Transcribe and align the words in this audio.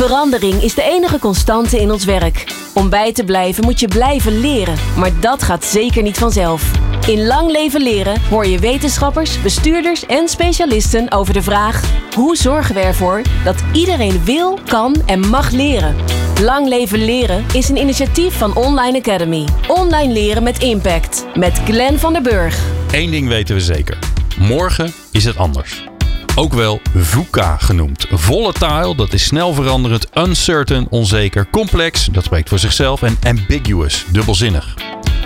Verandering 0.00 0.62
is 0.62 0.74
de 0.74 0.82
enige 0.82 1.18
constante 1.18 1.80
in 1.80 1.90
ons 1.90 2.04
werk. 2.04 2.44
Om 2.74 2.88
bij 2.88 3.12
te 3.12 3.24
blijven 3.24 3.64
moet 3.64 3.80
je 3.80 3.88
blijven 3.88 4.40
leren, 4.40 4.74
maar 4.96 5.20
dat 5.20 5.42
gaat 5.42 5.64
zeker 5.64 6.02
niet 6.02 6.18
vanzelf. 6.18 6.70
In 7.06 7.26
Lang 7.26 7.50
Leven 7.50 7.82
Leren 7.82 8.20
hoor 8.20 8.46
je 8.46 8.58
wetenschappers, 8.58 9.42
bestuurders 9.42 10.06
en 10.06 10.28
specialisten 10.28 11.12
over 11.12 11.34
de 11.34 11.42
vraag: 11.42 11.82
hoe 12.14 12.36
zorgen 12.36 12.74
we 12.74 12.80
ervoor 12.80 13.22
dat 13.44 13.64
iedereen 13.72 14.24
wil, 14.24 14.58
kan 14.66 15.02
en 15.06 15.28
mag 15.28 15.50
leren? 15.50 15.96
Lang 16.42 16.68
Leven 16.68 17.04
Leren 17.04 17.44
is 17.52 17.68
een 17.68 17.76
initiatief 17.76 18.38
van 18.38 18.56
Online 18.56 18.98
Academy. 18.98 19.44
Online 19.68 20.12
leren 20.12 20.42
met 20.42 20.62
impact. 20.62 21.26
Met 21.34 21.60
Glenn 21.64 21.98
van 21.98 22.12
der 22.12 22.22
Burg. 22.22 22.64
Eén 22.90 23.10
ding 23.10 23.28
weten 23.28 23.54
we 23.54 23.60
zeker. 23.60 23.98
Morgen 24.38 24.92
is 25.10 25.24
het 25.24 25.36
anders. 25.36 25.89
Ook 26.40 26.52
wel 26.52 26.80
VUCA 26.94 27.56
genoemd. 27.56 28.06
Volatile, 28.10 28.94
dat 28.94 29.12
is 29.12 29.24
snel 29.24 29.52
veranderend, 29.52 30.06
uncertain, 30.14 30.86
onzeker, 30.90 31.50
complex, 31.50 32.04
dat 32.12 32.24
spreekt 32.24 32.48
voor 32.48 32.58
zichzelf, 32.58 33.02
en 33.02 33.18
ambiguous, 33.26 34.04
dubbelzinnig. 34.12 34.74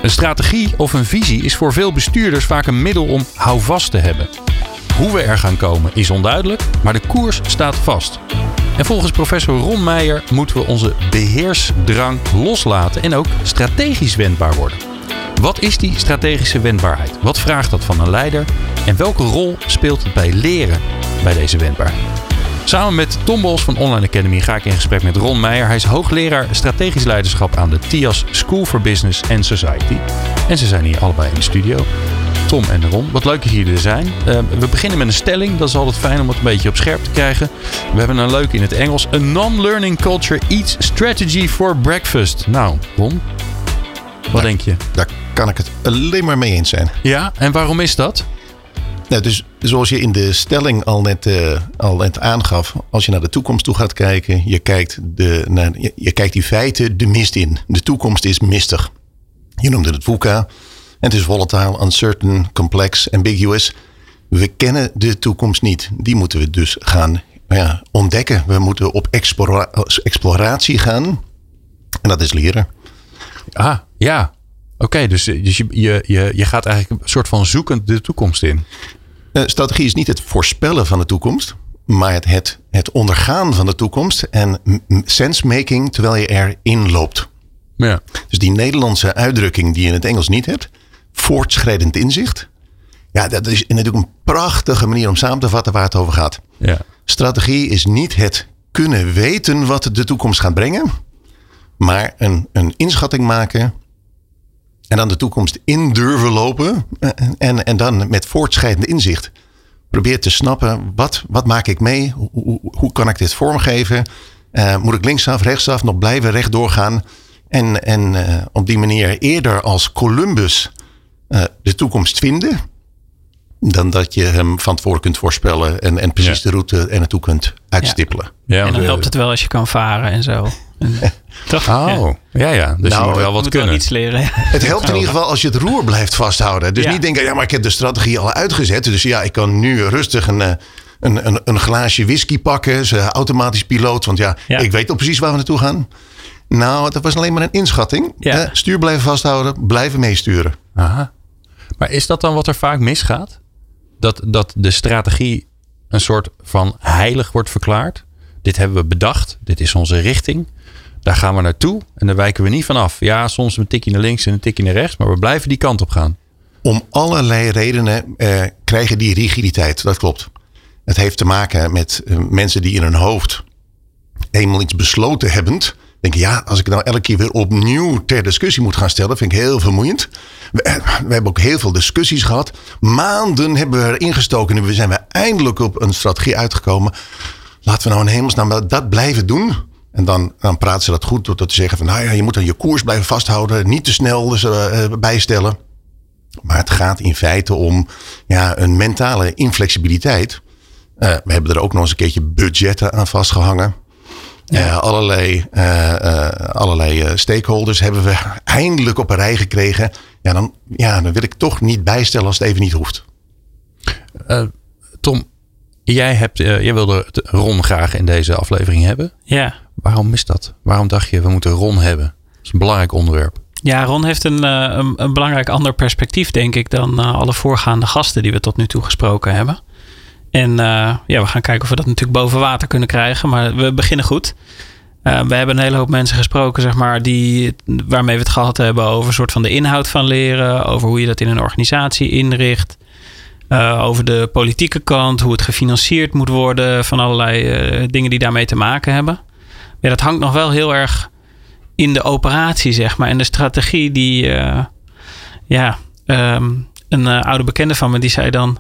Een 0.02 0.10
strategie 0.10 0.74
of 0.76 0.92
een 0.92 1.04
visie 1.04 1.42
is 1.42 1.56
voor 1.56 1.72
veel 1.72 1.92
bestuurders 1.92 2.44
vaak 2.44 2.66
een 2.66 2.82
middel 2.82 3.06
om 3.06 3.24
houvast 3.34 3.90
te 3.90 3.98
hebben. 3.98 4.28
Hoe 4.96 5.12
we 5.12 5.22
er 5.22 5.38
gaan 5.38 5.56
komen 5.56 5.90
is 5.94 6.10
onduidelijk, 6.10 6.62
maar 6.82 6.92
de 6.92 7.06
koers 7.06 7.40
staat 7.46 7.76
vast. 7.76 8.18
En 8.76 8.84
volgens 8.84 9.10
professor 9.10 9.58
Ron 9.58 9.84
Meijer 9.84 10.24
moeten 10.30 10.56
we 10.56 10.66
onze 10.66 10.94
beheersdrang 11.10 12.18
loslaten 12.32 13.02
en 13.02 13.14
ook 13.14 13.26
strategisch 13.42 14.16
wendbaar 14.16 14.54
worden. 14.54 14.93
Wat 15.40 15.60
is 15.60 15.78
die 15.78 15.92
strategische 15.96 16.60
wendbaarheid? 16.60 17.18
Wat 17.22 17.38
vraagt 17.38 17.70
dat 17.70 17.84
van 17.84 18.00
een 18.00 18.10
leider? 18.10 18.44
En 18.86 18.96
welke 18.96 19.22
rol 19.22 19.56
speelt 19.66 20.02
het 20.02 20.14
bij 20.14 20.32
leren 20.32 20.80
bij 21.22 21.34
deze 21.34 21.58
wendbaarheid? 21.58 22.22
Samen 22.64 22.94
met 22.94 23.18
Tom 23.24 23.40
Bos 23.40 23.62
van 23.62 23.76
Online 23.76 24.06
Academy 24.06 24.40
ga 24.40 24.56
ik 24.56 24.64
in 24.64 24.72
gesprek 24.72 25.02
met 25.02 25.16
Ron 25.16 25.40
Meijer. 25.40 25.66
Hij 25.66 25.76
is 25.76 25.84
hoogleraar 25.84 26.46
strategisch 26.50 27.04
leiderschap 27.04 27.56
aan 27.56 27.70
de 27.70 27.78
TIAS 27.78 28.24
School 28.30 28.64
for 28.64 28.80
Business 28.80 29.20
and 29.30 29.46
Society. 29.46 29.96
En 30.48 30.58
ze 30.58 30.66
zijn 30.66 30.84
hier 30.84 30.98
allebei 30.98 31.28
in 31.28 31.34
de 31.34 31.42
studio. 31.42 31.84
Tom 32.46 32.64
en 32.70 32.90
Ron, 32.90 33.08
wat 33.10 33.24
leuk 33.24 33.42
dat 33.42 33.52
jullie 33.52 33.72
er 33.72 33.78
zijn. 33.78 34.06
Uh, 34.06 34.38
we 34.58 34.68
beginnen 34.68 34.98
met 34.98 35.06
een 35.06 35.12
stelling. 35.12 35.58
Dat 35.58 35.68
is 35.68 35.76
altijd 35.76 35.96
fijn 35.96 36.20
om 36.20 36.28
het 36.28 36.36
een 36.36 36.42
beetje 36.42 36.68
op 36.68 36.76
scherp 36.76 37.04
te 37.04 37.10
krijgen. 37.10 37.50
We 37.92 37.98
hebben 37.98 38.16
een 38.16 38.30
leuk 38.30 38.52
in 38.52 38.62
het 38.62 38.72
Engels. 38.72 39.06
A 39.14 39.16
non-learning 39.16 40.00
culture 40.00 40.40
eats 40.48 40.76
strategy 40.78 41.48
for 41.48 41.76
breakfast. 41.76 42.46
Nou, 42.46 42.78
Ron, 42.96 43.20
wat 44.32 44.42
denk 44.42 44.60
je? 44.60 44.76
Daar 44.92 45.08
kan 45.32 45.48
ik 45.48 45.56
het 45.56 45.70
alleen 45.82 46.24
maar 46.24 46.38
mee 46.38 46.52
eens 46.52 46.68
zijn. 46.68 46.90
Ja, 47.02 47.32
en 47.38 47.52
waarom 47.52 47.80
is 47.80 47.94
dat? 47.94 48.24
Nou, 49.08 49.22
dus 49.22 49.44
zoals 49.58 49.88
je 49.88 50.00
in 50.00 50.12
de 50.12 50.32
stelling 50.32 50.84
al 50.84 51.00
net, 51.00 51.26
uh, 51.26 51.60
al 51.76 51.96
net 51.96 52.20
aangaf, 52.20 52.74
als 52.90 53.04
je 53.04 53.10
naar 53.10 53.20
de 53.20 53.28
toekomst 53.28 53.64
toe 53.64 53.74
gaat 53.74 53.92
kijken, 53.92 54.42
je 54.44 54.58
kijkt, 54.58 54.98
de, 55.02 55.44
naar, 55.48 55.70
je, 55.78 55.92
je 55.96 56.12
kijkt 56.12 56.32
die 56.32 56.42
feiten 56.42 56.96
de 56.96 57.06
mist 57.06 57.36
in. 57.36 57.58
De 57.66 57.80
toekomst 57.80 58.24
is 58.24 58.40
mistig. 58.40 58.90
Je 59.56 59.70
noemde 59.70 59.90
het 59.90 60.04
VUCA. 60.04 60.36
En 61.00 61.10
het 61.10 61.14
is 61.14 61.22
volatile, 61.22 61.82
uncertain, 61.82 62.52
complex, 62.52 63.10
ambiguous. 63.10 63.74
We 64.28 64.46
kennen 64.48 64.90
de 64.94 65.18
toekomst 65.18 65.62
niet. 65.62 65.90
Die 65.98 66.16
moeten 66.16 66.38
we 66.38 66.50
dus 66.50 66.76
gaan 66.78 67.22
ja, 67.48 67.82
ontdekken. 67.90 68.44
We 68.46 68.58
moeten 68.58 68.92
op 68.92 69.08
explora 69.10 69.68
exploratie 70.02 70.78
gaan. 70.78 71.04
En 72.02 72.08
dat 72.08 72.20
is 72.20 72.32
leren. 72.32 72.68
Ah, 73.52 73.78
ja. 73.98 74.32
Oké, 74.78 75.06
dus, 75.06 75.24
dus 75.24 75.56
je, 75.56 75.66
je, 76.06 76.32
je 76.34 76.44
gaat 76.44 76.66
eigenlijk 76.66 77.02
een 77.02 77.08
soort 77.08 77.28
van 77.28 77.46
zoekend 77.46 77.86
de 77.86 78.00
toekomst 78.00 78.42
in. 78.42 78.64
Uh, 79.32 79.42
strategie 79.46 79.84
is 79.84 79.94
niet 79.94 80.06
het 80.06 80.20
voorspellen 80.20 80.86
van 80.86 80.98
de 80.98 81.06
toekomst, 81.06 81.54
maar 81.86 82.12
het, 82.12 82.24
het, 82.24 82.58
het 82.70 82.90
ondergaan 82.90 83.54
van 83.54 83.66
de 83.66 83.74
toekomst 83.74 84.22
en 84.22 84.60
sensemaking 85.04 85.92
terwijl 85.92 86.16
je 86.16 86.26
erin 86.26 86.90
loopt. 86.90 87.28
Ja. 87.76 88.00
Dus 88.28 88.38
die 88.38 88.50
Nederlandse 88.50 89.14
uitdrukking 89.14 89.74
die 89.74 89.82
je 89.82 89.88
in 89.88 89.94
het 89.94 90.04
Engels 90.04 90.28
niet 90.28 90.46
hebt, 90.46 90.70
voortschrijdend 91.12 91.96
inzicht. 91.96 92.48
Ja, 93.12 93.28
dat 93.28 93.46
is 93.46 93.66
natuurlijk 93.66 93.96
een 93.96 94.10
prachtige 94.24 94.86
manier 94.86 95.08
om 95.08 95.16
samen 95.16 95.38
te 95.38 95.48
vatten 95.48 95.72
waar 95.72 95.82
het 95.82 95.94
over 95.94 96.12
gaat. 96.12 96.40
Ja. 96.56 96.78
Strategie 97.04 97.68
is 97.68 97.84
niet 97.84 98.16
het 98.16 98.46
kunnen 98.70 99.12
weten 99.12 99.66
wat 99.66 99.88
de 99.92 100.04
toekomst 100.04 100.40
gaat 100.40 100.54
brengen, 100.54 100.90
maar 101.84 102.14
een, 102.18 102.48
een 102.52 102.74
inschatting 102.76 103.26
maken 103.26 103.74
en 104.88 104.96
dan 104.96 105.08
de 105.08 105.16
toekomst 105.16 105.58
in 105.64 105.92
durven 105.92 106.30
lopen. 106.30 106.86
En, 107.38 107.64
en 107.64 107.76
dan 107.76 108.08
met 108.08 108.26
voortschrijdend 108.26 108.86
inzicht 108.86 109.30
probeer 109.90 110.20
te 110.20 110.30
snappen. 110.30 110.92
Wat, 110.94 111.24
wat 111.28 111.46
maak 111.46 111.66
ik 111.66 111.80
mee? 111.80 112.12
Hoe, 112.32 112.60
hoe 112.76 112.92
kan 112.92 113.08
ik 113.08 113.18
dit 113.18 113.34
vormgeven? 113.34 114.02
Uh, 114.52 114.76
moet 114.76 114.94
ik 114.94 115.04
linksaf, 115.04 115.42
rechtsaf 115.42 115.82
nog 115.82 115.98
blijven 115.98 116.30
rechtdoor 116.30 116.70
gaan? 116.70 117.02
En, 117.48 117.82
en 117.82 118.14
uh, 118.14 118.42
op 118.52 118.66
die 118.66 118.78
manier 118.78 119.18
eerder 119.18 119.60
als 119.60 119.92
Columbus 119.92 120.72
uh, 121.28 121.44
de 121.62 121.74
toekomst 121.74 122.18
vinden. 122.18 122.58
Dan 123.60 123.90
dat 123.90 124.14
je 124.14 124.24
hem 124.24 124.60
van 124.60 124.76
tevoren 124.76 125.00
kunt 125.00 125.18
voorspellen. 125.18 125.80
En, 125.80 125.98
en 125.98 126.12
precies 126.12 126.36
ja. 126.36 126.42
de 126.42 126.50
route 126.50 126.88
er 126.88 126.98
naartoe 126.98 127.20
kunt 127.20 127.54
uitstippelen. 127.68 128.30
Ja. 128.46 128.56
Ja, 128.56 128.66
en 128.66 128.72
dan 128.72 128.82
helpt 128.82 129.04
het 129.04 129.14
wel 129.14 129.30
als 129.30 129.42
je 129.42 129.48
kan 129.48 129.66
varen 129.66 130.10
en 130.10 130.22
zo. 130.22 130.48
Toch? 131.48 131.68
Oh, 131.68 132.14
ja, 132.32 132.50
ja. 132.50 132.76
Dus 132.80 132.90
nou, 132.90 133.02
je 133.04 133.08
moet 133.10 133.18
wel 133.18 133.32
wat 133.32 133.42
moet 133.42 133.50
kunnen. 133.50 133.68
Wel 133.68 133.76
iets 133.78 133.88
leren. 133.88 134.20
Het 134.56 134.66
helpt 134.66 134.88
in 134.88 134.94
ieder 134.94 135.08
geval 135.10 135.24
als 135.28 135.40
je 135.42 135.48
het 135.48 135.56
roer 135.56 135.84
blijft 135.84 136.14
vasthouden. 136.14 136.74
Dus 136.74 136.84
Ja. 136.84 136.90
niet 136.90 137.02
denken, 137.02 137.22
ja, 137.24 137.34
maar 137.34 137.42
ik 137.42 137.50
heb 137.50 137.62
de 137.62 137.70
strategie 137.70 138.18
al 138.18 138.32
uitgezet. 138.32 138.84
Dus 138.84 139.02
ja, 139.02 139.22
ik 139.22 139.32
kan 139.32 139.58
nu 139.60 139.82
rustig 139.84 140.26
een, 140.26 140.40
eh, 140.42 140.52
een, 141.00 141.26
een, 141.26 141.40
een 141.44 141.58
glaasje 141.58 142.04
whisky 142.04 142.38
pakken. 142.38 142.86
Ze 142.86 142.98
automatisch 143.00 143.64
piloot. 143.64 144.04
Want 144.04 144.18
ja, 144.18 144.36
Ja. 144.48 144.58
ik 144.58 144.70
weet 144.72 144.90
al 144.90 144.96
precies 144.96 145.18
waar 145.18 145.30
we 145.30 145.36
naartoe 145.36 145.58
gaan. 145.58 145.88
Nou, 146.48 146.90
dat 146.90 147.02
was 147.02 147.16
alleen 147.16 147.32
maar 147.32 147.42
een 147.42 147.48
inschatting. 147.52 148.12
Ja. 148.18 148.38
Eh, 148.38 148.48
stuur 148.52 148.78
blijven 148.78 149.02
vasthouden, 149.02 149.66
blijven 149.66 150.00
meesturen. 150.00 150.54
Aha. 150.74 151.12
Maar 151.78 151.90
is 151.90 152.06
dat 152.06 152.20
dan 152.20 152.34
wat 152.34 152.46
er 152.46 152.54
vaak 152.54 152.78
misgaat? 152.78 153.40
Dat, 154.00 154.20
dat 154.26 154.52
de 154.56 154.70
strategie 154.70 155.46
een 155.88 156.00
soort 156.00 156.28
van 156.42 156.76
heilig 156.78 157.32
wordt 157.32 157.50
verklaard? 157.50 158.04
Dit 158.42 158.56
hebben 158.56 158.76
we 158.76 158.84
bedacht. 158.84 159.38
Dit 159.40 159.60
is 159.60 159.74
onze 159.74 159.98
richting. 159.98 160.46
Daar 161.04 161.16
gaan 161.16 161.34
we 161.34 161.40
naartoe 161.40 161.80
en 161.94 162.06
daar 162.06 162.16
wijken 162.16 162.44
we 162.44 162.50
niet 162.50 162.64
vanaf. 162.64 162.96
Ja, 163.00 163.28
soms 163.28 163.56
een 163.56 163.66
tikje 163.66 163.90
naar 163.90 164.00
links 164.00 164.26
en 164.26 164.32
een 164.32 164.40
tikje 164.40 164.62
naar 164.62 164.72
rechts. 164.72 164.96
Maar 164.96 165.10
we 165.10 165.18
blijven 165.18 165.48
die 165.48 165.58
kant 165.58 165.80
op 165.80 165.90
gaan. 165.90 166.16
Om 166.62 166.82
allerlei 166.90 167.50
redenen 167.50 168.14
eh, 168.16 168.42
krijgen 168.64 168.98
die 168.98 169.14
rigiditeit. 169.14 169.82
Dat 169.82 169.98
klopt. 169.98 170.28
Het 170.84 170.96
heeft 170.96 171.16
te 171.16 171.24
maken 171.24 171.72
met 171.72 172.02
eh, 172.04 172.18
mensen 172.18 172.62
die 172.62 172.74
in 172.74 172.82
hun 172.82 172.94
hoofd 172.94 173.44
eenmaal 174.30 174.60
iets 174.60 174.74
besloten 174.74 175.30
hebbend. 175.32 175.74
Denken, 176.00 176.20
ja, 176.20 176.42
als 176.44 176.58
ik 176.58 176.68
nou 176.68 176.82
elke 176.82 177.00
keer 177.00 177.16
weer 177.16 177.30
opnieuw 177.30 178.04
ter 178.04 178.22
discussie 178.22 178.62
moet 178.62 178.76
gaan 178.76 178.90
stellen, 178.90 179.16
vind 179.16 179.32
ik 179.32 179.38
heel 179.38 179.60
vermoeiend. 179.60 180.08
We, 180.52 180.62
eh, 180.62 180.74
we 181.06 181.12
hebben 181.12 181.26
ook 181.26 181.40
heel 181.40 181.58
veel 181.58 181.72
discussies 181.72 182.22
gehad. 182.22 182.52
Maanden 182.80 183.56
hebben 183.56 183.82
we 183.82 183.98
erin 183.98 184.14
gestoken 184.14 184.56
en 184.56 184.64
we 184.64 184.74
zijn 184.74 184.88
we 184.88 184.98
eindelijk 185.08 185.58
op 185.58 185.82
een 185.82 185.94
strategie 185.94 186.36
uitgekomen. 186.36 186.92
Laten 187.60 187.88
we 187.88 187.94
nou 187.94 188.06
in 188.06 188.14
hemelsnaam 188.14 188.68
dat 188.68 188.88
blijven 188.88 189.26
doen. 189.26 189.72
En 189.94 190.04
dan, 190.04 190.32
dan 190.38 190.58
praten 190.58 190.82
ze 190.82 190.90
dat 190.90 191.04
goed 191.04 191.24
door 191.24 191.36
te 191.36 191.54
zeggen 191.54 191.78
van, 191.78 191.86
nou 191.86 192.04
ja, 192.04 192.10
je 192.10 192.22
moet 192.22 192.34
dan 192.34 192.44
je 192.44 192.52
koers 192.52 192.82
blijven 192.82 193.04
vasthouden, 193.04 193.68
niet 193.68 193.84
te 193.84 193.92
snel 193.92 194.28
dus, 194.28 194.44
uh, 194.44 194.86
bijstellen. 194.98 195.56
Maar 196.42 196.56
het 196.56 196.70
gaat 196.70 197.00
in 197.00 197.14
feite 197.14 197.54
om 197.54 197.88
ja, 198.26 198.58
een 198.58 198.76
mentale 198.76 199.34
inflexibiliteit. 199.34 200.40
Uh, 200.98 201.14
we 201.24 201.32
hebben 201.32 201.54
er 201.54 201.60
ook 201.60 201.72
nog 201.72 201.82
eens 201.82 201.90
een 201.90 201.96
keertje 201.96 202.22
budgetten 202.22 202.92
aan 202.92 203.06
vastgehangen. 203.06 203.74
Ja. 204.44 204.66
Uh, 204.66 204.78
allerlei 204.78 205.44
uh, 205.52 206.28
allerlei 206.28 207.18
stakeholders 207.18 207.80
hebben 207.80 208.04
we 208.04 208.16
eindelijk 208.44 208.98
op 208.98 209.10
een 209.10 209.16
rij 209.16 209.36
gekregen. 209.36 209.90
Ja 210.22 210.32
dan, 210.32 210.54
ja, 210.76 211.00
dan 211.00 211.12
wil 211.12 211.22
ik 211.22 211.34
toch 211.34 211.60
niet 211.60 211.84
bijstellen 211.84 212.26
als 212.26 212.38
het 212.38 212.48
even 212.48 212.60
niet 212.60 212.72
hoeft. 212.72 213.04
Tom, 215.00 215.24
jij, 215.84 216.14
hebt, 216.14 216.38
jij 216.38 216.74
wilde 216.74 217.06
Ron 217.12 217.64
graag 217.64 217.94
in 217.94 218.04
deze 218.04 218.34
aflevering 218.34 218.84
hebben. 218.84 219.12
Ja. 219.22 219.62
Waarom 219.84 220.12
is 220.12 220.24
dat? 220.24 220.54
Waarom 220.62 220.88
dacht 220.88 221.08
je, 221.08 221.20
we 221.20 221.28
moeten 221.28 221.50
Ron 221.50 221.78
hebben? 221.78 222.04
Dat 222.04 222.44
is 222.44 222.52
een 222.52 222.58
belangrijk 222.58 222.92
onderwerp. 222.92 223.38
Ja, 223.52 223.84
Ron 223.84 224.04
heeft 224.04 224.24
een, 224.24 224.42
een, 224.42 224.92
een 224.96 225.12
belangrijk 225.12 225.48
ander 225.48 225.72
perspectief, 225.72 226.30
denk 226.30 226.54
ik, 226.54 226.70
dan 226.70 226.98
alle 226.98 227.32
voorgaande 227.32 227.86
gasten 227.86 228.22
die 228.22 228.32
we 228.32 228.40
tot 228.40 228.56
nu 228.56 228.66
toe 228.66 228.82
gesproken 228.82 229.34
hebben. 229.34 229.58
En 230.30 230.50
uh, 230.50 230.96
ja, 231.06 231.20
we 231.20 231.26
gaan 231.26 231.40
kijken 231.40 231.62
of 231.62 231.68
we 231.68 231.76
dat 231.76 231.86
natuurlijk 231.86 232.18
boven 232.18 232.40
water 232.40 232.68
kunnen 232.68 232.88
krijgen. 232.88 233.28
Maar 233.28 233.54
we 233.56 233.72
beginnen 233.74 234.06
goed. 234.06 234.34
We 235.02 235.34
hebben 235.34 235.56
een 235.56 235.62
hele 235.62 235.76
hoop 235.76 235.88
mensen 235.88 236.16
gesproken, 236.16 236.62
zeg 236.62 236.74
maar, 236.74 237.02
die, 237.02 237.54
waarmee 237.64 238.16
we 238.16 238.22
het 238.22 238.30
gehad 238.30 238.56
hebben 238.56 238.84
over 238.84 239.08
een 239.08 239.14
soort 239.14 239.32
van 239.32 239.42
de 239.42 239.50
inhoud 239.50 239.88
van 239.88 240.04
leren. 240.04 240.64
Over 240.64 240.88
hoe 240.88 241.00
je 241.00 241.06
dat 241.06 241.20
in 241.20 241.28
een 241.28 241.40
organisatie 241.40 242.10
inricht. 242.10 242.76
Over 243.78 244.04
de 244.04 244.28
politieke 244.32 244.80
kant, 244.80 245.20
hoe 245.20 245.32
het 245.32 245.42
gefinancierd 245.42 246.14
moet 246.14 246.28
worden. 246.28 246.84
Van 246.84 247.00
allerlei 247.00 247.86
dingen 247.86 248.10
die 248.10 248.18
daarmee 248.18 248.44
te 248.44 248.56
maken 248.56 248.94
hebben. 248.94 249.20
Ja, 249.84 249.90
dat 249.90 250.00
hangt 250.00 250.20
nog 250.20 250.32
wel 250.32 250.50
heel 250.50 250.74
erg 250.74 251.10
in 251.74 251.92
de 251.92 252.02
operatie, 252.02 252.72
zeg 252.72 252.96
maar. 252.96 253.08
En 253.08 253.18
de 253.18 253.24
strategie 253.24 253.92
die, 253.92 254.26
ja, 255.46 255.78
um, 256.06 256.68
een 256.88 257.06
oude 257.06 257.44
bekende 257.44 257.74
van 257.74 257.90
me, 257.90 257.98
die 257.98 258.10
zei 258.10 258.30
dan... 258.30 258.58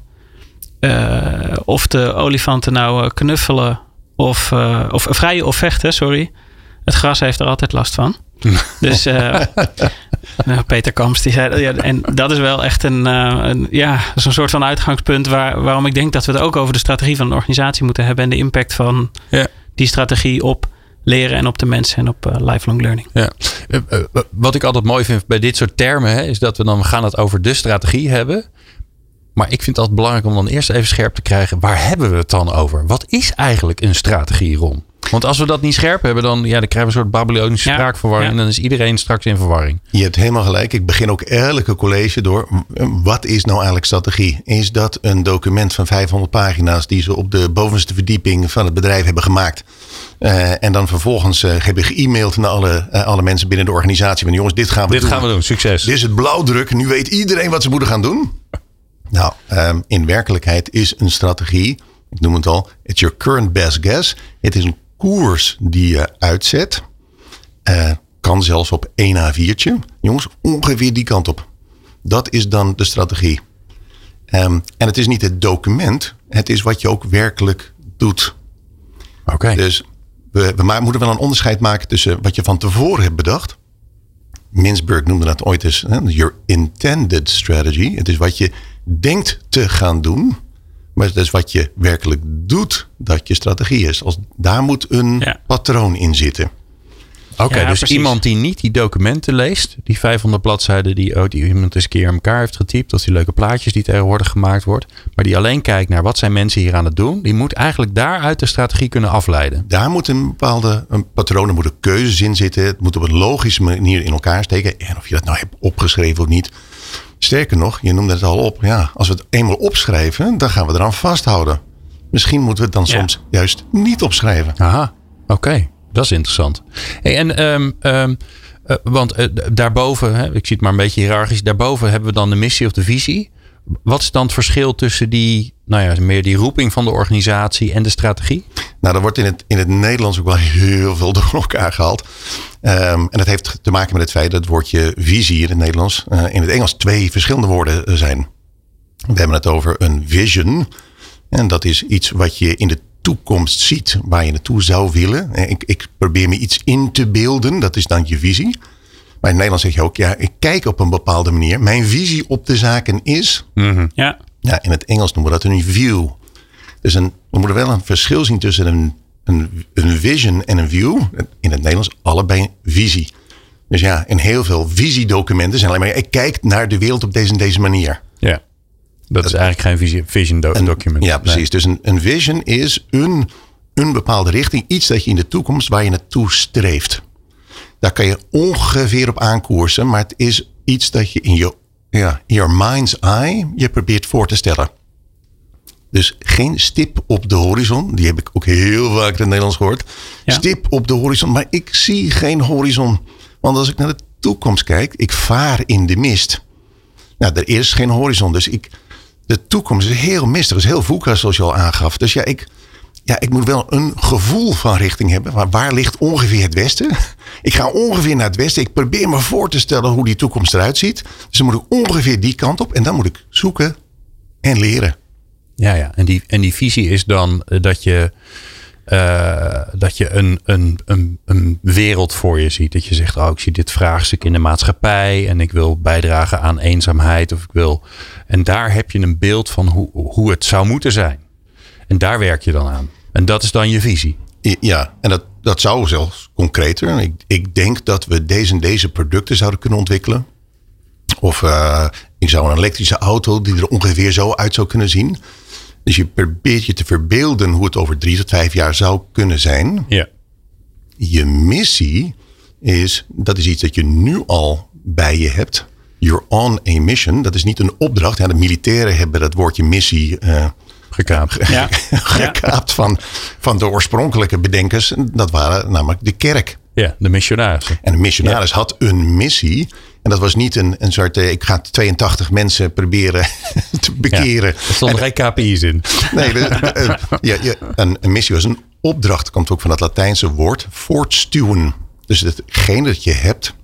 Uh, 0.80 1.56
of 1.64 1.86
de 1.86 2.14
olifanten 2.14 2.72
nou 2.72 3.12
knuffelen 3.14 3.80
of, 4.16 4.52
of 4.90 5.06
vrijen 5.10 5.46
of 5.46 5.56
vechten, 5.56 5.92
sorry. 5.92 6.30
Het 6.84 6.94
gras 6.94 7.20
heeft 7.20 7.40
er 7.40 7.46
altijd 7.46 7.72
last 7.72 7.94
van. 7.94 8.16
dus 8.80 9.04
nou, 10.44 10.62
Peter 10.66 10.92
Kamps 10.92 11.22
die 11.22 11.32
zei, 11.32 11.60
ja, 11.60 11.72
en 11.72 12.02
dat 12.14 12.30
is 12.30 12.38
wel 12.38 12.64
echt 12.64 12.82
een, 12.82 13.04
een 13.04 13.68
ja, 13.70 14.00
zo'n 14.14 14.32
soort 14.32 14.50
van 14.50 14.64
uitgangspunt 14.64 15.26
waar, 15.26 15.62
waarom 15.62 15.86
ik 15.86 15.94
denk 15.94 16.12
dat 16.12 16.24
we 16.24 16.32
het 16.32 16.40
ook 16.40 16.56
over 16.56 16.72
de 16.72 16.78
strategie 16.78 17.16
van 17.16 17.26
een 17.26 17.36
organisatie 17.36 17.84
moeten 17.84 18.04
hebben 18.04 18.24
en 18.24 18.30
de 18.30 18.36
impact 18.36 18.74
van 18.74 19.10
ja. 19.28 19.46
die 19.74 19.86
strategie 19.86 20.42
op 20.42 20.72
leren 21.04 21.36
en 21.36 21.46
op 21.46 21.58
de 21.58 21.66
mensen 21.66 21.96
en 21.96 22.08
op 22.08 22.26
uh, 22.26 22.34
lifelong 22.38 22.82
learning. 22.82 23.08
Ja. 23.12 23.30
wat 24.30 24.54
ik 24.54 24.64
altijd 24.64 24.84
mooi 24.84 25.04
vind 25.04 25.26
bij 25.26 25.38
dit 25.38 25.56
soort 25.56 25.76
termen 25.76 26.10
hè, 26.10 26.22
is 26.22 26.38
dat 26.38 26.56
we 26.56 26.64
dan 26.64 26.84
gaan 26.84 27.04
het 27.04 27.16
over 27.16 27.42
de 27.42 27.54
strategie 27.54 28.10
hebben. 28.10 28.44
Maar 29.34 29.52
ik 29.52 29.62
vind 29.62 29.66
het 29.66 29.78
altijd 29.78 29.96
belangrijk 29.96 30.26
om 30.26 30.34
dan 30.34 30.46
eerst 30.46 30.70
even 30.70 30.86
scherp 30.86 31.14
te 31.14 31.22
krijgen. 31.22 31.60
Waar 31.60 31.88
hebben 31.88 32.10
we 32.10 32.16
het 32.16 32.30
dan 32.30 32.52
over? 32.52 32.86
Wat 32.86 33.04
is 33.08 33.32
eigenlijk 33.32 33.80
een 33.80 33.94
strategie, 33.94 34.56
Ron? 34.56 34.84
Want 35.10 35.24
als 35.24 35.38
we 35.38 35.46
dat 35.46 35.60
niet 35.60 35.74
scherp 35.74 36.02
hebben, 36.02 36.22
dan, 36.22 36.44
ja, 36.44 36.58
dan 36.60 36.68
krijgen 36.68 36.92
we 36.92 36.98
een 36.98 37.04
soort 37.04 37.10
Babylonische 37.10 37.68
ja, 37.68 37.74
spraakverwarring. 37.74 38.30
En 38.30 38.36
dan 38.36 38.46
is 38.46 38.58
iedereen 38.58 38.98
straks 38.98 39.26
in 39.26 39.36
verwarring. 39.36 39.80
Je 39.90 40.02
hebt 40.02 40.16
helemaal 40.16 40.42
gelijk. 40.42 40.72
Ik 40.72 40.86
begin 40.86 41.10
ook 41.10 41.20
elke 41.20 41.74
college 41.74 42.20
door. 42.20 42.48
Wat 43.02 43.24
is 43.24 43.44
nou 43.44 43.56
eigenlijk 43.56 43.86
strategie? 43.86 44.40
Is 44.44 44.72
dat 44.72 44.98
een 45.00 45.22
document 45.22 45.74
van 45.74 45.86
500 45.86 46.30
pagina's 46.30 46.86
die 46.86 47.02
ze 47.02 47.16
op 47.16 47.30
de 47.30 47.50
bovenste 47.50 47.94
verdieping 47.94 48.52
van 48.52 48.64
het 48.64 48.74
bedrijf 48.74 49.04
hebben 49.04 49.22
gemaakt? 49.22 49.64
Uh, 50.20 50.64
en 50.64 50.72
dan 50.72 50.88
vervolgens 50.88 51.42
uh, 51.42 51.54
hebben 51.58 51.84
ge-mailed 51.84 52.36
naar 52.36 52.50
alle, 52.50 52.88
uh, 52.92 53.06
alle 53.06 53.22
mensen 53.22 53.48
binnen 53.48 53.66
de 53.66 53.72
organisatie. 53.72 54.26
Van 54.26 54.34
jongens, 54.34 54.54
dit 54.54 54.70
gaan 54.70 54.86
we 54.86 54.92
dit 54.92 55.00
doen. 55.00 55.10
gaan 55.10 55.22
we 55.22 55.28
doen. 55.28 55.42
Succes. 55.42 55.82
Dit 55.82 55.94
is 55.94 56.02
het 56.02 56.14
blauwdruk. 56.14 56.74
Nu 56.74 56.86
weet 56.86 57.08
iedereen 57.08 57.50
wat 57.50 57.62
ze 57.62 57.68
moeten 57.68 57.88
gaan 57.88 58.02
doen. 58.02 58.32
Nou, 59.10 59.32
um, 59.52 59.84
in 59.86 60.06
werkelijkheid 60.06 60.70
is 60.72 60.94
een 60.98 61.10
strategie, 61.10 61.78
ik 62.10 62.20
noem 62.20 62.34
het 62.34 62.46
al, 62.46 62.68
it's 62.82 63.00
your 63.00 63.16
current 63.16 63.52
best 63.52 63.78
guess. 63.80 64.16
Het 64.40 64.56
is 64.56 64.64
een 64.64 64.76
koers 64.96 65.56
die 65.60 65.88
je 65.88 66.08
uitzet. 66.18 66.82
Uh, 67.70 67.90
kan 68.20 68.42
zelfs 68.42 68.72
op 68.72 68.90
1 68.94 69.16
A4'tje. 69.16 69.72
Jongens, 70.00 70.26
ongeveer 70.42 70.92
die 70.92 71.04
kant 71.04 71.28
op. 71.28 71.48
Dat 72.02 72.32
is 72.32 72.48
dan 72.48 72.72
de 72.76 72.84
strategie. 72.84 73.40
Um, 74.34 74.62
en 74.76 74.86
het 74.86 74.98
is 74.98 75.06
niet 75.06 75.22
het 75.22 75.40
document, 75.40 76.14
het 76.28 76.48
is 76.48 76.62
wat 76.62 76.80
je 76.80 76.88
ook 76.88 77.04
werkelijk 77.04 77.72
doet. 77.96 78.34
Oké. 79.24 79.34
Okay. 79.34 79.56
Dus 79.56 79.84
we, 80.32 80.52
we 80.56 80.78
moeten 80.80 81.00
wel 81.00 81.10
een 81.10 81.18
onderscheid 81.18 81.60
maken 81.60 81.88
tussen 81.88 82.22
wat 82.22 82.34
je 82.34 82.42
van 82.42 82.58
tevoren 82.58 83.02
hebt 83.02 83.16
bedacht. 83.16 83.56
Minsburg 84.50 85.04
noemde 85.04 85.24
dat 85.24 85.44
ooit 85.44 85.64
eens 85.64 85.84
hè, 85.88 86.00
your 86.00 86.34
intended 86.46 87.28
strategy. 87.28 87.94
Het 87.94 88.08
is 88.08 88.16
wat 88.16 88.38
je 88.38 88.50
denkt 88.84 89.38
te 89.48 89.68
gaan 89.68 90.00
doen. 90.00 90.36
Maar 90.94 91.06
het 91.06 91.16
is 91.16 91.30
wat 91.30 91.52
je 91.52 91.70
werkelijk 91.74 92.20
doet 92.24 92.88
dat 92.98 93.28
je 93.28 93.34
strategie 93.34 93.88
is. 93.88 94.04
Als, 94.04 94.18
daar 94.36 94.62
moet 94.62 94.86
een 94.88 95.18
ja. 95.18 95.40
patroon 95.46 95.96
in 95.96 96.14
zitten. 96.14 96.50
Oké, 97.34 97.42
okay, 97.42 97.62
ja, 97.62 97.68
dus 97.68 97.78
precies. 97.78 97.96
iemand 97.96 98.22
die 98.22 98.36
niet 98.36 98.60
die 98.60 98.70
documenten 98.70 99.34
leest, 99.34 99.76
die 99.84 99.98
500 99.98 100.42
bladzijden 100.42 100.94
die, 100.94 101.16
oh, 101.16 101.28
die 101.28 101.46
iemand 101.46 101.74
eens 101.74 101.84
een 101.84 101.90
keer 101.90 102.06
in 102.06 102.14
elkaar 102.14 102.38
heeft 102.38 102.56
getypt, 102.56 102.90
dat 102.90 103.04
die 103.04 103.12
leuke 103.12 103.32
plaatjes 103.32 103.72
die 103.72 103.82
tegenwoordig 103.82 104.28
gemaakt 104.28 104.64
wordt, 104.64 104.86
maar 105.14 105.24
die 105.24 105.36
alleen 105.36 105.62
kijkt 105.62 105.90
naar 105.90 106.02
wat 106.02 106.18
zijn 106.18 106.32
mensen 106.32 106.60
hier 106.60 106.74
aan 106.74 106.84
het 106.84 106.96
doen, 106.96 107.22
die 107.22 107.34
moet 107.34 107.52
eigenlijk 107.52 107.94
daaruit 107.94 108.38
de 108.38 108.46
strategie 108.46 108.88
kunnen 108.88 109.10
afleiden. 109.10 109.64
Daar 109.68 109.90
moet 109.90 110.08
een 110.08 110.26
bepaalde 110.26 110.84
een 110.88 111.12
patronen, 111.12 111.54
moeten 111.54 111.80
keuzes 111.80 112.20
in 112.20 112.36
zitten. 112.36 112.64
Het 112.64 112.80
moet 112.80 112.96
op 112.96 113.02
een 113.02 113.16
logische 113.16 113.62
manier 113.62 114.04
in 114.04 114.12
elkaar 114.12 114.42
steken. 114.42 114.78
En 114.78 114.96
of 114.96 115.08
je 115.08 115.14
dat 115.14 115.24
nou 115.24 115.38
hebt 115.38 115.54
opgeschreven 115.58 116.22
of 116.22 116.28
niet, 116.28 116.50
Sterker 117.24 117.56
nog, 117.56 117.78
je 117.82 117.92
noemde 117.92 118.12
het 118.12 118.22
al 118.22 118.38
op. 118.38 118.58
Ja, 118.60 118.90
als 118.94 119.08
we 119.08 119.14
het 119.14 119.26
eenmaal 119.30 119.54
opschrijven, 119.54 120.38
dan 120.38 120.50
gaan 120.50 120.66
we 120.66 120.72
eraan 120.72 120.92
vasthouden. 120.92 121.60
Misschien 122.10 122.40
moeten 122.40 122.58
we 122.58 122.64
het 122.64 122.72
dan 122.72 122.84
ja. 122.86 122.98
soms 122.98 123.24
juist 123.30 123.64
niet 123.72 124.02
opschrijven. 124.02 124.54
Aha, 124.56 124.92
oké. 125.22 125.32
Okay. 125.32 125.70
Dat 125.92 126.04
is 126.04 126.12
interessant. 126.12 126.62
Hey, 127.02 127.16
en 127.16 127.42
um, 127.42 127.72
um, 127.80 128.16
uh, 128.66 128.76
want 128.82 129.18
uh, 129.18 129.26
daarboven, 129.52 130.14
hè, 130.14 130.24
ik 130.34 130.46
zie 130.46 130.56
het 130.56 130.60
maar 130.60 130.70
een 130.70 130.76
beetje 130.76 131.00
hiërarchisch, 131.00 131.42
daarboven 131.42 131.90
hebben 131.90 132.08
we 132.08 132.14
dan 132.14 132.30
de 132.30 132.36
missie 132.36 132.66
of 132.66 132.72
de 132.72 132.82
visie. 132.82 133.30
Wat 133.82 134.00
is 134.00 134.10
dan 134.10 134.22
het 134.22 134.32
verschil 134.32 134.74
tussen 134.74 135.10
die, 135.10 135.54
nou 135.64 135.82
ja, 135.82 136.00
meer 136.00 136.22
die 136.22 136.36
roeping 136.36 136.72
van 136.72 136.84
de 136.84 136.90
organisatie 136.90 137.72
en 137.72 137.82
de 137.82 137.88
strategie? 137.88 138.44
Nou, 138.80 138.94
er 138.94 139.00
wordt 139.00 139.18
in 139.18 139.24
het, 139.24 139.44
in 139.46 139.58
het 139.58 139.68
Nederlands 139.68 140.18
ook 140.18 140.24
wel 140.24 140.36
heel 140.36 140.96
veel 140.96 141.12
door 141.12 141.30
elkaar 141.32 141.72
gehaald. 141.72 142.02
Um, 142.62 142.70
en 142.70 143.18
dat 143.18 143.26
heeft 143.26 143.58
te 143.62 143.70
maken 143.70 143.92
met 143.92 144.02
het 144.02 144.10
feit 144.10 144.30
dat 144.30 144.40
het 144.40 144.50
woordje 144.50 144.92
visie 144.98 145.42
in 145.42 145.48
het 145.48 145.58
Nederlands 145.58 146.04
uh, 146.08 146.34
in 146.34 146.40
het 146.40 146.50
Engels 146.50 146.74
twee 146.74 147.10
verschillende 147.10 147.46
woorden 147.46 147.98
zijn. 147.98 148.26
We 149.06 149.14
hebben 149.14 149.36
het 149.36 149.46
over 149.46 149.74
een 149.78 150.04
vision. 150.06 150.68
En 151.30 151.48
dat 151.48 151.64
is 151.64 151.82
iets 151.82 152.10
wat 152.10 152.38
je 152.38 152.56
in 152.56 152.68
de 152.68 152.78
toekomst 153.00 153.60
ziet, 153.60 153.98
waar 154.02 154.24
je 154.24 154.30
naartoe 154.30 154.62
zou 154.62 154.90
willen. 154.92 155.32
Ik, 155.32 155.64
ik 155.66 155.86
probeer 155.98 156.28
me 156.28 156.38
iets 156.38 156.60
in 156.64 156.92
te 156.92 157.06
beelden, 157.06 157.58
dat 157.58 157.76
is 157.76 157.86
dan 157.86 158.02
je 158.06 158.18
visie. 158.18 158.58
Maar 159.24 159.32
in 159.32 159.38
Nederland 159.38 159.64
zeg 159.64 159.74
je 159.74 159.82
ook, 159.82 159.96
ja, 159.96 160.16
ik 160.16 160.30
kijk 160.38 160.66
op 160.66 160.80
een 160.80 160.90
bepaalde 160.90 161.30
manier. 161.30 161.60
Mijn 161.60 161.84
visie 161.84 162.28
op 162.28 162.46
de 162.46 162.56
zaken 162.56 163.00
is. 163.02 163.46
Mm-hmm. 163.54 163.90
Ja. 163.94 164.18
ja. 164.40 164.62
In 164.62 164.70
het 164.70 164.84
Engels 164.84 165.12
noemen 165.12 165.32
we 165.32 165.38
dat 165.38 165.52
een 165.52 165.62
view. 165.62 166.08
Dus 166.80 166.94
een, 166.94 167.12
we 167.30 167.38
moeten 167.38 167.54
wel 167.56 167.68
een 167.68 167.84
verschil 167.84 168.24
zien 168.24 168.38
tussen 168.38 168.66
een, 168.66 168.94
een, 169.24 169.64
een 169.74 169.98
vision 169.98 170.44
en 170.44 170.58
een 170.58 170.68
view. 170.68 171.02
In 171.40 171.50
het 171.50 171.60
Nederlands 171.60 171.90
allebei 172.02 172.48
visie. 172.64 173.08
Dus 173.68 173.80
ja, 173.80 174.06
in 174.06 174.18
heel 174.18 174.44
veel 174.44 174.68
visiedocumenten 174.68 175.58
zijn 175.58 175.70
alleen 175.70 175.86
maar, 175.86 175.96
ik 175.96 176.10
kijk 176.10 176.42
naar 176.42 176.68
de 176.68 176.78
wereld 176.78 177.04
op 177.04 177.12
deze 177.12 177.32
en 177.32 177.38
deze 177.38 177.60
manier. 177.60 178.00
Ja. 178.18 178.42
Dat 179.08 179.24
is 179.24 179.32
eigenlijk 179.32 179.68
geen 179.68 179.78
visie, 179.78 180.02
vision 180.06 180.40
do 180.40 180.52
een, 180.54 180.64
document. 180.64 181.04
Ja, 181.04 181.18
precies. 181.18 181.36
Nee. 181.36 181.48
Dus 181.50 181.64
een, 181.64 181.78
een 181.82 182.00
vision 182.00 182.42
is 182.42 182.86
een, 182.90 183.28
een 183.74 183.92
bepaalde 183.92 184.30
richting. 184.30 184.64
Iets 184.66 184.86
dat 184.86 185.04
je 185.04 185.10
in 185.10 185.16
de 185.16 185.28
toekomst 185.28 185.68
waar 185.68 185.84
je 185.84 185.90
naartoe 185.90 186.32
streeft. 186.32 187.02
Daar 187.84 187.92
kan 187.92 188.06
je 188.06 188.18
ongeveer 188.30 189.08
op 189.08 189.20
aankoersen. 189.20 189.88
Maar 189.88 190.00
het 190.00 190.14
is 190.16 190.50
iets 190.64 190.90
dat 190.90 191.12
je 191.12 191.20
in 191.20 191.34
je 191.34 191.54
ja, 191.90 192.20
your 192.26 192.50
mind's 192.50 192.98
eye 192.98 193.52
je 193.56 193.68
probeert 193.68 194.06
voor 194.06 194.26
te 194.26 194.36
stellen. 194.36 194.70
Dus 195.90 196.16
geen 196.18 196.60
stip 196.60 197.02
op 197.06 197.28
de 197.28 197.34
horizon. 197.34 197.94
Die 197.94 198.06
heb 198.06 198.18
ik 198.18 198.30
ook 198.32 198.44
heel 198.44 198.94
vaak 198.94 199.10
in 199.12 199.18
het 199.18 199.26
Nederlands 199.26 199.56
gehoord. 199.56 199.84
Ja. 200.24 200.34
Stip 200.34 200.66
op 200.68 200.88
de 200.88 200.94
horizon. 200.94 201.32
Maar 201.32 201.46
ik 201.50 201.74
zie 201.74 202.10
geen 202.10 202.40
horizon. 202.40 203.00
Want 203.40 203.56
als 203.56 203.68
ik 203.68 203.76
naar 203.78 203.88
de 203.88 204.02
toekomst 204.18 204.64
kijk, 204.64 204.94
ik 204.94 205.12
vaar 205.12 205.62
in 205.66 205.86
de 205.86 205.96
mist. 205.96 206.44
Nou, 207.18 207.32
er 207.32 207.48
is 207.48 207.72
geen 207.72 207.90
horizon. 207.90 208.32
Dus 208.32 208.48
ik, 208.48 208.70
de 209.26 209.46
toekomst 209.46 209.88
is 209.88 209.96
heel 209.96 210.26
mistig. 210.26 210.56
is 210.56 210.64
heel 210.64 210.82
VUCA, 210.82 211.14
zoals 211.14 211.36
je 211.36 211.42
al 211.42 211.56
aangaf. 211.56 211.96
Dus 211.96 212.12
ja, 212.12 212.24
ik, 212.24 212.46
ja, 213.04 213.20
ik 213.20 213.30
moet 213.30 213.44
wel 213.44 213.66
een 213.68 213.92
gevoel 213.96 214.52
van 214.52 214.76
richting 214.76 215.10
hebben. 215.10 215.50
Waar 215.50 215.72
ligt 215.72 215.98
ongeveer 215.98 216.42
het 216.42 216.54
westen? 216.54 216.90
Ik 217.42 217.54
ga 217.54 217.68
ongeveer 217.68 218.16
naar 218.16 218.26
het 218.26 218.36
westen. 218.36 218.62
Ik 218.62 218.72
probeer 218.72 219.08
me 219.08 219.18
voor 219.18 219.48
te 219.48 219.60
stellen 219.60 219.90
hoe 219.90 220.04
die 220.04 220.16
toekomst 220.16 220.54
eruit 220.54 220.78
ziet. 220.78 221.04
Dus 221.28 221.38
dan 221.38 221.46
moet 221.46 221.54
ik 221.54 221.64
ongeveer 221.68 222.20
die 222.20 222.34
kant 222.34 222.60
op. 222.60 222.72
En 222.72 222.82
dan 222.82 222.94
moet 222.94 223.06
ik 223.06 223.24
zoeken 223.28 223.76
en 224.40 224.58
leren. 224.58 224.96
Ja, 225.54 225.74
ja. 225.74 225.94
En 225.94 226.04
die, 226.04 226.22
en 226.26 226.40
die 226.40 226.54
visie 226.54 226.88
is 226.88 227.04
dan 227.04 227.42
dat 227.60 227.82
je, 227.82 228.12
uh, 228.86 229.60
dat 229.72 229.96
je 229.96 230.10
een, 230.10 230.40
een, 230.44 230.78
een, 230.84 231.18
een 231.24 231.58
wereld 231.62 232.14
voor 232.14 232.40
je 232.40 232.48
ziet. 232.48 232.72
Dat 232.72 232.84
je 232.84 232.94
zegt, 232.94 233.16
oh, 233.16 233.30
ik 233.30 233.38
zie 233.38 233.52
dit 233.52 233.70
vraagstuk 233.70 234.24
in 234.24 234.32
de 234.32 234.38
maatschappij. 234.38 235.28
En 235.28 235.40
ik 235.40 235.52
wil 235.52 235.80
bijdragen 235.80 236.40
aan 236.40 236.58
eenzaamheid. 236.58 237.32
Of 237.32 237.42
ik 237.42 237.52
wil. 237.52 237.82
En 238.26 238.42
daar 238.42 238.72
heb 238.72 238.90
je 238.90 238.98
een 238.98 239.18
beeld 239.18 239.50
van 239.50 239.68
hoe, 239.68 239.90
hoe 239.92 240.30
het 240.30 240.44
zou 240.44 240.66
moeten 240.66 240.92
zijn. 240.92 241.23
En 241.86 241.98
daar 241.98 242.18
werk 242.18 242.42
je 242.42 242.52
dan 242.52 242.68
aan. 242.68 242.90
En 243.12 243.24
dat 243.24 243.42
is 243.42 243.50
dan 243.50 243.70
je 243.70 243.80
visie. 243.80 244.16
Ja, 244.60 244.94
en 245.00 245.10
dat, 245.10 245.24
dat 245.42 245.60
zou 245.60 245.86
zelfs 245.86 246.30
concreter. 246.34 247.00
Ik, 247.00 247.12
ik 247.26 247.54
denk 247.54 247.84
dat 247.84 248.04
we 248.04 248.24
deze 248.24 248.52
en 248.52 248.60
deze 248.60 248.92
producten 248.92 249.36
zouden 249.36 249.60
kunnen 249.60 249.78
ontwikkelen. 249.78 250.26
Of 251.20 251.42
uh, 251.42 251.88
ik 252.18 252.28
zou 252.28 252.50
een 252.50 252.56
elektrische 252.56 252.98
auto 252.98 253.42
die 253.42 253.54
er 253.54 253.66
ongeveer 253.66 254.12
zo 254.12 254.32
uit 254.32 254.54
zou 254.54 254.66
kunnen 254.66 254.88
zien. 254.88 255.16
Dus 255.84 255.96
je 255.96 256.06
probeert 256.06 256.64
je 256.64 256.72
te 256.72 256.84
verbeelden 256.84 257.50
hoe 257.50 257.64
het 257.64 257.76
over 257.76 257.98
drie 257.98 258.16
tot 258.16 258.28
vijf 258.28 258.52
jaar 258.52 258.74
zou 258.74 259.00
kunnen 259.12 259.40
zijn. 259.40 259.84
Ja. 259.88 260.08
Je 260.96 261.24
missie 261.24 262.14
is, 262.60 263.06
dat 263.08 263.38
is 263.38 263.46
iets 263.46 263.62
dat 263.62 263.74
je 263.74 263.84
nu 263.84 264.22
al 264.26 264.68
bij 264.72 265.18
je 265.18 265.28
hebt. 265.28 265.66
You're 265.98 266.24
on 266.28 266.60
a 266.68 266.80
mission. 266.80 267.22
Dat 267.22 267.34
is 267.34 267.44
niet 267.44 267.58
een 267.58 267.72
opdracht. 267.78 268.18
Ja, 268.18 268.26
de 268.26 268.34
militairen 268.34 268.96
hebben 268.96 269.20
dat 269.20 269.34
woordje 269.34 269.64
missie 269.64 270.16
uh, 270.20 270.46
gekaapt. 270.94 271.36
Ja. 271.48 271.68
gekaapt 271.90 272.72
van, 272.72 272.98
van 273.38 273.58
de 273.58 273.66
oorspronkelijke 273.66 274.38
bedenkers. 274.38 274.92
Dat 275.12 275.30
waren 275.30 275.72
namelijk 275.72 276.00
de 276.02 276.12
kerk. 276.12 276.58
Ja, 276.74 276.94
de 276.98 277.08
missionarissen. 277.08 277.78
En 277.82 277.92
de 277.92 277.98
missionaris 277.98 278.50
ja. 278.50 278.56
had 278.56 278.76
een 278.78 279.16
missie. 279.16 279.68
En 280.02 280.10
dat 280.10 280.18
was 280.18 280.34
niet 280.34 280.56
een, 280.56 280.74
een 280.78 280.92
soort, 280.92 281.16
ik 281.16 281.44
ga 281.44 281.58
82 281.58 282.30
mensen 282.30 282.72
proberen 282.72 283.26
te 283.80 283.92
bekeren. 283.92 284.48
Ja, 284.48 284.68
er 284.68 284.74
stonden 284.74 284.98
geen 284.98 285.12
KPI's 285.12 285.62
in. 285.62 285.82
Nee, 286.14 286.32
de, 286.32 286.48
de, 286.48 286.98
ja, 287.20 287.36
ja, 287.42 287.54
een, 287.74 287.96
een, 288.00 288.12
missie 288.12 288.34
was 288.34 288.44
een 288.44 288.58
opdracht, 288.80 289.30
komt 289.30 289.50
ook 289.50 289.60
van 289.60 289.70
het 289.70 289.80
Latijnse 289.80 290.30
woord, 290.30 290.66
voortstuwen. 290.70 291.74
Dus 292.06 292.20
hetgene 292.20 292.86
dat 292.86 293.04
je 293.04 293.12
hebt, 293.12 293.54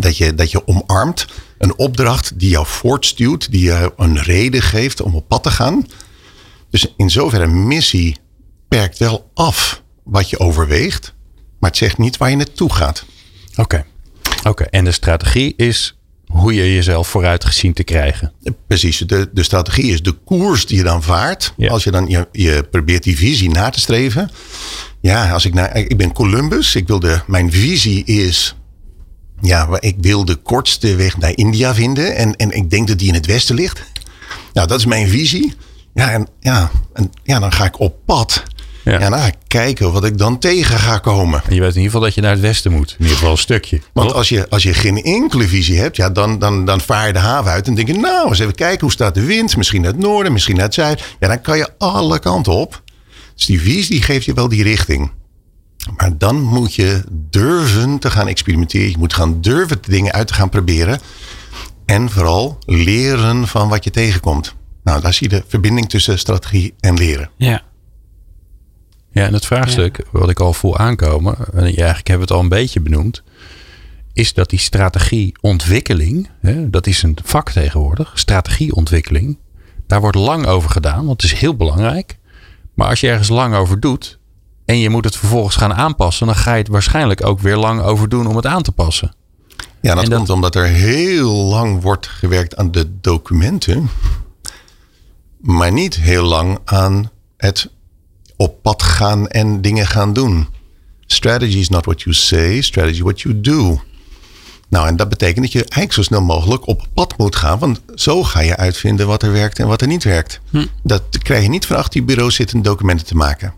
dat 0.00 0.16
je, 0.16 0.34
dat 0.34 0.50
je 0.50 0.66
omarmt, 0.66 1.26
een 1.58 1.78
opdracht 1.78 2.38
die 2.38 2.50
jou 2.50 2.66
voortstuwt, 2.66 3.50
die 3.50 3.62
je 3.62 3.92
een 3.96 4.22
reden 4.22 4.62
geeft 4.62 5.00
om 5.00 5.14
op 5.14 5.28
pad 5.28 5.42
te 5.42 5.50
gaan. 5.50 5.86
Dus 6.70 6.94
in 6.96 7.10
zoverre 7.10 7.46
missie 7.46 8.16
perkt 8.68 8.98
wel 8.98 9.30
af 9.34 9.82
wat 10.04 10.30
je 10.30 10.38
overweegt, 10.38 11.14
maar 11.58 11.70
het 11.70 11.78
zegt 11.78 11.98
niet 11.98 12.16
waar 12.16 12.30
je 12.30 12.36
naartoe 12.36 12.72
gaat. 12.72 13.04
Oké. 13.56 13.84
Oké. 14.44 14.64
En 14.64 14.84
de 14.84 14.92
strategie 14.92 15.54
is 15.56 15.96
hoe 16.26 16.54
je 16.54 16.74
jezelf 16.74 17.08
vooruit 17.08 17.44
gezien 17.44 17.72
te 17.72 17.84
krijgen. 17.84 18.32
Precies, 18.66 18.98
de, 18.98 19.28
de 19.32 19.42
strategie 19.42 19.92
is 19.92 20.02
de 20.02 20.12
koers 20.12 20.66
die 20.66 20.76
je 20.76 20.82
dan 20.82 21.02
vaart. 21.02 21.52
Ja. 21.56 21.70
Als 21.70 21.84
je 21.84 21.90
dan 21.90 22.08
je, 22.08 22.28
je 22.32 22.66
probeert 22.70 23.02
die 23.02 23.16
visie 23.16 23.50
na 23.50 23.70
te 23.70 23.80
streven. 23.80 24.30
Ja, 25.00 25.30
als 25.30 25.44
ik, 25.44 25.54
naar, 25.54 25.76
ik 25.76 25.96
ben 25.96 26.12
Columbus. 26.12 26.74
Ik 26.74 26.86
wil 26.86 27.00
de, 27.00 27.20
mijn 27.26 27.52
visie 27.52 28.04
is. 28.04 28.56
Ja, 29.40 29.80
ik 29.80 29.96
wil 30.00 30.24
de 30.24 30.34
kortste 30.34 30.94
weg 30.94 31.16
naar 31.18 31.36
India 31.36 31.74
vinden. 31.74 32.16
En, 32.16 32.36
en 32.36 32.50
ik 32.50 32.70
denk 32.70 32.88
dat 32.88 32.98
die 32.98 33.08
in 33.08 33.14
het 33.14 33.26
westen 33.26 33.54
ligt. 33.54 33.82
Nou, 34.52 34.68
dat 34.68 34.78
is 34.78 34.86
mijn 34.86 35.08
visie. 35.08 35.54
Ja, 35.96 36.10
en, 36.10 36.28
ja, 36.40 36.70
en 36.92 37.12
ja, 37.22 37.38
dan 37.38 37.52
ga 37.52 37.64
ik 37.64 37.80
op 37.80 37.96
pad. 38.04 38.42
Ja. 38.84 38.98
En 38.98 39.10
dan 39.10 39.20
ga 39.20 39.26
ik 39.26 39.36
kijken 39.46 39.92
wat 39.92 40.04
ik 40.04 40.18
dan 40.18 40.38
tegen 40.38 40.78
ga 40.78 40.98
komen. 40.98 41.42
En 41.48 41.54
je 41.54 41.60
weet 41.60 41.70
in 41.70 41.76
ieder 41.76 41.84
geval 41.84 42.00
dat 42.00 42.14
je 42.14 42.20
naar 42.20 42.30
het 42.30 42.40
westen 42.40 42.72
moet. 42.72 42.90
In 42.90 42.96
ieder 42.98 43.16
geval 43.16 43.30
een 43.30 43.38
stukje. 43.38 43.80
Want 43.92 44.12
als 44.12 44.28
je, 44.28 44.48
als 44.48 44.62
je 44.62 44.74
geen 44.74 45.02
enkele 45.02 45.48
visie 45.48 45.78
hebt, 45.78 45.96
ja, 45.96 46.10
dan, 46.10 46.38
dan, 46.38 46.64
dan 46.64 46.80
vaar 46.80 47.06
je 47.06 47.12
de 47.12 47.18
haven 47.18 47.50
uit 47.50 47.66
en 47.66 47.74
denk 47.74 47.88
je, 47.88 47.98
nou, 47.98 48.28
eens 48.28 48.38
even 48.38 48.54
kijken 48.54 48.80
hoe 48.80 48.90
staat 48.90 49.14
de 49.14 49.24
wind. 49.24 49.56
Misschien 49.56 49.82
naar 49.82 49.90
het 49.90 50.00
noorden, 50.00 50.32
misschien 50.32 50.56
naar 50.56 50.64
het 50.64 50.74
zuiden. 50.74 51.04
Ja, 51.20 51.28
dan 51.28 51.40
kan 51.40 51.58
je 51.58 51.68
alle 51.78 52.18
kanten 52.18 52.52
op. 52.52 52.82
Dus 53.34 53.46
die 53.46 53.60
visie 53.60 53.90
die 53.90 54.02
geeft 54.02 54.24
je 54.24 54.34
wel 54.34 54.48
die 54.48 54.62
richting. 54.62 55.10
Maar 55.96 56.18
dan 56.18 56.40
moet 56.40 56.74
je 56.74 57.04
durven 57.10 57.98
te 57.98 58.10
gaan 58.10 58.28
experimenteren. 58.28 58.90
Je 58.90 58.98
moet 58.98 59.14
gaan 59.14 59.40
durven 59.40 59.78
dingen 59.80 60.12
uit 60.12 60.26
te 60.26 60.34
gaan 60.34 60.48
proberen. 60.48 61.00
En 61.86 62.10
vooral 62.10 62.58
leren 62.66 63.48
van 63.48 63.68
wat 63.68 63.84
je 63.84 63.90
tegenkomt. 63.90 64.54
Nou, 64.86 65.00
daar 65.00 65.14
zie 65.14 65.30
je 65.30 65.36
de 65.36 65.44
verbinding 65.48 65.88
tussen 65.88 66.18
strategie 66.18 66.74
en 66.80 66.94
leren. 66.94 67.30
Ja. 67.36 67.62
Ja, 69.10 69.26
en 69.26 69.32
het 69.32 69.46
vraagstuk 69.46 70.04
wat 70.10 70.30
ik 70.30 70.40
al 70.40 70.52
voel 70.52 70.76
aankomen, 70.78 71.36
en 71.52 71.62
eigenlijk 71.64 72.08
hebben 72.08 72.16
we 72.16 72.20
het 72.22 72.30
al 72.30 72.40
een 72.40 72.48
beetje 72.48 72.80
benoemd, 72.80 73.22
is 74.12 74.34
dat 74.34 74.50
die 74.50 74.58
strategieontwikkeling, 74.58 76.28
hè, 76.40 76.70
dat 76.70 76.86
is 76.86 77.02
een 77.02 77.16
vak 77.24 77.50
tegenwoordig, 77.50 78.12
strategieontwikkeling, 78.14 79.38
daar 79.86 80.00
wordt 80.00 80.16
lang 80.16 80.46
over 80.46 80.70
gedaan, 80.70 81.06
want 81.06 81.22
het 81.22 81.32
is 81.32 81.38
heel 81.38 81.56
belangrijk. 81.56 82.18
Maar 82.74 82.88
als 82.88 83.00
je 83.00 83.08
ergens 83.08 83.28
lang 83.28 83.54
over 83.54 83.80
doet 83.80 84.18
en 84.64 84.78
je 84.78 84.90
moet 84.90 85.04
het 85.04 85.16
vervolgens 85.16 85.56
gaan 85.56 85.74
aanpassen, 85.74 86.26
dan 86.26 86.36
ga 86.36 86.52
je 86.52 86.58
het 86.58 86.68
waarschijnlijk 86.68 87.26
ook 87.26 87.40
weer 87.40 87.56
lang 87.56 87.80
over 87.82 88.08
doen 88.08 88.26
om 88.26 88.36
het 88.36 88.46
aan 88.46 88.62
te 88.62 88.72
passen. 88.72 89.14
Ja, 89.80 89.94
dat- 89.94 90.08
komt 90.08 90.30
omdat 90.30 90.54
er 90.54 90.66
heel 90.66 91.32
lang 91.32 91.82
wordt 91.82 92.06
gewerkt 92.06 92.56
aan 92.56 92.70
de 92.70 92.90
documenten. 93.00 93.88
Maar 95.38 95.72
niet 95.72 95.94
heel 95.94 96.24
lang 96.24 96.58
aan 96.64 97.10
het 97.36 97.70
op 98.36 98.62
pad 98.62 98.82
gaan 98.82 99.28
en 99.28 99.60
dingen 99.60 99.86
gaan 99.86 100.12
doen. 100.12 100.46
Strategy 101.06 101.58
is 101.58 101.68
not 101.68 101.84
what 101.84 102.02
you 102.02 102.14
say, 102.14 102.60
strategy 102.60 103.02
what 103.02 103.20
you 103.20 103.40
do. 103.40 103.80
Nou, 104.68 104.88
en 104.88 104.96
dat 104.96 105.08
betekent 105.08 105.44
dat 105.44 105.52
je 105.52 105.58
eigenlijk 105.58 105.92
zo 105.92 106.02
snel 106.02 106.22
mogelijk 106.22 106.66
op 106.66 106.86
pad 106.94 107.18
moet 107.18 107.36
gaan. 107.36 107.58
Want 107.58 107.80
zo 107.94 108.22
ga 108.22 108.40
je 108.40 108.56
uitvinden 108.56 109.06
wat 109.06 109.22
er 109.22 109.32
werkt 109.32 109.58
en 109.58 109.66
wat 109.66 109.80
er 109.80 109.86
niet 109.86 110.04
werkt. 110.04 110.40
Dat 110.82 111.02
krijg 111.22 111.42
je 111.42 111.48
niet 111.48 111.66
van 111.66 111.76
achter 111.76 112.00
je 112.00 112.06
bureau 112.06 112.30
zitten 112.30 112.62
documenten 112.62 113.06
te 113.06 113.16
maken. 113.16 113.54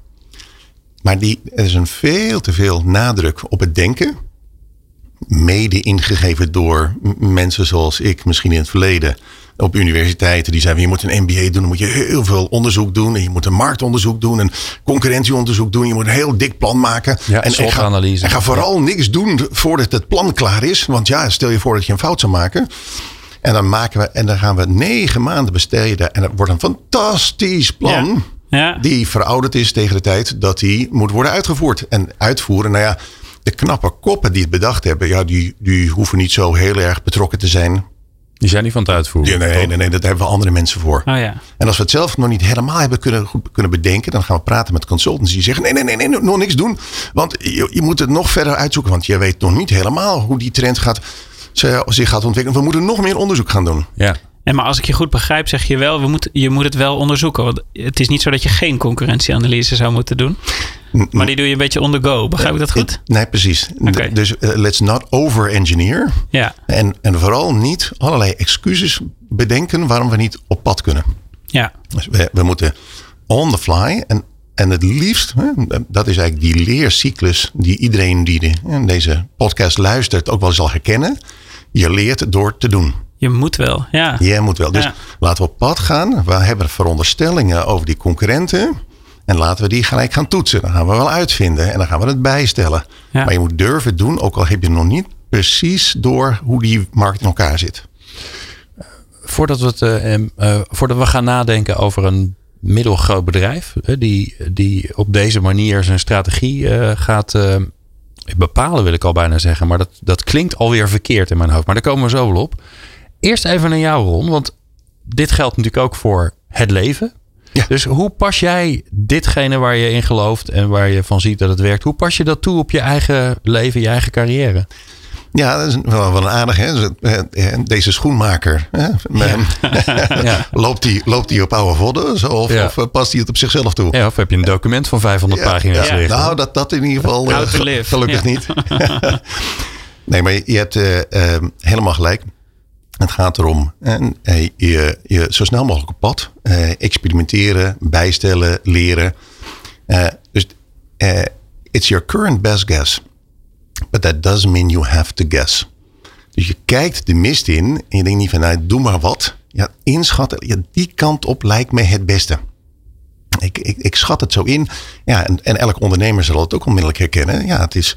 Maar 1.02 1.18
die, 1.18 1.40
er 1.54 1.64
is 1.64 1.75
een 1.75 1.87
veel 1.87 2.40
te 2.40 2.52
veel 2.52 2.82
nadruk 2.82 3.52
op 3.52 3.61
het 3.61 3.75
denken 3.75 4.16
mede 5.26 5.80
ingegeven 5.80 6.52
door 6.52 6.97
mensen 7.18 7.66
zoals 7.66 8.00
ik, 8.00 8.25
misschien 8.25 8.52
in 8.52 8.58
het 8.58 8.68
verleden, 8.68 9.16
op 9.62 9.76
universiteiten. 9.76 10.52
Die 10.52 10.60
zeiden, 10.60 10.82
je 10.82 10.88
moet 10.88 11.02
een 11.02 11.22
MBA 11.22 11.40
doen, 11.40 11.52
dan 11.52 11.64
moet 11.64 11.78
je 11.78 11.86
heel 11.86 12.24
veel 12.24 12.44
onderzoek 12.44 12.94
doen. 12.94 13.16
En 13.16 13.22
je 13.22 13.30
moet 13.30 13.46
een 13.46 13.52
marktonderzoek 13.52 14.20
doen, 14.20 14.38
een 14.38 14.50
concurrentieonderzoek 14.84 15.72
doen. 15.72 15.86
Je 15.86 15.94
moet 15.94 16.06
een 16.06 16.12
heel 16.12 16.36
dik 16.36 16.58
plan 16.58 16.80
maken. 16.80 17.18
Ja, 17.24 17.42
en, 17.42 17.52
en, 17.54 17.72
ga, 17.72 18.00
en 18.02 18.30
ga 18.30 18.40
vooral 18.40 18.80
niks 18.80 19.10
doen 19.10 19.40
voordat 19.50 19.92
het 19.92 20.08
plan 20.08 20.32
klaar 20.32 20.64
is. 20.64 20.86
Want 20.86 21.08
ja, 21.08 21.28
stel 21.28 21.50
je 21.50 21.58
voor 21.58 21.74
dat 21.74 21.86
je 21.86 21.92
een 21.92 21.98
fout 21.98 22.20
zou 22.20 22.32
maken. 22.32 22.66
En 23.40 23.52
dan 23.52 23.68
maken 23.68 24.00
we, 24.00 24.08
en 24.08 24.26
dan 24.26 24.38
gaan 24.38 24.56
we 24.56 24.66
negen 24.66 25.22
maanden 25.22 25.52
besteden. 25.52 26.12
En 26.12 26.22
dat 26.22 26.30
wordt 26.36 26.52
een 26.52 26.58
fantastisch 26.58 27.70
plan. 27.70 28.24
Ja. 28.48 28.78
Die 28.80 29.08
verouderd 29.08 29.54
is 29.54 29.72
tegen 29.72 29.94
de 29.94 30.00
tijd 30.00 30.40
dat 30.40 30.58
die 30.58 30.88
moet 30.90 31.10
worden 31.10 31.32
uitgevoerd. 31.32 31.88
En 31.88 32.08
uitvoeren, 32.18 32.70
nou 32.70 32.84
ja, 32.84 32.98
de 33.42 33.50
knappe 33.50 33.90
koppen 34.00 34.32
die 34.32 34.42
het 34.42 34.50
bedacht 34.50 34.84
hebben, 34.84 35.08
ja, 35.08 35.24
die, 35.24 35.54
die 35.58 35.88
hoeven 35.88 36.18
niet 36.18 36.32
zo 36.32 36.54
heel 36.54 36.76
erg 36.76 37.02
betrokken 37.02 37.38
te 37.38 37.46
zijn. 37.46 37.84
Die 38.38 38.49
zijn 38.49 38.64
niet 38.64 38.73
van 38.73 38.83
het 38.83 38.90
uitvoeren. 38.90 39.38
Nee, 39.38 39.49
nee, 39.49 39.66
nee, 39.66 39.76
nee, 39.76 39.90
dat 39.90 40.02
hebben 40.02 40.25
we 40.26 40.30
andere 40.33 40.50
mensen 40.50 40.80
voor. 40.80 41.02
Oh 41.04 41.18
ja. 41.18 41.35
En 41.59 41.66
als 41.66 41.76
we 41.76 41.83
het 41.83 41.90
zelf 41.90 42.16
nog 42.16 42.28
niet 42.28 42.40
helemaal 42.40 42.78
hebben 42.78 42.99
kunnen, 42.99 43.26
goed 43.26 43.49
kunnen 43.52 43.73
bedenken, 43.73 44.12
dan 44.12 44.23
gaan 44.23 44.37
we 44.37 44.42
praten 44.42 44.73
met 44.73 44.87
consultants 44.87 45.33
die 45.33 45.42
zeggen: 45.42 45.62
nee, 45.62 45.73
nee, 45.73 45.85
nee, 45.85 45.97
nee 45.97 46.21
nog 46.21 46.37
niks 46.37 46.54
doen. 46.54 46.78
Want 47.12 47.37
je, 47.38 47.68
je 47.73 47.83
moet 47.83 47.99
het 47.99 48.09
nog 48.11 48.30
verder 48.30 48.54
uitzoeken, 48.54 48.90
want 48.92 49.07
je 49.07 49.18
weet 49.18 49.40
nog 49.40 49.57
niet 49.57 49.71
helemaal 49.71 50.21
hoe 50.21 50.38
die 50.38 50.50
trend 50.50 50.78
gaat, 50.78 51.00
ze- 51.52 51.83
zich 51.87 52.09
gaat 52.09 52.25
ontwikkelen. 52.25 52.59
We 52.59 52.64
moeten 52.64 52.85
nog 52.85 53.00
meer 53.00 53.16
onderzoek 53.16 53.50
gaan 53.50 53.64
doen. 53.64 53.87
Ja. 53.95 54.16
En 54.45 54.54
maar 54.54 54.64
als 54.64 54.78
ik 54.78 54.85
je 54.85 54.92
goed 54.92 55.11
begrijp, 55.11 55.49
zeg 55.49 55.64
je 55.64 55.76
wel, 55.76 56.00
we 56.00 56.18
je 56.33 56.50
moet 56.50 56.64
het 56.64 56.75
wel 56.75 56.97
onderzoeken. 56.97 57.45
Want 57.45 57.62
het 57.73 58.00
is 58.00 58.09
niet 58.09 58.23
zo 58.23 58.30
dat 58.30 58.42
je 58.42 58.49
geen 58.49 58.78
concurrentieanalyse 58.78 59.76
zou 59.76 59.92
moeten 59.92 60.16
doen. 60.16 60.37
Maar 61.11 61.26
die 61.26 61.37
doe 61.37 61.47
je 61.47 61.52
een 61.52 61.59
beetje 61.59 61.80
on 61.80 61.92
the 61.92 61.99
go. 62.02 62.28
Begrijp 62.28 62.52
ik 62.52 62.61
dat 62.61 62.71
goed? 62.71 63.00
Nee, 63.04 63.26
precies. 63.26 63.68
Dus 64.12 64.38
eh, 64.38 64.50
let's 64.54 64.80
not 64.80 65.07
over-engineer. 65.11 66.12
Ja. 66.30 66.54
En, 66.66 66.95
en 67.02 67.18
vooral 67.18 67.54
niet 67.54 67.90
allerlei 67.99 68.33
excuses 68.33 69.00
bedenken 69.28 69.87
waarom 69.87 70.11
we 70.11 70.16
niet 70.16 70.38
op 70.47 70.62
pad 70.62 70.83
kunnen. 70.83 71.04
Ja. 71.47 71.73
Dus 71.88 72.07
we, 72.11 72.28
we 72.33 72.42
moeten 72.42 72.75
on 73.26 73.50
the 73.50 73.59
fly. 73.59 74.04
En, 74.07 74.25
en 74.54 74.71
het 74.71 74.83
liefst, 74.83 75.35
hè, 75.37 75.50
dat 75.88 76.07
is 76.07 76.16
eigenlijk 76.16 76.54
die 76.54 76.64
leercyclus 76.64 77.50
die 77.54 77.78
iedereen 77.78 78.25
die 78.25 78.40
de, 78.40 78.85
deze 78.87 79.26
podcast 79.37 79.78
luistert 79.78 80.30
ook 80.30 80.40
wel 80.40 80.52
zal 80.52 80.71
herkennen. 80.71 81.18
Je 81.71 81.90
leert 81.90 82.33
door 82.33 82.57
te 82.59 82.68
doen. 82.68 82.95
Je 83.18 83.28
moet 83.28 83.56
wel. 83.56 83.87
Ja. 83.92 84.16
Je 84.18 84.40
moet 84.40 84.58
wel. 84.58 84.72
Dus 84.72 84.84
Ja. 84.84 84.94
laten 85.18 85.44
we 85.44 85.50
op 85.50 85.58
pad 85.58 85.78
gaan. 85.78 86.25
We 86.25 86.34
hebben 86.34 86.68
veronderstellingen 86.68 87.66
over 87.66 87.87
die 87.87 87.96
concurrenten. 87.96 88.78
En 89.25 89.37
laten 89.37 89.62
we 89.62 89.68
die 89.68 89.84
gelijk 89.84 90.12
gaan 90.12 90.28
toetsen. 90.28 90.60
Dan 90.60 90.70
gaan 90.70 90.87
we 90.87 90.96
wel 90.96 91.10
uitvinden 91.10 91.72
en 91.72 91.78
dan 91.78 91.87
gaan 91.87 92.00
we 92.00 92.06
het 92.06 92.22
bijstellen. 92.22 92.84
Ja. 93.10 93.25
Maar 93.25 93.32
je 93.32 93.38
moet 93.38 93.58
durven 93.58 93.96
doen, 93.96 94.20
ook 94.20 94.37
al 94.37 94.46
heb 94.46 94.62
je 94.62 94.70
nog 94.70 94.84
niet 94.84 95.06
precies 95.28 95.94
door 95.98 96.40
hoe 96.44 96.62
die 96.62 96.88
markt 96.92 97.20
in 97.20 97.26
elkaar 97.26 97.58
zit. 97.58 97.87
Voordat 99.22 99.60
we, 99.60 99.66
het, 99.66 99.82
eh, 99.82 100.14
eh, 100.14 100.20
voordat 100.68 100.96
we 100.98 101.06
gaan 101.06 101.25
nadenken 101.25 101.76
over 101.76 102.04
een 102.04 102.37
middelgroot 102.60 103.25
bedrijf 103.25 103.75
eh, 103.84 103.94
die, 103.98 104.37
die 104.52 104.96
op 104.96 105.12
deze 105.12 105.40
manier 105.40 105.84
zijn 105.84 105.98
strategie 105.98 106.68
eh, 106.68 106.90
gaat 106.94 107.34
eh, 107.34 107.56
bepalen, 108.37 108.84
wil 108.84 108.92
ik 108.92 109.04
al 109.04 109.12
bijna 109.12 109.38
zeggen. 109.38 109.66
Maar 109.66 109.78
dat, 109.78 109.90
dat 110.00 110.25
klinkt 110.25 110.56
alweer 110.56 110.88
verkeerd 110.88 111.30
in 111.30 111.37
mijn 111.38 111.50
hoofd. 111.50 111.66
Maar 111.66 111.75
daar 111.75 111.84
komen 111.92 112.04
we 112.04 112.10
zo 112.10 112.32
wel 112.32 112.42
op. 112.42 112.62
Eerst 113.20 113.44
even 113.44 113.70
naar 113.70 113.78
jou, 113.78 114.04
Ron. 114.06 114.30
Want 114.30 114.56
dit 115.04 115.30
geldt 115.30 115.56
natuurlijk 115.56 115.84
ook 115.84 115.94
voor 115.94 116.32
het 116.48 116.70
leven. 116.70 117.12
Ja. 117.52 117.64
Dus 117.68 117.84
hoe 117.84 118.10
pas 118.10 118.40
jij 118.40 118.82
ditgene 118.90 119.58
waar 119.58 119.76
je 119.76 119.90
in 119.90 120.02
gelooft 120.02 120.48
en 120.48 120.68
waar 120.68 120.88
je 120.88 121.02
van 121.02 121.20
ziet 121.20 121.38
dat 121.38 121.48
het 121.48 121.60
werkt, 121.60 121.82
hoe 121.82 121.94
pas 121.94 122.16
je 122.16 122.25
dat 122.25 122.42
toe 122.42 122.58
op 122.58 122.70
je 122.70 122.80
eigen 122.80 123.37
leven, 123.42 123.80
je 123.80 123.88
eigen 123.88 124.10
carrière? 124.12 124.66
Ja, 125.32 125.58
dat 125.58 125.66
is 125.68 125.76
wel, 125.82 126.12
wel 126.12 126.22
een 126.22 126.28
aardig. 126.28 126.56
Hè? 126.56 126.72
Dus, 126.75 126.88
eh, 127.00 127.52
eh, 127.52 127.58
Deze 127.64 127.92
schoenmaker. 127.92 128.68
Hè? 128.70 128.88
Ja. 130.22 130.46
loopt 130.52 130.84
hij 130.84 131.00
loopt 131.04 131.28
die 131.28 131.42
op 131.42 131.52
oude 131.52 131.75
vodden? 131.78 132.30
Of, 132.30 132.52
Ja. 132.52 132.64
of 132.64 132.78
eh, 132.78 132.84
past 132.92 133.10
hij 133.12 133.20
het 133.20 133.28
op 133.28 133.37
zichzelf 133.37 133.75
toe? 133.75 133.96
Ja, 133.96 134.06
of 134.06 134.16
heb 134.16 134.30
je 134.30 134.37
een 134.37 134.42
document 134.42 134.88
van 134.88 135.00
500 135.00 135.42
Ja, 135.42 135.50
pagina's 135.50 135.90
liggen? 135.90 136.18
Nou, 136.18 136.37
dat, 136.37 136.54
dat 136.54 136.72
in 136.72 136.84
ieder 136.84 137.02
geval 137.02 137.26
live. 137.26 137.84
gelukkig 137.84 138.22
Ja. 138.25 138.28
niet. 138.30 138.46
nee, 140.04 140.22
maar 140.22 140.32
je 140.32 140.56
hebt 140.56 140.76
eh, 140.76 141.34
eh, 141.34 141.42
helemaal 141.60 141.92
gelijk. 141.94 142.22
Het 142.98 143.10
gaat 143.10 143.38
erom 143.38 143.72
en, 143.80 144.16
eh, 144.22 144.48
je, 144.56 145.26
zo 145.30 145.44
snel 145.44 145.64
mogelijk 145.64 145.90
op 145.90 146.00
pad. 146.00 146.30
eh, 146.42 146.70
experimenteren, 146.80 147.76
bijstellen, 147.80 148.58
leren. 148.62 149.14
Eh, 149.86 150.06
dus 150.32 150.46
eh, 150.96 151.22
it's 151.70 151.88
your 151.88 152.04
current 152.04 152.42
best 152.42 152.64
guess. 152.72 153.02
But 153.90 154.00
that 154.00 154.22
doesn't 154.22 154.52
mean 154.52 154.68
you 154.68 154.84
have 154.86 155.12
to 155.14 155.24
guess. 155.28 155.68
Dus 156.30 156.46
je 156.46 156.56
kijkt 156.64 157.06
de 157.06 157.14
mist 157.14 157.48
in 157.48 157.64
en 157.88 157.98
je 157.98 158.02
denkt 158.04 158.18
niet 158.18 158.30
van, 158.30 158.40
nou, 158.40 158.66
doe 158.66 158.80
maar 158.80 159.00
wat. 159.00 159.36
Ja, 159.48 159.68
inschatten, 159.82 160.66
die 160.72 160.92
kant 160.94 161.24
op 161.24 161.42
lijkt 161.42 161.72
me 161.72 161.82
het 161.82 162.06
beste. 162.06 162.38
Ik, 163.38 163.58
ik, 163.58 163.76
ik 163.76 163.94
schat 163.96 164.20
het 164.20 164.32
zo 164.32 164.42
in. 164.42 164.68
Ja, 165.04 165.26
en, 165.26 165.44
en 165.44 165.56
elk 165.56 165.80
ondernemer 165.80 166.24
zal 166.24 166.40
het 166.40 166.54
ook 166.54 166.64
onmiddellijk 166.64 166.98
herkennen. 166.98 167.46
Ja, 167.46 167.60
het 167.60 167.74
is 167.74 167.96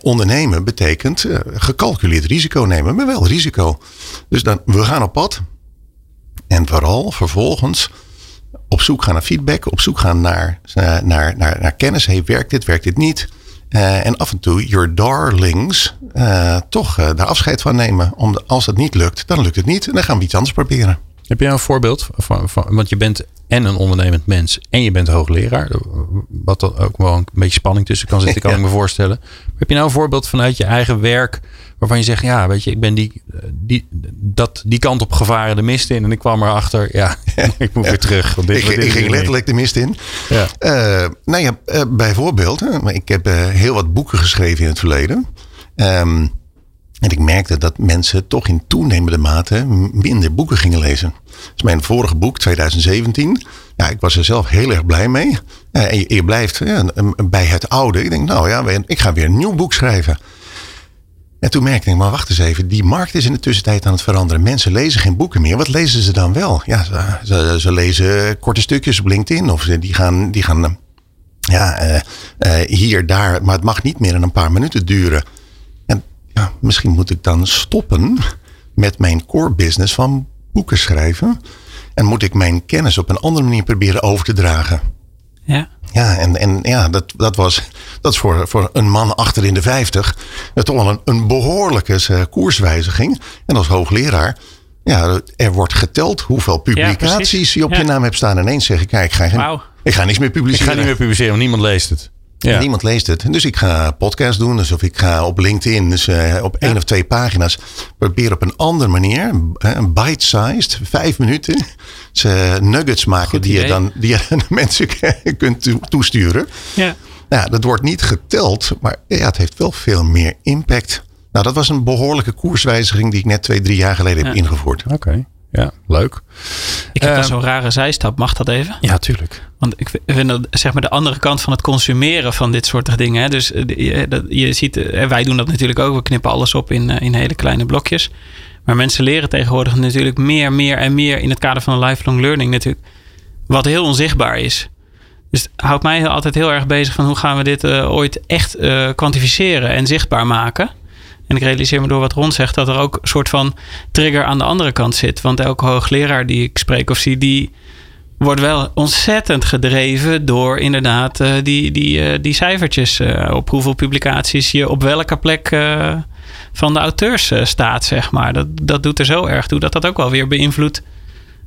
ondernemen 0.00 0.64
betekent 0.64 1.24
eh, 1.24 1.38
gecalculeerd 1.54 2.24
risico 2.24 2.60
nemen, 2.60 2.94
maar 2.94 3.06
wel 3.06 3.26
risico. 3.26 3.78
Dus 4.28 4.42
dan, 4.42 4.60
we 4.64 4.84
gaan 4.84 5.02
op 5.02 5.12
pad. 5.12 5.40
En 6.46 6.66
vooral 6.66 7.10
vervolgens 7.10 7.90
op 8.68 8.80
zoek 8.80 9.04
gaan 9.04 9.12
naar 9.12 9.22
feedback, 9.22 9.72
op 9.72 9.80
zoek 9.80 9.98
gaan 9.98 10.20
naar, 10.20 10.60
eh, 10.74 11.00
naar, 11.00 11.36
naar, 11.36 11.58
naar 11.60 11.74
kennis. 11.74 12.06
Hey, 12.06 12.22
werkt 12.24 12.50
dit, 12.50 12.64
werkt 12.64 12.84
dit 12.84 12.96
niet? 12.96 13.28
Eh, 13.74 14.06
en 14.06 14.16
af 14.16 14.32
en 14.32 14.38
toe 14.38 14.66
your 14.66 14.94
darlings 14.94 15.96
eh, 16.12 16.56
toch 16.68 16.98
eh, 16.98 17.10
daar 17.14 17.26
afscheid 17.26 17.60
van 17.62 17.76
nemen. 17.76 18.12
Om, 18.16 18.38
als 18.46 18.66
het 18.66 18.76
niet 18.76 18.94
lukt, 18.94 19.26
dan 19.26 19.40
lukt 19.40 19.56
het 19.56 19.66
niet. 19.66 19.86
En 19.86 19.94
dan 19.94 20.04
gaan 20.04 20.18
we 20.18 20.24
iets 20.24 20.34
anders 20.34 20.52
proberen. 20.52 20.98
Heb 21.26 21.38
je 21.38 21.44
nou 21.44 21.58
een 21.58 21.64
voorbeeld 21.64 22.08
van, 22.16 22.48
van 22.48 22.66
want 22.68 22.88
je 22.88 22.96
bent 22.96 23.24
en 23.48 23.64
een 23.64 23.76
ondernemend 23.76 24.26
mens 24.26 24.60
en 24.70 24.82
je 24.82 24.90
bent 24.90 25.08
hoogleraar, 25.08 25.70
wat 26.28 26.60
dan 26.60 26.78
ook 26.78 26.96
wel 26.96 27.14
een 27.14 27.26
beetje 27.32 27.58
spanning 27.58 27.86
tussen 27.86 28.08
kan 28.08 28.20
zitten, 28.20 28.42
kan 28.42 28.52
ik 28.52 28.58
me 28.58 28.68
voorstellen. 28.68 29.20
Heb 29.58 29.68
je 29.68 29.74
nou 29.74 29.86
een 29.86 29.92
voorbeeld 29.92 30.28
vanuit 30.28 30.56
je 30.56 30.64
eigen 30.64 31.00
werk 31.00 31.40
waarvan 31.78 31.98
je 31.98 32.04
zegt, 32.04 32.22
ja, 32.22 32.48
weet 32.48 32.64
je, 32.64 32.70
ik 32.70 32.80
ben 32.80 32.94
die, 32.94 33.22
die, 33.52 33.86
dat, 34.12 34.62
die 34.66 34.78
kant 34.78 35.00
op 35.00 35.12
gevaren 35.12 35.56
de 35.56 35.62
mist 35.62 35.90
in 35.90 36.04
en 36.04 36.12
ik 36.12 36.18
kwam 36.18 36.42
erachter, 36.42 36.88
ja, 36.92 37.16
ik 37.58 37.74
moet 37.74 37.84
weer 37.84 37.98
terug. 37.98 38.34
Want 38.34 38.48
dit, 38.48 38.68
ik, 38.68 38.76
ik 38.76 38.90
ging 38.90 39.10
letterlijk 39.10 39.46
de 39.46 39.54
mist 39.54 39.76
in. 39.76 39.96
Ja. 40.28 40.46
Uh, 40.60 41.08
nou 41.24 41.42
ja, 41.42 41.58
uh, 41.66 41.82
bijvoorbeeld, 41.88 42.60
hè, 42.60 42.92
ik 42.92 43.08
heb 43.08 43.28
uh, 43.28 43.48
heel 43.48 43.74
wat 43.74 43.92
boeken 43.92 44.18
geschreven 44.18 44.62
in 44.62 44.68
het 44.68 44.78
verleden. 44.78 45.26
Um, 45.76 46.32
en 47.04 47.10
ik 47.10 47.18
merkte 47.18 47.58
dat 47.58 47.78
mensen 47.78 48.26
toch 48.26 48.48
in 48.48 48.62
toenemende 48.66 49.18
mate 49.18 49.64
minder 49.92 50.34
boeken 50.34 50.56
gingen 50.56 50.78
lezen. 50.78 51.14
Dus 51.52 51.62
mijn 51.62 51.82
vorige 51.82 52.14
boek, 52.14 52.38
2017, 52.38 53.46
ja, 53.76 53.88
ik 53.88 54.00
was 54.00 54.16
er 54.16 54.24
zelf 54.24 54.48
heel 54.48 54.70
erg 54.70 54.86
blij 54.86 55.08
mee. 55.08 55.38
En 55.72 56.04
je, 56.08 56.24
blijft 56.24 56.58
ja, 56.58 56.84
bij 57.24 57.44
het 57.44 57.68
oude. 57.68 58.04
Ik 58.04 58.10
denk, 58.10 58.28
nou 58.28 58.48
ja, 58.48 58.64
ik 58.86 58.98
ga 58.98 59.12
weer 59.12 59.24
een 59.24 59.36
nieuw 59.36 59.54
boek 59.54 59.72
schrijven. 59.72 60.18
En 61.40 61.50
toen 61.50 61.62
merkte 61.62 61.90
ik, 61.90 61.96
maar 61.96 62.10
wacht 62.10 62.30
eens 62.30 62.38
even, 62.38 62.68
die 62.68 62.84
markt 62.84 63.14
is 63.14 63.26
in 63.26 63.32
de 63.32 63.40
tussentijd 63.40 63.86
aan 63.86 63.92
het 63.92 64.02
veranderen. 64.02 64.42
Mensen 64.42 64.72
lezen 64.72 65.00
geen 65.00 65.16
boeken 65.16 65.40
meer. 65.40 65.56
Wat 65.56 65.68
lezen 65.68 66.02
ze 66.02 66.12
dan 66.12 66.32
wel? 66.32 66.62
Ja, 66.64 66.84
ze, 66.84 67.18
ze, 67.22 67.60
ze 67.60 67.72
lezen 67.72 68.38
korte 68.38 68.60
stukjes 68.60 69.00
op 69.00 69.06
LinkedIn 69.06 69.50
of 69.50 69.64
die 69.64 69.94
gaan, 69.94 70.30
die 70.30 70.42
gaan 70.42 70.78
ja, 71.40 71.82
uh, 71.82 72.00
uh, 72.38 72.66
hier, 72.66 73.06
daar. 73.06 73.44
Maar 73.44 73.54
het 73.54 73.64
mag 73.64 73.82
niet 73.82 73.98
meer 73.98 74.12
dan 74.12 74.22
een 74.22 74.32
paar 74.32 74.52
minuten 74.52 74.86
duren 74.86 75.24
ja, 76.34 76.52
misschien 76.60 76.90
moet 76.90 77.10
ik 77.10 77.22
dan 77.22 77.46
stoppen 77.46 78.18
met 78.74 78.98
mijn 78.98 79.26
core 79.26 79.54
business 79.54 79.94
van 79.94 80.26
boeken 80.52 80.78
schrijven. 80.78 81.40
En 81.94 82.04
moet 82.04 82.22
ik 82.22 82.34
mijn 82.34 82.66
kennis 82.66 82.98
op 82.98 83.10
een 83.10 83.18
andere 83.18 83.44
manier 83.44 83.62
proberen 83.62 84.02
over 84.02 84.24
te 84.24 84.32
dragen. 84.32 84.80
Ja. 85.44 85.68
Ja, 85.92 86.16
en, 86.16 86.36
en 86.36 86.58
ja, 86.62 86.88
dat, 86.88 87.12
dat 87.16 87.36
was 87.36 87.62
dat 88.00 88.12
is 88.12 88.18
voor, 88.18 88.48
voor 88.48 88.70
een 88.72 88.90
man 88.90 89.16
achter 89.16 89.44
in 89.44 89.54
de 89.54 89.62
vijftig 89.62 90.16
toch 90.54 90.76
wel 90.76 90.88
een, 90.88 91.00
een 91.04 91.26
behoorlijke 91.26 92.06
uh, 92.10 92.22
koerswijziging. 92.30 93.20
En 93.46 93.56
als 93.56 93.66
hoogleraar, 93.66 94.38
ja, 94.84 95.20
er 95.36 95.52
wordt 95.52 95.74
geteld 95.74 96.20
hoeveel 96.20 96.58
publicaties 96.58 97.54
je 97.54 97.64
op 97.64 97.74
je 97.74 97.84
naam 97.84 98.02
hebt 98.02 98.16
staan. 98.16 98.36
En 98.38 98.42
ineens 98.42 98.66
zeg 98.66 98.80
ik, 98.80 98.88
kijk, 98.88 99.04
ik 99.04 99.30
ga, 99.30 99.48
wow. 99.48 99.60
ik 99.82 99.94
ga 99.94 100.04
niks 100.04 100.18
meer 100.18 100.30
publiceren. 100.30 100.66
Ik 100.66 100.72
ga 100.72 100.78
niet 100.78 100.86
meer 100.86 100.96
publiceren, 100.96 101.28
want 101.28 101.40
niemand 101.40 101.62
leest 101.62 101.90
het. 101.90 102.10
Ja. 102.44 102.58
Niemand 102.58 102.82
leest 102.82 103.06
het. 103.06 103.32
Dus 103.32 103.44
ik 103.44 103.56
ga 103.56 103.90
podcast 103.90 104.38
doen. 104.38 104.56
Dus 104.56 104.72
of 104.72 104.82
ik 104.82 104.98
ga 104.98 105.26
op 105.26 105.38
LinkedIn, 105.38 105.90
dus 105.90 106.08
uh, 106.08 106.38
op 106.42 106.56
één 106.56 106.76
of 106.76 106.84
twee 106.84 107.04
pagina's, 107.04 107.58
probeer 107.98 108.32
op 108.32 108.42
een 108.42 108.56
andere 108.56 108.90
manier, 108.90 109.30
een 109.58 109.92
bite-sized, 109.92 110.78
vijf 110.82 111.18
minuten, 111.18 111.64
ze 112.12 112.58
nuggets 112.62 113.04
maken 113.04 113.40
die 113.40 113.60
je 113.60 113.66
dan 113.66 113.92
die 113.94 114.10
je 114.10 114.26
aan 114.30 114.38
de 114.38 114.44
mensen 114.64 114.86
kunt 115.38 115.68
toesturen. 115.88 116.46
Ja. 116.74 116.96
Nou, 117.28 117.50
dat 117.50 117.64
wordt 117.64 117.82
niet 117.82 118.02
geteld, 118.02 118.70
maar 118.80 118.96
ja, 119.08 119.26
het 119.26 119.36
heeft 119.36 119.58
wel 119.58 119.72
veel 119.72 120.04
meer 120.04 120.34
impact. 120.42 121.04
Nou, 121.32 121.44
dat 121.44 121.54
was 121.54 121.68
een 121.68 121.84
behoorlijke 121.84 122.32
koerswijziging 122.32 123.10
die 123.10 123.20
ik 123.20 123.26
net 123.26 123.42
twee, 123.42 123.60
drie 123.60 123.76
jaar 123.76 123.96
geleden 123.96 124.26
heb 124.26 124.34
ingevoerd. 124.34 124.84
Oké. 124.92 125.24
Ja, 125.56 125.70
leuk. 125.88 126.20
Ik 126.92 127.02
heb 127.02 127.16
uh, 127.16 127.22
zo'n 127.22 127.42
rare 127.42 127.70
zijstap. 127.70 128.18
Mag 128.18 128.32
dat 128.32 128.48
even? 128.48 128.76
Ja, 128.80 128.98
tuurlijk. 128.98 129.48
Want 129.58 129.74
ik 129.76 129.90
vind 130.06 130.28
dat 130.28 130.46
zeg 130.50 130.72
maar 130.72 130.82
de 130.82 130.90
andere 130.90 131.18
kant 131.18 131.40
van 131.40 131.52
het 131.52 131.62
consumeren 131.62 132.32
van 132.32 132.52
dit 132.52 132.66
soort 132.66 132.98
dingen. 132.98 133.22
Hè? 133.22 133.28
Dus 133.28 133.52
eh, 133.52 133.64
je, 133.66 134.24
je 134.28 134.52
ziet, 134.52 134.76
eh, 134.76 135.06
wij 135.06 135.22
doen 135.22 135.36
dat 135.36 135.46
natuurlijk 135.46 135.78
ook. 135.78 135.94
We 135.94 136.02
knippen 136.02 136.30
alles 136.30 136.54
op 136.54 136.70
in, 136.70 136.90
in 136.90 137.14
hele 137.14 137.34
kleine 137.34 137.66
blokjes. 137.66 138.10
Maar 138.64 138.76
mensen 138.76 139.04
leren 139.04 139.28
tegenwoordig 139.28 139.76
natuurlijk 139.76 140.18
meer, 140.18 140.52
meer 140.52 140.76
en 140.76 140.94
meer 140.94 141.18
in 141.18 141.30
het 141.30 141.38
kader 141.38 141.62
van 141.62 141.74
een 141.74 141.88
lifelong 141.88 142.20
learning 142.20 142.50
natuurlijk. 142.50 142.84
Wat 143.46 143.64
heel 143.64 143.84
onzichtbaar 143.84 144.38
is. 144.38 144.68
Dus 145.30 145.48
houdt 145.56 145.82
mij 145.82 146.08
altijd 146.08 146.34
heel 146.34 146.52
erg 146.52 146.66
bezig 146.66 146.94
van 146.94 147.06
hoe 147.06 147.16
gaan 147.16 147.36
we 147.36 147.44
dit 147.44 147.64
uh, 147.64 147.90
ooit 147.90 148.20
echt 148.26 148.60
uh, 148.60 148.88
kwantificeren 148.94 149.70
en 149.70 149.86
zichtbaar 149.86 150.26
maken. 150.26 150.70
En 151.26 151.36
ik 151.36 151.42
realiseer 151.42 151.80
me 151.80 151.88
door 151.88 152.00
wat 152.00 152.12
Ron 152.12 152.32
zegt 152.32 152.54
dat 152.54 152.68
er 152.68 152.78
ook 152.78 152.98
een 153.02 153.08
soort 153.08 153.28
van 153.28 153.54
trigger 153.90 154.24
aan 154.24 154.38
de 154.38 154.44
andere 154.44 154.72
kant 154.72 154.94
zit. 154.94 155.20
Want 155.20 155.40
elke 155.40 155.66
hoogleraar 155.66 156.26
die 156.26 156.42
ik 156.42 156.58
spreek 156.58 156.90
of 156.90 156.98
zie, 156.98 157.18
die 157.18 157.50
wordt 158.18 158.40
wel 158.40 158.70
ontzettend 158.74 159.44
gedreven 159.44 160.24
door 160.24 160.58
inderdaad 160.58 161.20
uh, 161.20 161.32
die, 161.42 161.70
die, 161.70 161.98
uh, 161.98 162.18
die 162.20 162.34
cijfertjes. 162.34 163.00
Uh, 163.00 163.30
op 163.34 163.50
hoeveel 163.50 163.74
publicaties 163.74 164.50
je 164.50 164.68
op 164.68 164.82
welke 164.82 165.16
plek 165.16 165.48
van 166.52 166.72
de 166.72 166.78
auteurs 166.78 167.32
staat, 167.42 167.84
zeg 167.84 168.10
maar. 168.10 168.32
Dat, 168.32 168.46
dat 168.62 168.82
doet 168.82 168.98
er 168.98 169.04
zo 169.04 169.26
erg 169.26 169.46
toe 169.46 169.60
dat 169.60 169.72
dat 169.72 169.86
ook 169.86 169.96
wel 169.96 170.10
weer 170.10 170.28
beïnvloedt. 170.28 170.82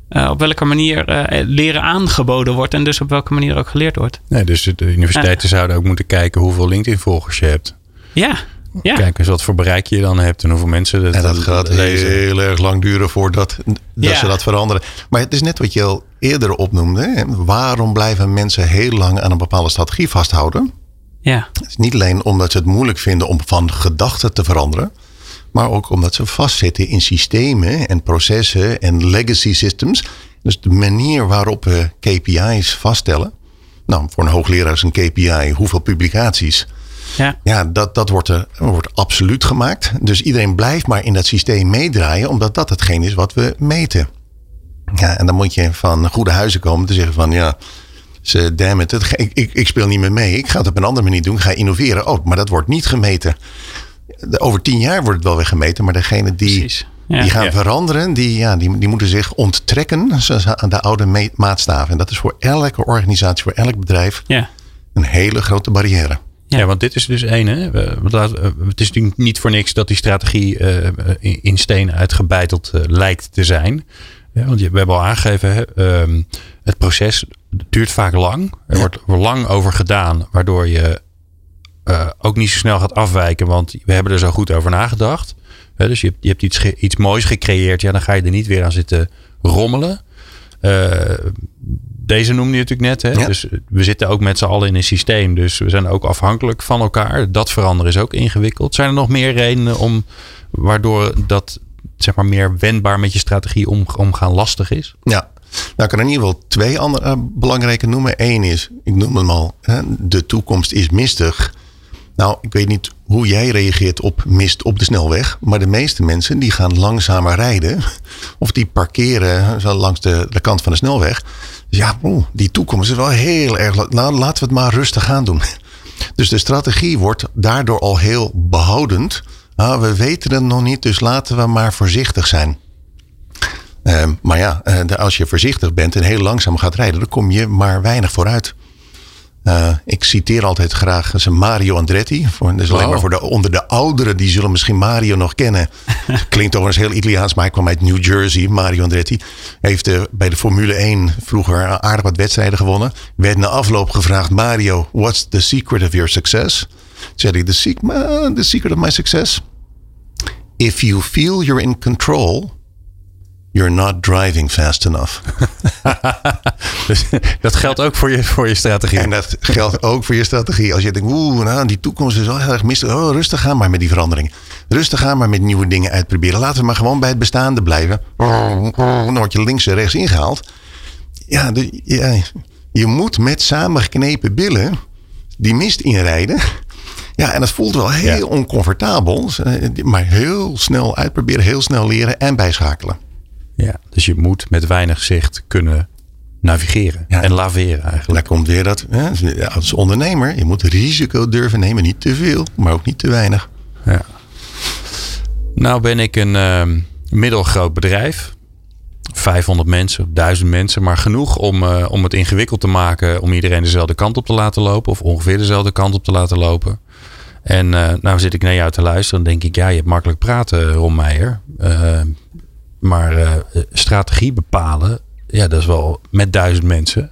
op 0.10 0.40
welke 0.40 0.66
manier 0.66 1.26
leren 1.46 1.82
aangeboden 1.82 2.54
wordt 2.54 2.74
en 2.74 2.84
dus 2.84 3.02
op 3.02 3.10
welke 3.10 3.34
manier 3.34 3.56
ook 3.56 3.68
geleerd 3.68 3.96
wordt. 3.96 4.22
Nee, 4.28 4.44
dus 4.44 4.64
de 4.76 4.86
universiteiten 4.86 5.50
zouden 5.50 5.76
ook 5.76 5.84
moeten 5.84 6.06
kijken 6.06 6.42
hoeveel 6.42 6.68
LinkedIn-volgers 6.68 7.40
je 7.40 7.46
hebt. 7.46 7.76
Ja, 8.14 8.36
ja. 8.82 8.96
Kijk 8.96 9.20
eens 9.20 9.28
wat 9.28 9.44
voor 9.44 9.56
bereik 9.56 9.88
je 9.88 10.00
dan 10.00 10.20
hebt 10.20 10.44
en 10.44 10.50
hoeveel 10.50 10.68
mensen 10.68 11.04
dat 11.04 11.14
En 11.14 11.22
dat 11.22 11.38
gaat 11.38 11.70
lezen. 11.70 12.08
heel 12.08 12.42
erg 12.42 12.60
lang 12.60 12.82
duren 12.82 13.10
voordat 13.10 13.58
dat 13.94 14.18
ze 14.18 14.28
dat 14.28 14.44
veranderen. 14.44 14.82
Maar 15.10 15.22
het 15.22 15.34
is 15.34 15.42
net 15.42 15.60
wat 15.60 15.74
je 15.74 15.84
al 15.84 16.04
eerder 16.20 16.56
opnoemde. 16.56 17.02
Hè? 17.02 17.24
Waarom 17.46 17.94
blijven 17.94 18.34
mensen 18.34 18.68
heel 18.68 18.92
lang 18.92 19.20
aan 19.20 19.32
een 19.32 19.38
bepaalde 19.38 19.70
strategie 19.70 20.10
vasthouden? 20.10 20.74
Ja. 21.22 21.48
Het 21.54 21.68
is 21.68 21.78
niet 21.78 21.94
alleen 21.94 22.24
omdat 22.24 22.52
ze 22.52 22.58
het 22.58 22.68
moeilijk 22.68 22.98
vinden 22.98 23.28
om 23.28 23.40
van 23.46 23.72
gedachten 23.72 24.34
te 24.34 24.44
veranderen. 24.44 24.92
Maar 25.52 25.70
ook 25.70 25.90
omdat 25.90 26.14
ze 26.16 26.26
vastzitten 26.26 26.88
in 26.88 27.02
systemen 27.02 27.88
en 27.88 28.04
processen 28.04 28.80
en 28.80 29.10
legacy 29.10 29.54
systems. 29.54 30.04
Dus 30.42 30.62
de 30.62 30.70
manier 30.70 31.28
waarop 31.28 31.64
we 31.64 31.90
KPI's 32.00 32.76
vaststellen. 32.76 33.32
Nou, 33.86 34.08
voor 34.10 34.24
een 34.24 34.30
hoogleraar 34.30 34.74
is 34.74 34.84
een 34.84 34.92
KPI 34.92 35.52
hoeveel 35.56 35.80
publicaties 35.80 36.68
ja, 37.16 37.38
ja 37.44 37.66
dat, 37.66 37.96
dat 37.96 38.10
wordt, 38.10 38.28
er, 38.28 38.48
wordt 38.58 38.96
absoluut 38.96 39.44
gemaakt. 39.44 39.92
Dus 40.02 40.22
iedereen 40.22 40.56
blijft 40.56 40.88
maar 40.88 41.04
in 41.04 41.14
dat 41.14 41.26
systeem 41.26 41.70
meedraaien, 41.70 42.30
omdat 42.30 42.56
dat 42.56 42.70
hetgeen 42.70 43.04
is 43.04 43.14
wat 43.14 43.34
we 43.34 43.56
meten. 43.58 44.10
Ja, 44.96 45.18
en 45.18 45.26
dan 45.26 45.36
moet 45.36 45.54
je 45.54 45.74
van 45.74 46.10
goede 46.10 46.32
huizen 46.32 46.60
komen 46.60 46.88
te 46.88 46.94
zeggen 46.94 47.14
van 47.14 47.32
ja, 47.32 47.58
ze, 48.22 48.56
damn 48.56 48.82
it, 48.82 48.92
het, 48.92 49.14
ik, 49.16 49.32
ik, 49.34 49.54
ik 49.54 49.68
speel 49.68 49.88
niet 49.88 50.00
meer 50.00 50.12
mee. 50.12 50.38
Ik 50.38 50.50
ga 50.50 50.58
het 50.58 50.68
op 50.68 50.78
een 50.78 50.84
andere 50.84 51.06
manier 51.06 51.22
doen. 51.22 51.36
Ik 51.36 51.42
ga 51.42 51.52
innoveren. 51.52 52.08
Oh, 52.08 52.26
maar 52.26 52.38
dat 52.38 52.50
wordt 52.50 52.68
niet 52.68 52.86
gemeten. 52.86 53.36
Over 54.38 54.62
tien 54.62 54.80
jaar 54.80 55.02
wordt 55.02 55.16
het 55.16 55.24
wel 55.24 55.36
weer 55.36 55.46
gemeten, 55.46 55.84
maar 55.84 55.94
degene 55.94 56.36
die, 56.36 56.74
ja. 57.08 57.22
die 57.22 57.30
gaan 57.30 57.44
ja. 57.44 57.52
veranderen, 57.52 58.14
die, 58.14 58.38
ja, 58.38 58.56
die, 58.56 58.78
die 58.78 58.88
moeten 58.88 59.08
zich 59.08 59.34
onttrekken 59.34 60.12
aan 60.56 60.70
de 60.70 60.80
oude 60.80 61.30
maatstaven. 61.36 61.92
En 61.92 61.98
dat 61.98 62.12
is 62.12 62.18
voor 62.18 62.36
elke 62.40 62.86
organisatie, 62.86 63.44
voor 63.44 63.52
elk 63.52 63.80
bedrijf 63.80 64.24
ja. 64.28 64.50
een 64.94 65.04
hele 65.04 65.42
grote 65.42 65.72
barrière. 65.72 66.20
Ja. 66.48 66.58
ja. 66.58 66.66
want 66.66 66.80
dit 66.80 66.96
is 66.96 67.06
dus 67.06 67.24
één. 67.24 67.48
Hè? 67.48 67.70
Het 68.68 68.80
is 68.80 68.88
natuurlijk 68.88 69.18
niet 69.18 69.40
voor 69.40 69.52
niks 69.52 69.74
dat 69.74 69.88
die 69.88 69.98
strategie 69.98 70.60
uh, 70.60 70.88
in 71.42 71.58
steen 71.58 71.92
uitgebeiteld 71.92 72.72
uh, 72.76 72.82
lijkt 72.86 73.34
te 73.34 73.44
zijn. 73.44 73.86
Ja, 74.34 74.46
want 74.46 74.60
we 74.60 74.78
hebben 74.78 74.96
al 74.96 75.04
aangegeven, 75.04 75.54
hè, 75.54 76.00
um, 76.02 76.28
het 76.64 76.78
proces 76.78 77.26
duurt 77.70 77.92
vaak 77.92 78.14
lang. 78.14 78.54
Er 78.68 78.76
ja. 78.76 78.80
wordt 78.80 78.98
lang 79.08 79.48
over 79.48 79.74
gedaan, 79.74 80.28
waardoor 80.32 80.68
je 80.68 81.02
uh, 81.86 82.08
ook 82.18 82.36
niet 82.38 82.50
zo 82.50 82.58
snel 82.58 82.80
gaat 82.80 82.94
afwijken. 82.94 83.48
Want 83.48 83.76
we 83.86 83.94
hebben 83.94 84.12
er 84.12 84.20
zo 84.20 84.32
goed 84.32 84.52
over 84.52 84.72
nagedacht. 84.72 85.36
dus 85.76 86.02
je 86.02 86.08
hebt, 86.08 86.18
je 86.22 86.30
hebt 86.30 86.44
iets, 86.44 86.66
iets 86.66 86.96
moois 86.96 87.26
gecreëerd. 87.26 87.82
Ja, 87.82 87.92
dan 87.92 88.02
ga 88.02 88.14
je 88.14 88.22
er 88.22 88.30
niet 88.30 88.48
weer 88.48 88.64
aan 88.64 88.72
zitten 88.72 89.10
rommelen. 89.42 90.02
Deze 92.06 92.34
noemde 92.34 92.58
je 92.58 92.64
natuurlijk 92.64 92.90
net. 92.90 93.02
Hè? 93.02 93.22
Ja. 93.22 93.28
Dus 93.28 93.46
we 93.68 93.84
zitten 93.84 94.08
ook 94.08 94.20
met 94.20 94.38
z'n 94.38 94.46
allen 94.46 94.68
in 94.68 94.76
een 94.76 94.84
systeem. 94.84 95.36
Dus 95.36 95.58
we 95.58 95.70
zijn 95.70 95.88
ook 95.88 96.04
afhankelijk 96.04 96.62
van 96.62 96.82
elkaar. 96.82 97.32
Dat 97.32 97.52
veranderen 97.52 97.92
is 97.92 97.98
ook 97.98 98.14
ingewikkeld. 98.14 98.76
Zijn 98.76 98.88
er 98.88 98.94
nog 98.94 99.10
meer 99.10 99.34
redenen 99.34 99.78
om 99.78 100.06
waardoor 100.50 101.14
dat 101.28 101.60
zeg 101.98 102.16
maar 102.16 102.26
meer 102.26 102.58
wendbaar 102.58 103.00
met 103.00 103.14
je 103.14 103.20
strategie 103.20 103.70
om, 103.70 103.86
omgaan 103.96 104.32
lastig 104.32 104.72
is? 104.72 104.96
Ja, 105.04 105.30
nou, 105.52 105.84
ik 105.84 105.88
kan 105.88 106.00
er 106.00 106.06
in 106.06 106.12
ieder 106.12 106.26
geval 106.26 106.44
twee 106.48 106.80
andere 106.80 107.16
uh, 107.16 107.22
belangrijke 107.34 107.88
noemen. 107.88 108.14
Eén 108.18 108.44
is, 108.44 108.70
ik 108.84 108.96
noem 108.96 109.16
hem 109.16 109.30
al, 109.30 109.56
hè, 109.62 109.82
de 109.86 110.26
toekomst 110.26 110.72
is 110.72 110.90
mistig. 110.90 111.54
Nou, 112.18 112.38
ik 112.42 112.54
weet 112.54 112.68
niet 112.68 112.92
hoe 113.06 113.28
jij 113.28 113.50
reageert 113.50 114.02
op 114.02 114.24
mist 114.26 114.64
op 114.64 114.80
de 114.80 114.86
snelweg. 114.86 115.38
Maar 115.42 115.60
de 115.60 115.68
meeste 115.68 116.04
mensen 116.04 116.40
die 116.40 116.52
gaan 116.52 116.80
langzamer 116.80 117.36
rijden. 117.36 117.84
Of 118.40 118.52
die 118.52 118.66
parkeren 118.66 119.62
langs 119.62 120.00
de, 120.00 120.28
de 120.30 120.40
kant 120.40 120.62
van 120.62 120.72
de 120.72 120.78
snelweg. 120.78 121.24
Dus 121.70 121.80
ja, 121.80 121.98
die 122.32 122.52
toekomst 122.52 122.90
is 122.90 122.96
wel 122.96 123.10
heel 123.10 123.58
erg. 123.58 123.90
Nou, 123.90 124.14
laten 124.14 124.40
we 124.40 124.54
het 124.54 124.64
maar 124.64 124.74
rustig 124.74 125.10
aan 125.10 125.24
doen. 125.24 125.42
Dus 126.16 126.30
de 126.30 126.38
strategie 126.38 126.98
wordt 126.98 127.24
daardoor 127.34 127.80
al 127.80 127.98
heel 127.98 128.32
behoudend. 128.34 129.24
Nou, 129.56 129.82
we 129.82 129.96
weten 129.96 130.34
het 130.34 130.44
nog 130.44 130.62
niet, 130.62 130.82
dus 130.82 131.00
laten 131.00 131.38
we 131.38 131.48
maar 131.48 131.74
voorzichtig 131.74 132.28
zijn. 132.28 132.58
Uh, 133.84 134.04
maar 134.22 134.38
ja, 134.38 134.62
uh, 134.64 134.98
als 134.98 135.18
je 135.18 135.26
voorzichtig 135.26 135.74
bent 135.74 135.96
en 135.96 136.04
heel 136.04 136.20
langzaam 136.20 136.58
gaat 136.58 136.76
rijden, 136.76 137.00
dan 137.00 137.10
kom 137.10 137.32
je 137.32 137.48
maar 137.48 137.82
weinig 137.82 138.12
vooruit. 138.12 138.56
Uh, 139.48 139.70
ik 139.86 140.04
citeer 140.04 140.46
altijd 140.46 140.72
graag 140.72 141.12
zijn 141.16 141.36
Mario 141.36 141.76
Andretti. 141.76 142.28
Voor, 142.28 142.56
dus 142.56 142.72
alleen 142.72 142.90
maar 142.90 143.00
voor 143.00 143.10
de, 143.10 143.22
onder 143.22 143.52
de 143.52 143.68
ouderen, 143.68 144.18
die 144.18 144.30
zullen 144.30 144.52
misschien 144.52 144.78
Mario 144.78 145.16
nog 145.16 145.36
kennen. 145.36 145.70
Klinkt 146.30 146.56
overigens 146.56 146.88
heel 146.88 146.98
Italiaans, 146.98 147.34
maar 147.34 147.44
hij 147.44 147.54
kwam 147.54 147.68
uit 147.68 147.82
New 147.82 148.04
Jersey. 148.04 148.48
Mario 148.48 148.84
Andretti 148.84 149.20
heeft 149.62 149.88
uh, 149.88 150.02
bij 150.12 150.30
de 150.30 150.36
Formule 150.36 150.74
1 150.74 151.14
vroeger 151.26 151.80
aardig 151.80 152.04
wat 152.04 152.18
wedstrijden 152.18 152.58
gewonnen. 152.58 152.92
Werd 153.16 153.38
na 153.38 153.48
afloop 153.48 153.90
gevraagd, 153.90 154.30
Mario, 154.30 154.90
what's 154.92 155.28
the 155.30 155.42
secret 155.42 155.84
of 155.84 155.92
your 155.92 156.10
success? 156.10 156.68
Zei 157.16 157.34
hij, 157.34 157.44
the, 157.44 157.54
sec 157.54 157.78
the 158.36 158.44
secret 158.44 158.72
of 158.72 158.78
my 158.78 158.90
success? 158.90 159.42
If 160.58 160.82
you 160.82 161.02
feel 161.02 161.44
you're 161.44 161.62
in 161.62 161.80
control, 161.80 162.52
you're 163.52 163.74
not 163.74 164.04
driving 164.04 164.52
fast 164.52 164.86
enough. 164.86 165.22
dus 166.88 167.06
dat 167.42 167.56
geldt 167.56 167.80
ook 167.80 167.96
voor 167.96 168.12
je, 168.12 168.24
voor 168.24 168.48
je 168.48 168.56
strategie. 168.56 169.00
En 169.00 169.10
dat 169.10 169.38
geldt 169.40 169.84
ook 169.84 170.04
voor 170.04 170.16
je 170.16 170.24
strategie. 170.24 170.74
Als 170.74 170.84
je 170.84 170.92
denkt, 170.92 171.12
oeh, 171.12 171.44
nou, 171.44 171.68
die 171.68 171.80
toekomst 171.80 172.18
is 172.18 172.26
wel 172.26 172.40
heel 172.40 172.52
erg 172.52 172.64
mistig. 172.64 172.94
Oh, 172.94 173.12
rustig 173.12 173.48
aan 173.48 173.58
maar 173.58 173.70
met 173.70 173.80
die 173.80 173.90
verandering. 173.90 174.32
Rustig 174.68 175.06
aan 175.06 175.18
maar 175.18 175.30
met 175.30 175.42
nieuwe 175.42 175.68
dingen 175.68 175.92
uitproberen. 175.92 176.40
Laten 176.40 176.60
we 176.60 176.66
maar 176.66 176.76
gewoon 176.76 177.00
bij 177.00 177.10
het 177.10 177.20
bestaande 177.20 177.64
blijven. 177.64 178.02
Dan 178.18 179.18
word 179.18 179.34
je 179.34 179.44
links 179.44 179.68
en 179.68 179.76
rechts 179.76 179.96
ingehaald. 179.96 180.50
Ja, 181.26 181.52
de, 181.52 181.82
ja 181.84 182.22
je 182.72 182.86
moet 182.86 183.18
met 183.18 183.42
samengeknepen 183.42 184.36
billen 184.36 184.80
die 185.38 185.54
mist 185.54 185.80
inrijden. 185.80 186.40
Ja, 187.16 187.34
en 187.34 187.40
dat 187.40 187.50
voelt 187.50 187.76
wel 187.76 187.92
heel 187.92 188.18
ja. 188.18 188.26
oncomfortabel. 188.26 189.30
Maar 189.84 190.06
heel 190.06 190.58
snel 190.58 190.96
uitproberen, 190.96 191.44
heel 191.44 191.62
snel 191.62 191.88
leren 191.88 192.20
en 192.20 192.36
bijschakelen. 192.36 192.98
Ja, 193.56 193.80
dus 193.90 194.06
je 194.06 194.16
moet 194.16 194.50
met 194.50 194.68
weinig 194.68 195.04
zicht 195.04 195.44
kunnen 195.48 195.90
navigeren 196.42 197.06
ja. 197.08 197.24
en 197.24 197.32
laveren 197.32 197.82
eigenlijk. 197.82 198.14
Daar 198.14 198.24
komt 198.24 198.48
weer 198.48 198.64
dat, 198.64 198.86
hè, 198.90 199.50
als 199.50 199.74
ondernemer, 199.74 200.38
je 200.38 200.46
moet 200.46 200.62
risico 200.62 201.30
durven 201.30 201.60
nemen. 201.60 201.84
Niet 201.84 202.02
te 202.02 202.16
veel, 202.16 202.46
maar 202.56 202.74
ook 202.74 202.86
niet 202.86 203.00
te 203.00 203.10
weinig. 203.10 203.50
Ja. 203.86 204.02
Nou 205.56 205.82
ben 205.82 206.00
ik 206.00 206.16
een 206.16 206.34
uh, 206.34 206.64
middelgroot 207.10 207.74
bedrijf. 207.74 208.36
500 209.14 209.70
mensen, 209.70 210.14
1000 210.14 210.50
mensen, 210.50 210.84
maar 210.84 210.98
genoeg 210.98 211.38
om, 211.38 211.64
uh, 211.64 211.86
om 211.90 212.04
het 212.04 212.14
ingewikkeld 212.14 212.60
te 212.60 212.68
maken 212.68 213.22
om 213.22 213.34
iedereen 213.34 213.64
dezelfde 213.64 213.96
kant 213.96 214.18
op 214.18 214.26
te 214.26 214.34
laten 214.34 214.62
lopen 214.62 214.92
of 214.92 215.02
ongeveer 215.02 215.38
dezelfde 215.38 215.72
kant 215.72 215.94
op 215.94 216.04
te 216.04 216.12
laten 216.12 216.38
lopen. 216.38 216.80
En 217.44 217.74
uh, 217.74 217.94
nou 218.02 218.20
zit 218.20 218.34
ik 218.34 218.42
naar 218.42 218.54
jou 218.54 218.72
te 218.72 218.82
luisteren 218.82 219.20
en 219.20 219.30
denk 219.30 219.44
ik, 219.44 219.56
ja, 219.56 219.68
je 219.68 219.76
hebt 219.76 219.88
makkelijk 219.88 220.20
praten, 220.20 220.72
Ron 220.72 220.96
Meijer. 220.96 221.40
Uh, 221.60 222.02
maar 222.80 223.20
uh, 223.20 223.32
strategie 223.72 224.34
bepalen, 224.34 225.00
ja, 225.28 225.48
dat 225.48 225.60
is 225.60 225.66
wel 225.66 226.02
met 226.10 226.34
duizend 226.34 226.66
mensen. 226.66 227.12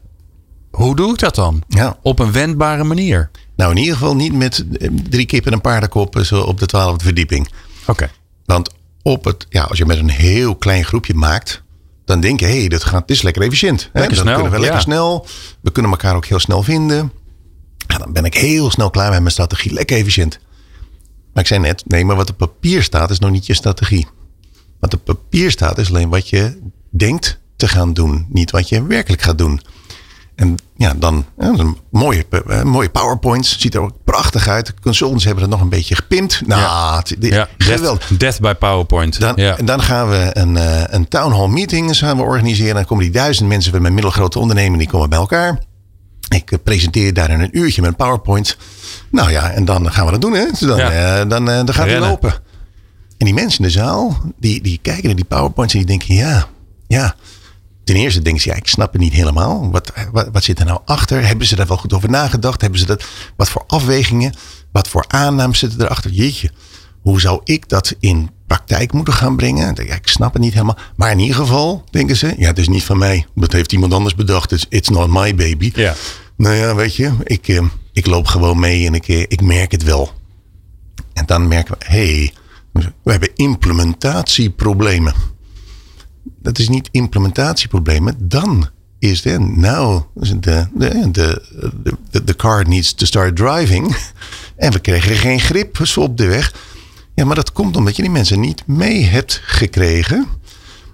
Hoe 0.72 0.96
doe 0.96 1.12
ik 1.12 1.20
dat 1.20 1.36
dan? 1.36 1.64
Ja. 1.68 1.98
Op 2.02 2.20
een 2.20 2.32
wendbare 2.32 2.84
manier. 2.84 3.30
Nou, 3.56 3.72
in 3.72 3.78
ieder 3.78 3.94
geval 3.94 4.16
niet 4.16 4.34
met 4.34 4.66
drie 5.10 5.26
kippen 5.26 5.52
en 5.52 5.58
een 5.58 5.64
paardenkop 5.64 6.20
zo 6.22 6.42
op 6.42 6.60
de 6.60 6.66
twaalfde 6.66 7.04
verdieping. 7.04 7.48
Oké. 7.82 7.92
Okay. 7.92 8.10
Want 8.46 8.70
op 9.02 9.26
het, 9.26 9.46
ja, 9.50 9.64
als 9.64 9.78
je 9.78 9.86
met 9.86 9.98
een 9.98 10.10
heel 10.10 10.56
klein 10.56 10.86
groepje 10.86 11.14
maakt, 11.14 11.64
dan 12.06 12.20
denk 12.20 12.40
je, 12.40 12.46
hé, 12.46 12.60
hey, 12.60 12.68
dat 12.68 12.84
gaat, 12.84 13.02
het 13.02 13.12
is 13.12 13.22
lekker 13.22 13.42
efficiënt. 13.42 13.90
Lekker 13.94 14.16
dan 14.16 14.24
snel, 14.24 14.34
kunnen 14.34 14.52
we 14.52 14.60
lekker 14.60 14.78
ja. 14.78 14.84
snel. 14.84 15.26
We 15.62 15.72
kunnen 15.72 15.92
elkaar 15.92 16.16
ook 16.16 16.26
heel 16.26 16.40
snel 16.40 16.64
vinden. 16.64 17.12
Ja, 17.88 17.98
dan 17.98 18.14
ben 18.14 18.26
ik 18.26 18.34
heel 18.34 18.72
snel 18.72 18.90
klaar 18.90 19.10
met 19.10 19.20
mijn 19.20 19.32
strategie. 19.32 19.74
Lekker 19.74 19.98
efficiënt. 19.98 20.40
Maar 21.34 21.44
ik 21.44 21.50
zei 21.50 21.60
net, 21.60 21.84
nee, 21.88 22.06
maar 22.06 22.16
wat 22.16 22.30
op 22.30 22.38
papier 22.38 22.84
staat 22.84 23.10
is 23.10 23.20
nog 23.20 23.32
niet 23.32 23.46
je 23.46 23.54
strategie. 23.54 24.08
Wat 24.80 24.94
op 24.94 25.04
papier 25.04 25.52
staat 25.52 25.78
is 25.78 25.90
alleen 25.90 26.10
wat 26.10 26.30
je 26.30 26.60
denkt 26.90 27.40
te 27.56 27.68
gaan 27.68 27.94
doen. 27.94 28.26
Niet 28.30 28.52
wat 28.52 28.70
je 28.70 28.86
werkelijk 28.86 29.22
gaat 29.22 29.38
doen. 29.38 29.62
En 30.36 30.56
ja, 30.76 30.94
dan 30.94 31.26
ja, 31.38 31.54
een 31.58 31.78
mooie, 31.92 32.26
uh, 32.48 32.62
mooie 32.62 32.90
PowerPoints. 32.90 33.60
Ziet 33.60 33.76
er 33.76 33.82
ook 33.82 33.92
prachtig 34.04 34.48
uit. 34.48 34.74
Consultants 34.82 35.24
hebben 35.24 35.44
het 35.44 35.52
nog 35.52 35.62
een 35.62 35.70
beetje 35.70 35.96
gepimpt. 35.96 36.42
Nou, 36.46 36.62
ja. 36.62 36.98
het, 36.98 37.16
ja. 37.20 37.48
geweldig. 37.58 38.08
Death, 38.08 38.20
death 38.20 38.40
by 38.40 38.54
PowerPoint. 38.54 39.20
Dan, 39.20 39.34
ja. 39.36 39.56
dan 39.56 39.82
gaan 39.82 40.10
we 40.10 40.30
een, 40.34 40.56
uh, 40.56 40.84
een 40.86 41.08
town 41.08 41.34
hall 41.34 41.48
meeting 41.48 41.98
gaan 41.98 42.18
we 42.18 42.24
organiseren. 42.24 42.76
Dan 42.76 42.86
komen 42.86 43.04
die 43.04 43.14
duizend 43.14 43.50
mensen 43.50 43.72
van 43.72 43.82
mijn 43.82 43.94
middelgrote 43.94 44.40
onderneming. 44.40 44.78
Die 44.78 44.90
komen 44.90 45.10
bij 45.10 45.20
elkaar. 45.20 45.60
Ik 46.30 46.52
uh, 46.52 46.60
presenteer 46.64 47.14
daar 47.14 47.30
in 47.30 47.40
een 47.40 47.58
uurtje 47.58 47.82
met 47.82 47.96
PowerPoint. 47.96 48.58
Nou 49.12 49.32
ja, 49.32 49.52
en 49.52 49.66
dan 49.66 49.92
gaan 49.92 50.06
we 50.06 50.12
dat 50.12 50.22
doen. 50.22 50.34
Hè? 50.34 50.46
Dus 50.46 50.60
dan, 50.60 50.78
ja. 50.78 51.22
uh, 51.22 51.30
dan, 51.30 51.46
dan 51.46 51.74
gaat 51.74 51.90
het 51.90 52.00
lopen. 52.00 52.34
En 53.18 53.26
die 53.26 53.34
mensen 53.34 53.60
in 53.60 53.66
de 53.66 53.72
zaal, 53.72 54.18
die, 54.40 54.62
die 54.62 54.80
kijken 54.82 55.06
naar 55.06 55.16
die 55.16 55.26
PowerPoints 55.26 55.74
en 55.74 55.80
die 55.80 55.88
denken, 55.88 56.16
ja, 56.16 56.48
ja. 56.88 57.16
Ten 57.86 57.96
eerste 57.96 58.22
denken 58.22 58.42
ze, 58.42 58.50
ja, 58.50 58.56
ik 58.56 58.68
snap 58.68 58.92
het 58.92 59.02
niet 59.02 59.14
helemaal. 59.14 59.72
Wat, 59.72 59.94
wat, 60.12 60.30
wat 60.32 60.44
zit 60.44 60.60
er 60.60 60.66
nou 60.66 60.80
achter? 60.86 61.28
Hebben 61.28 61.48
ze 61.48 61.56
daar 61.56 61.68
wel 61.68 61.78
goed 61.78 61.94
over 61.94 62.10
nagedacht? 62.10 62.62
Hebben 62.62 62.80
ze 62.80 62.86
dat, 62.86 63.06
wat 63.36 63.50
voor 63.50 63.64
afwegingen, 63.68 64.34
wat 64.72 64.88
voor 64.88 65.06
aannames 65.08 65.60
zitten 65.60 65.82
erachter? 65.82 66.12
Jeetje, 66.12 66.52
hoe 67.02 67.20
zou 67.20 67.42
ik 67.44 67.70
dat 67.70 67.96
in 68.00 68.30
praktijk 68.48 68.94
moeten 68.94 69.14
gaan 69.14 69.36
brengen? 69.36 69.86
Ja, 69.86 69.94
ik 69.96 70.08
snap 70.08 70.34
het 70.34 70.42
niet 70.42 70.54
helemaal. 70.54 70.78
Maar 70.96 71.12
in 71.12 71.20
ieder 71.20 71.36
geval 71.36 71.84
denken 71.92 72.16
ze, 72.16 72.34
ja, 72.38 72.48
het 72.48 72.58
is 72.58 72.68
niet 72.68 72.84
van 72.84 72.98
mij. 72.98 73.26
Dat 73.36 73.52
heeft 73.52 73.72
iemand 73.72 73.94
anders 73.94 74.16
bedacht. 74.16 74.52
It's, 74.52 74.66
it's 74.70 74.90
not 74.90 75.10
my 75.10 75.36
baby. 75.36 75.72
Ja. 75.76 75.94
Nou 76.38 76.56
ja, 76.56 76.76
weet 76.76 76.96
je, 76.96 77.12
ik, 77.24 77.48
eh, 77.48 77.64
ik 77.94 78.06
loop 78.06 78.28
gewoon 78.28 78.60
mee 78.60 78.86
en 78.86 78.94
ik, 78.94 79.08
eh, 79.08 79.20
ik 79.20 79.42
merk 79.42 79.72
het 79.72 79.84
wel. 79.84 80.12
En 81.14 81.26
dan 81.26 81.48
merken 81.48 81.76
we, 81.80 81.86
hé, 81.86 82.16
hey, 82.16 82.34
we 83.04 83.12
hebben 83.12 83.30
implementatieproblemen. 83.36 85.14
Dat 86.46 86.60
is 86.60 86.70
niet 86.70 86.90
implementatieproblemen. 86.92 88.16
Dan 88.20 88.70
is 89.00 89.24
het, 89.24 89.40
nou, 89.40 90.02
de, 90.14 90.68
de, 92.12 92.24
de, 92.24 92.36
car 92.36 92.68
needs 92.68 92.94
to 92.94 93.06
start 93.06 93.36
driving. 93.36 93.96
En 94.56 94.72
we 94.72 94.80
kregen 94.80 95.16
geen 95.16 95.40
grip 95.40 95.80
op 95.96 96.18
de 96.18 96.26
weg. 96.26 96.54
Ja, 97.16 97.26
maar 97.26 97.36
dat 97.36 97.52
komt 97.52 97.76
omdat 97.76 97.96
je 97.96 98.02
die 98.02 98.12
mensen 98.12 98.40
niet 98.40 98.68
mee 98.68 99.04
hebt 99.04 99.42
gekregen. 99.44 100.28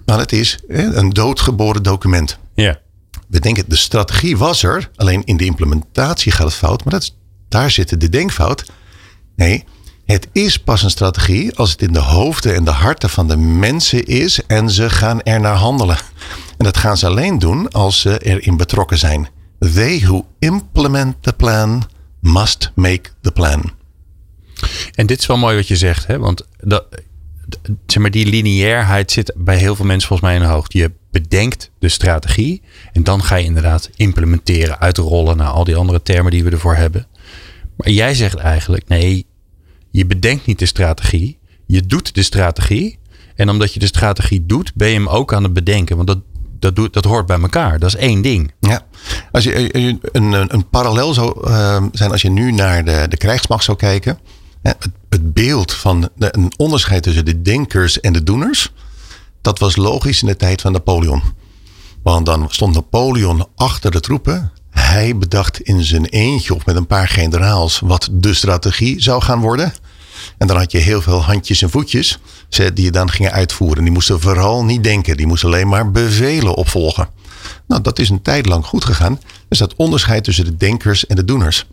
Maar 0.06 0.18
het 0.18 0.32
is 0.32 0.58
een 0.68 1.10
doodgeboren 1.10 1.82
document. 1.82 2.38
Ja. 2.54 2.80
We 3.28 3.40
denken, 3.40 3.64
de 3.68 3.76
strategie 3.76 4.36
was 4.36 4.62
er. 4.62 4.90
Alleen 4.96 5.24
in 5.24 5.36
de 5.36 5.44
implementatie 5.44 6.32
gaat 6.32 6.46
het 6.46 6.54
fout. 6.54 6.84
Maar 6.84 6.92
dat 6.92 7.02
is, 7.02 7.16
daar 7.48 7.70
zit 7.70 8.00
de 8.00 8.08
denkfout. 8.08 8.64
Nee, 9.36 9.64
het 10.12 10.28
is 10.32 10.58
pas 10.58 10.82
een 10.82 10.90
strategie 10.90 11.56
als 11.56 11.70
het 11.70 11.82
in 11.82 11.92
de 11.92 11.98
hoofden 11.98 12.54
en 12.54 12.64
de 12.64 12.70
harten 12.70 13.10
van 13.10 13.28
de 13.28 13.36
mensen 13.36 14.04
is 14.04 14.46
en 14.46 14.70
ze 14.70 14.90
gaan 14.90 15.22
er 15.22 15.40
naar 15.40 15.54
handelen. 15.54 15.96
En 16.58 16.64
dat 16.64 16.76
gaan 16.76 16.96
ze 16.96 17.06
alleen 17.06 17.38
doen 17.38 17.70
als 17.70 18.00
ze 18.00 18.18
erin 18.18 18.56
betrokken 18.56 18.98
zijn. 18.98 19.28
They 19.58 20.00
who 20.00 20.26
implement 20.38 21.16
the 21.20 21.32
plan 21.32 21.82
must 22.20 22.72
make 22.74 23.10
the 23.20 23.32
plan. 23.32 23.72
En 24.94 25.06
dit 25.06 25.18
is 25.18 25.26
wel 25.26 25.36
mooi 25.36 25.56
wat 25.56 25.68
je 25.68 25.76
zegt, 25.76 26.06
hè? 26.06 26.18
want 26.18 26.46
dat, 26.58 26.84
zeg 27.86 28.02
maar, 28.02 28.10
die 28.10 28.26
lineairheid 28.26 29.10
zit 29.10 29.32
bij 29.36 29.56
heel 29.56 29.76
veel 29.76 29.84
mensen 29.84 30.08
volgens 30.08 30.28
mij 30.28 30.38
in 30.38 30.44
de 30.44 30.52
hoofd. 30.52 30.72
Je 30.72 30.92
bedenkt 31.10 31.70
de 31.78 31.88
strategie 31.88 32.62
en 32.92 33.02
dan 33.02 33.22
ga 33.22 33.36
je 33.36 33.44
inderdaad 33.44 33.90
implementeren, 33.96 34.78
uitrollen 34.78 35.36
naar 35.36 35.48
al 35.48 35.64
die 35.64 35.76
andere 35.76 36.02
termen 36.02 36.30
die 36.30 36.44
we 36.44 36.50
ervoor 36.50 36.76
hebben. 36.76 37.06
Maar 37.76 37.90
jij 37.90 38.14
zegt 38.14 38.36
eigenlijk, 38.36 38.88
nee, 38.88 39.26
je 39.92 40.06
bedenkt 40.06 40.46
niet 40.46 40.58
de 40.58 40.66
strategie. 40.66 41.38
Je 41.66 41.86
doet 41.86 42.14
de 42.14 42.22
strategie. 42.22 42.98
En 43.34 43.48
omdat 43.48 43.74
je 43.74 43.80
de 43.80 43.86
strategie 43.86 44.46
doet, 44.46 44.74
ben 44.74 44.88
je 44.88 44.94
hem 44.94 45.08
ook 45.08 45.32
aan 45.32 45.42
het 45.42 45.52
bedenken. 45.52 45.96
Want 45.96 46.08
dat, 46.08 46.18
dat, 46.58 46.76
doet, 46.76 46.92
dat 46.92 47.04
hoort 47.04 47.26
bij 47.26 47.40
elkaar. 47.40 47.78
Dat 47.78 47.88
is 47.88 48.00
één 48.00 48.22
ding. 48.22 48.52
Ja, 48.60 48.86
als 49.30 49.44
je 49.44 49.76
een, 49.76 50.00
een, 50.12 50.54
een 50.54 50.68
parallel 50.68 51.14
zou 51.14 51.48
uh, 51.48 51.84
zijn 51.92 52.10
als 52.10 52.22
je 52.22 52.30
nu 52.30 52.52
naar 52.52 52.84
de, 52.84 53.06
de 53.08 53.16
krijgsmacht 53.16 53.64
zou 53.64 53.76
kijken. 53.76 54.18
Het, 54.62 54.88
het 55.08 55.32
beeld 55.32 55.72
van 55.72 56.08
een 56.18 56.52
onderscheid 56.56 57.02
tussen 57.02 57.24
de 57.24 57.42
denkers 57.42 58.00
en 58.00 58.12
de 58.12 58.22
doeners. 58.22 58.72
Dat 59.40 59.58
was 59.58 59.76
logisch 59.76 60.22
in 60.22 60.28
de 60.28 60.36
tijd 60.36 60.60
van 60.60 60.72
Napoleon. 60.72 61.22
Want 62.02 62.26
dan 62.26 62.46
stond 62.50 62.74
Napoleon 62.74 63.46
achter 63.56 63.90
de 63.90 64.00
troepen. 64.00 64.52
Hij 64.72 65.16
bedacht 65.16 65.60
in 65.60 65.84
zijn 65.84 66.04
eentje 66.04 66.54
of 66.54 66.66
met 66.66 66.76
een 66.76 66.86
paar 66.86 67.08
generaals 67.08 67.80
wat 67.80 68.08
de 68.12 68.34
strategie 68.34 69.00
zou 69.00 69.22
gaan 69.22 69.40
worden. 69.40 69.72
En 70.38 70.46
dan 70.46 70.56
had 70.56 70.72
je 70.72 70.78
heel 70.78 71.02
veel 71.02 71.22
handjes 71.22 71.62
en 71.62 71.70
voetjes 71.70 72.18
die 72.48 72.84
je 72.84 72.90
dan 72.90 73.10
gingen 73.10 73.32
uitvoeren. 73.32 73.84
Die 73.84 73.92
moesten 73.92 74.20
vooral 74.20 74.64
niet 74.64 74.84
denken. 74.84 75.16
Die 75.16 75.26
moesten 75.26 75.48
alleen 75.48 75.68
maar 75.68 75.90
bevelen 75.90 76.54
opvolgen. 76.54 77.08
Nou, 77.66 77.82
dat 77.82 77.98
is 77.98 78.08
een 78.08 78.22
tijd 78.22 78.46
lang 78.46 78.64
goed 78.64 78.84
gegaan. 78.84 79.20
Dus 79.48 79.58
dat 79.58 79.76
onderscheid 79.76 80.24
tussen 80.24 80.44
de 80.44 80.56
denkers 80.56 81.06
en 81.06 81.16
de 81.16 81.24
doeners. 81.24 81.66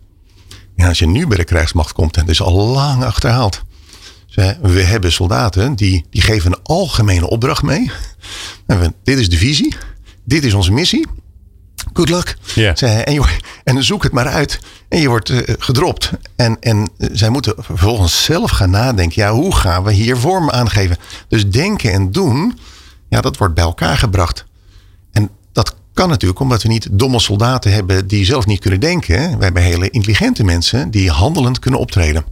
Ja, 0.76 0.88
als 0.88 0.98
je 0.98 1.06
nu 1.06 1.26
bij 1.26 1.36
de 1.36 1.44
krijgsmacht 1.44 1.92
komt, 1.92 2.16
en 2.16 2.26
is 2.26 2.42
al 2.42 2.66
lang 2.66 3.04
achterhaald. 3.04 3.62
We 4.60 4.82
hebben 4.82 5.12
soldaten 5.12 5.74
die, 5.74 6.04
die 6.10 6.22
geven 6.22 6.52
een 6.52 6.62
algemene 6.62 7.28
opdracht 7.28 7.62
mee. 7.62 7.90
En 8.66 8.94
dit 9.02 9.18
is 9.18 9.30
de 9.30 9.36
visie. 9.36 9.74
Dit 10.24 10.44
is 10.44 10.54
onze 10.54 10.72
missie. 10.72 11.06
Good 11.92 12.08
luck. 12.08 12.36
Yeah. 12.54 13.06
En, 13.06 13.12
je, 13.12 13.38
en 13.64 13.84
zoek 13.84 14.02
het 14.02 14.12
maar 14.12 14.26
uit. 14.26 14.60
En 14.88 15.00
je 15.00 15.08
wordt 15.08 15.28
uh, 15.28 15.40
gedropt. 15.58 16.10
En, 16.36 16.56
en 16.60 16.90
zij 16.98 17.28
moeten 17.28 17.54
vervolgens 17.58 18.24
zelf 18.24 18.50
gaan 18.50 18.70
nadenken. 18.70 19.22
Ja, 19.22 19.32
hoe 19.32 19.54
gaan 19.54 19.84
we 19.84 19.92
hier 19.92 20.16
vorm 20.16 20.50
aangeven? 20.50 20.96
Dus 21.28 21.50
denken 21.50 21.92
en 21.92 22.12
doen, 22.12 22.58
ja, 23.08 23.20
dat 23.20 23.36
wordt 23.36 23.54
bij 23.54 23.64
elkaar 23.64 23.96
gebracht. 23.96 24.44
En 25.12 25.30
dat 25.52 25.74
kan 25.92 26.08
natuurlijk 26.08 26.40
omdat 26.40 26.62
we 26.62 26.68
niet 26.68 26.88
domme 26.90 27.18
soldaten 27.20 27.72
hebben 27.72 28.06
die 28.06 28.24
zelf 28.24 28.46
niet 28.46 28.60
kunnen 28.60 28.80
denken. 28.80 29.38
We 29.38 29.44
hebben 29.44 29.62
hele 29.62 29.90
intelligente 29.90 30.44
mensen 30.44 30.90
die 30.90 31.10
handelend 31.10 31.58
kunnen 31.58 31.80
optreden. 31.80 32.24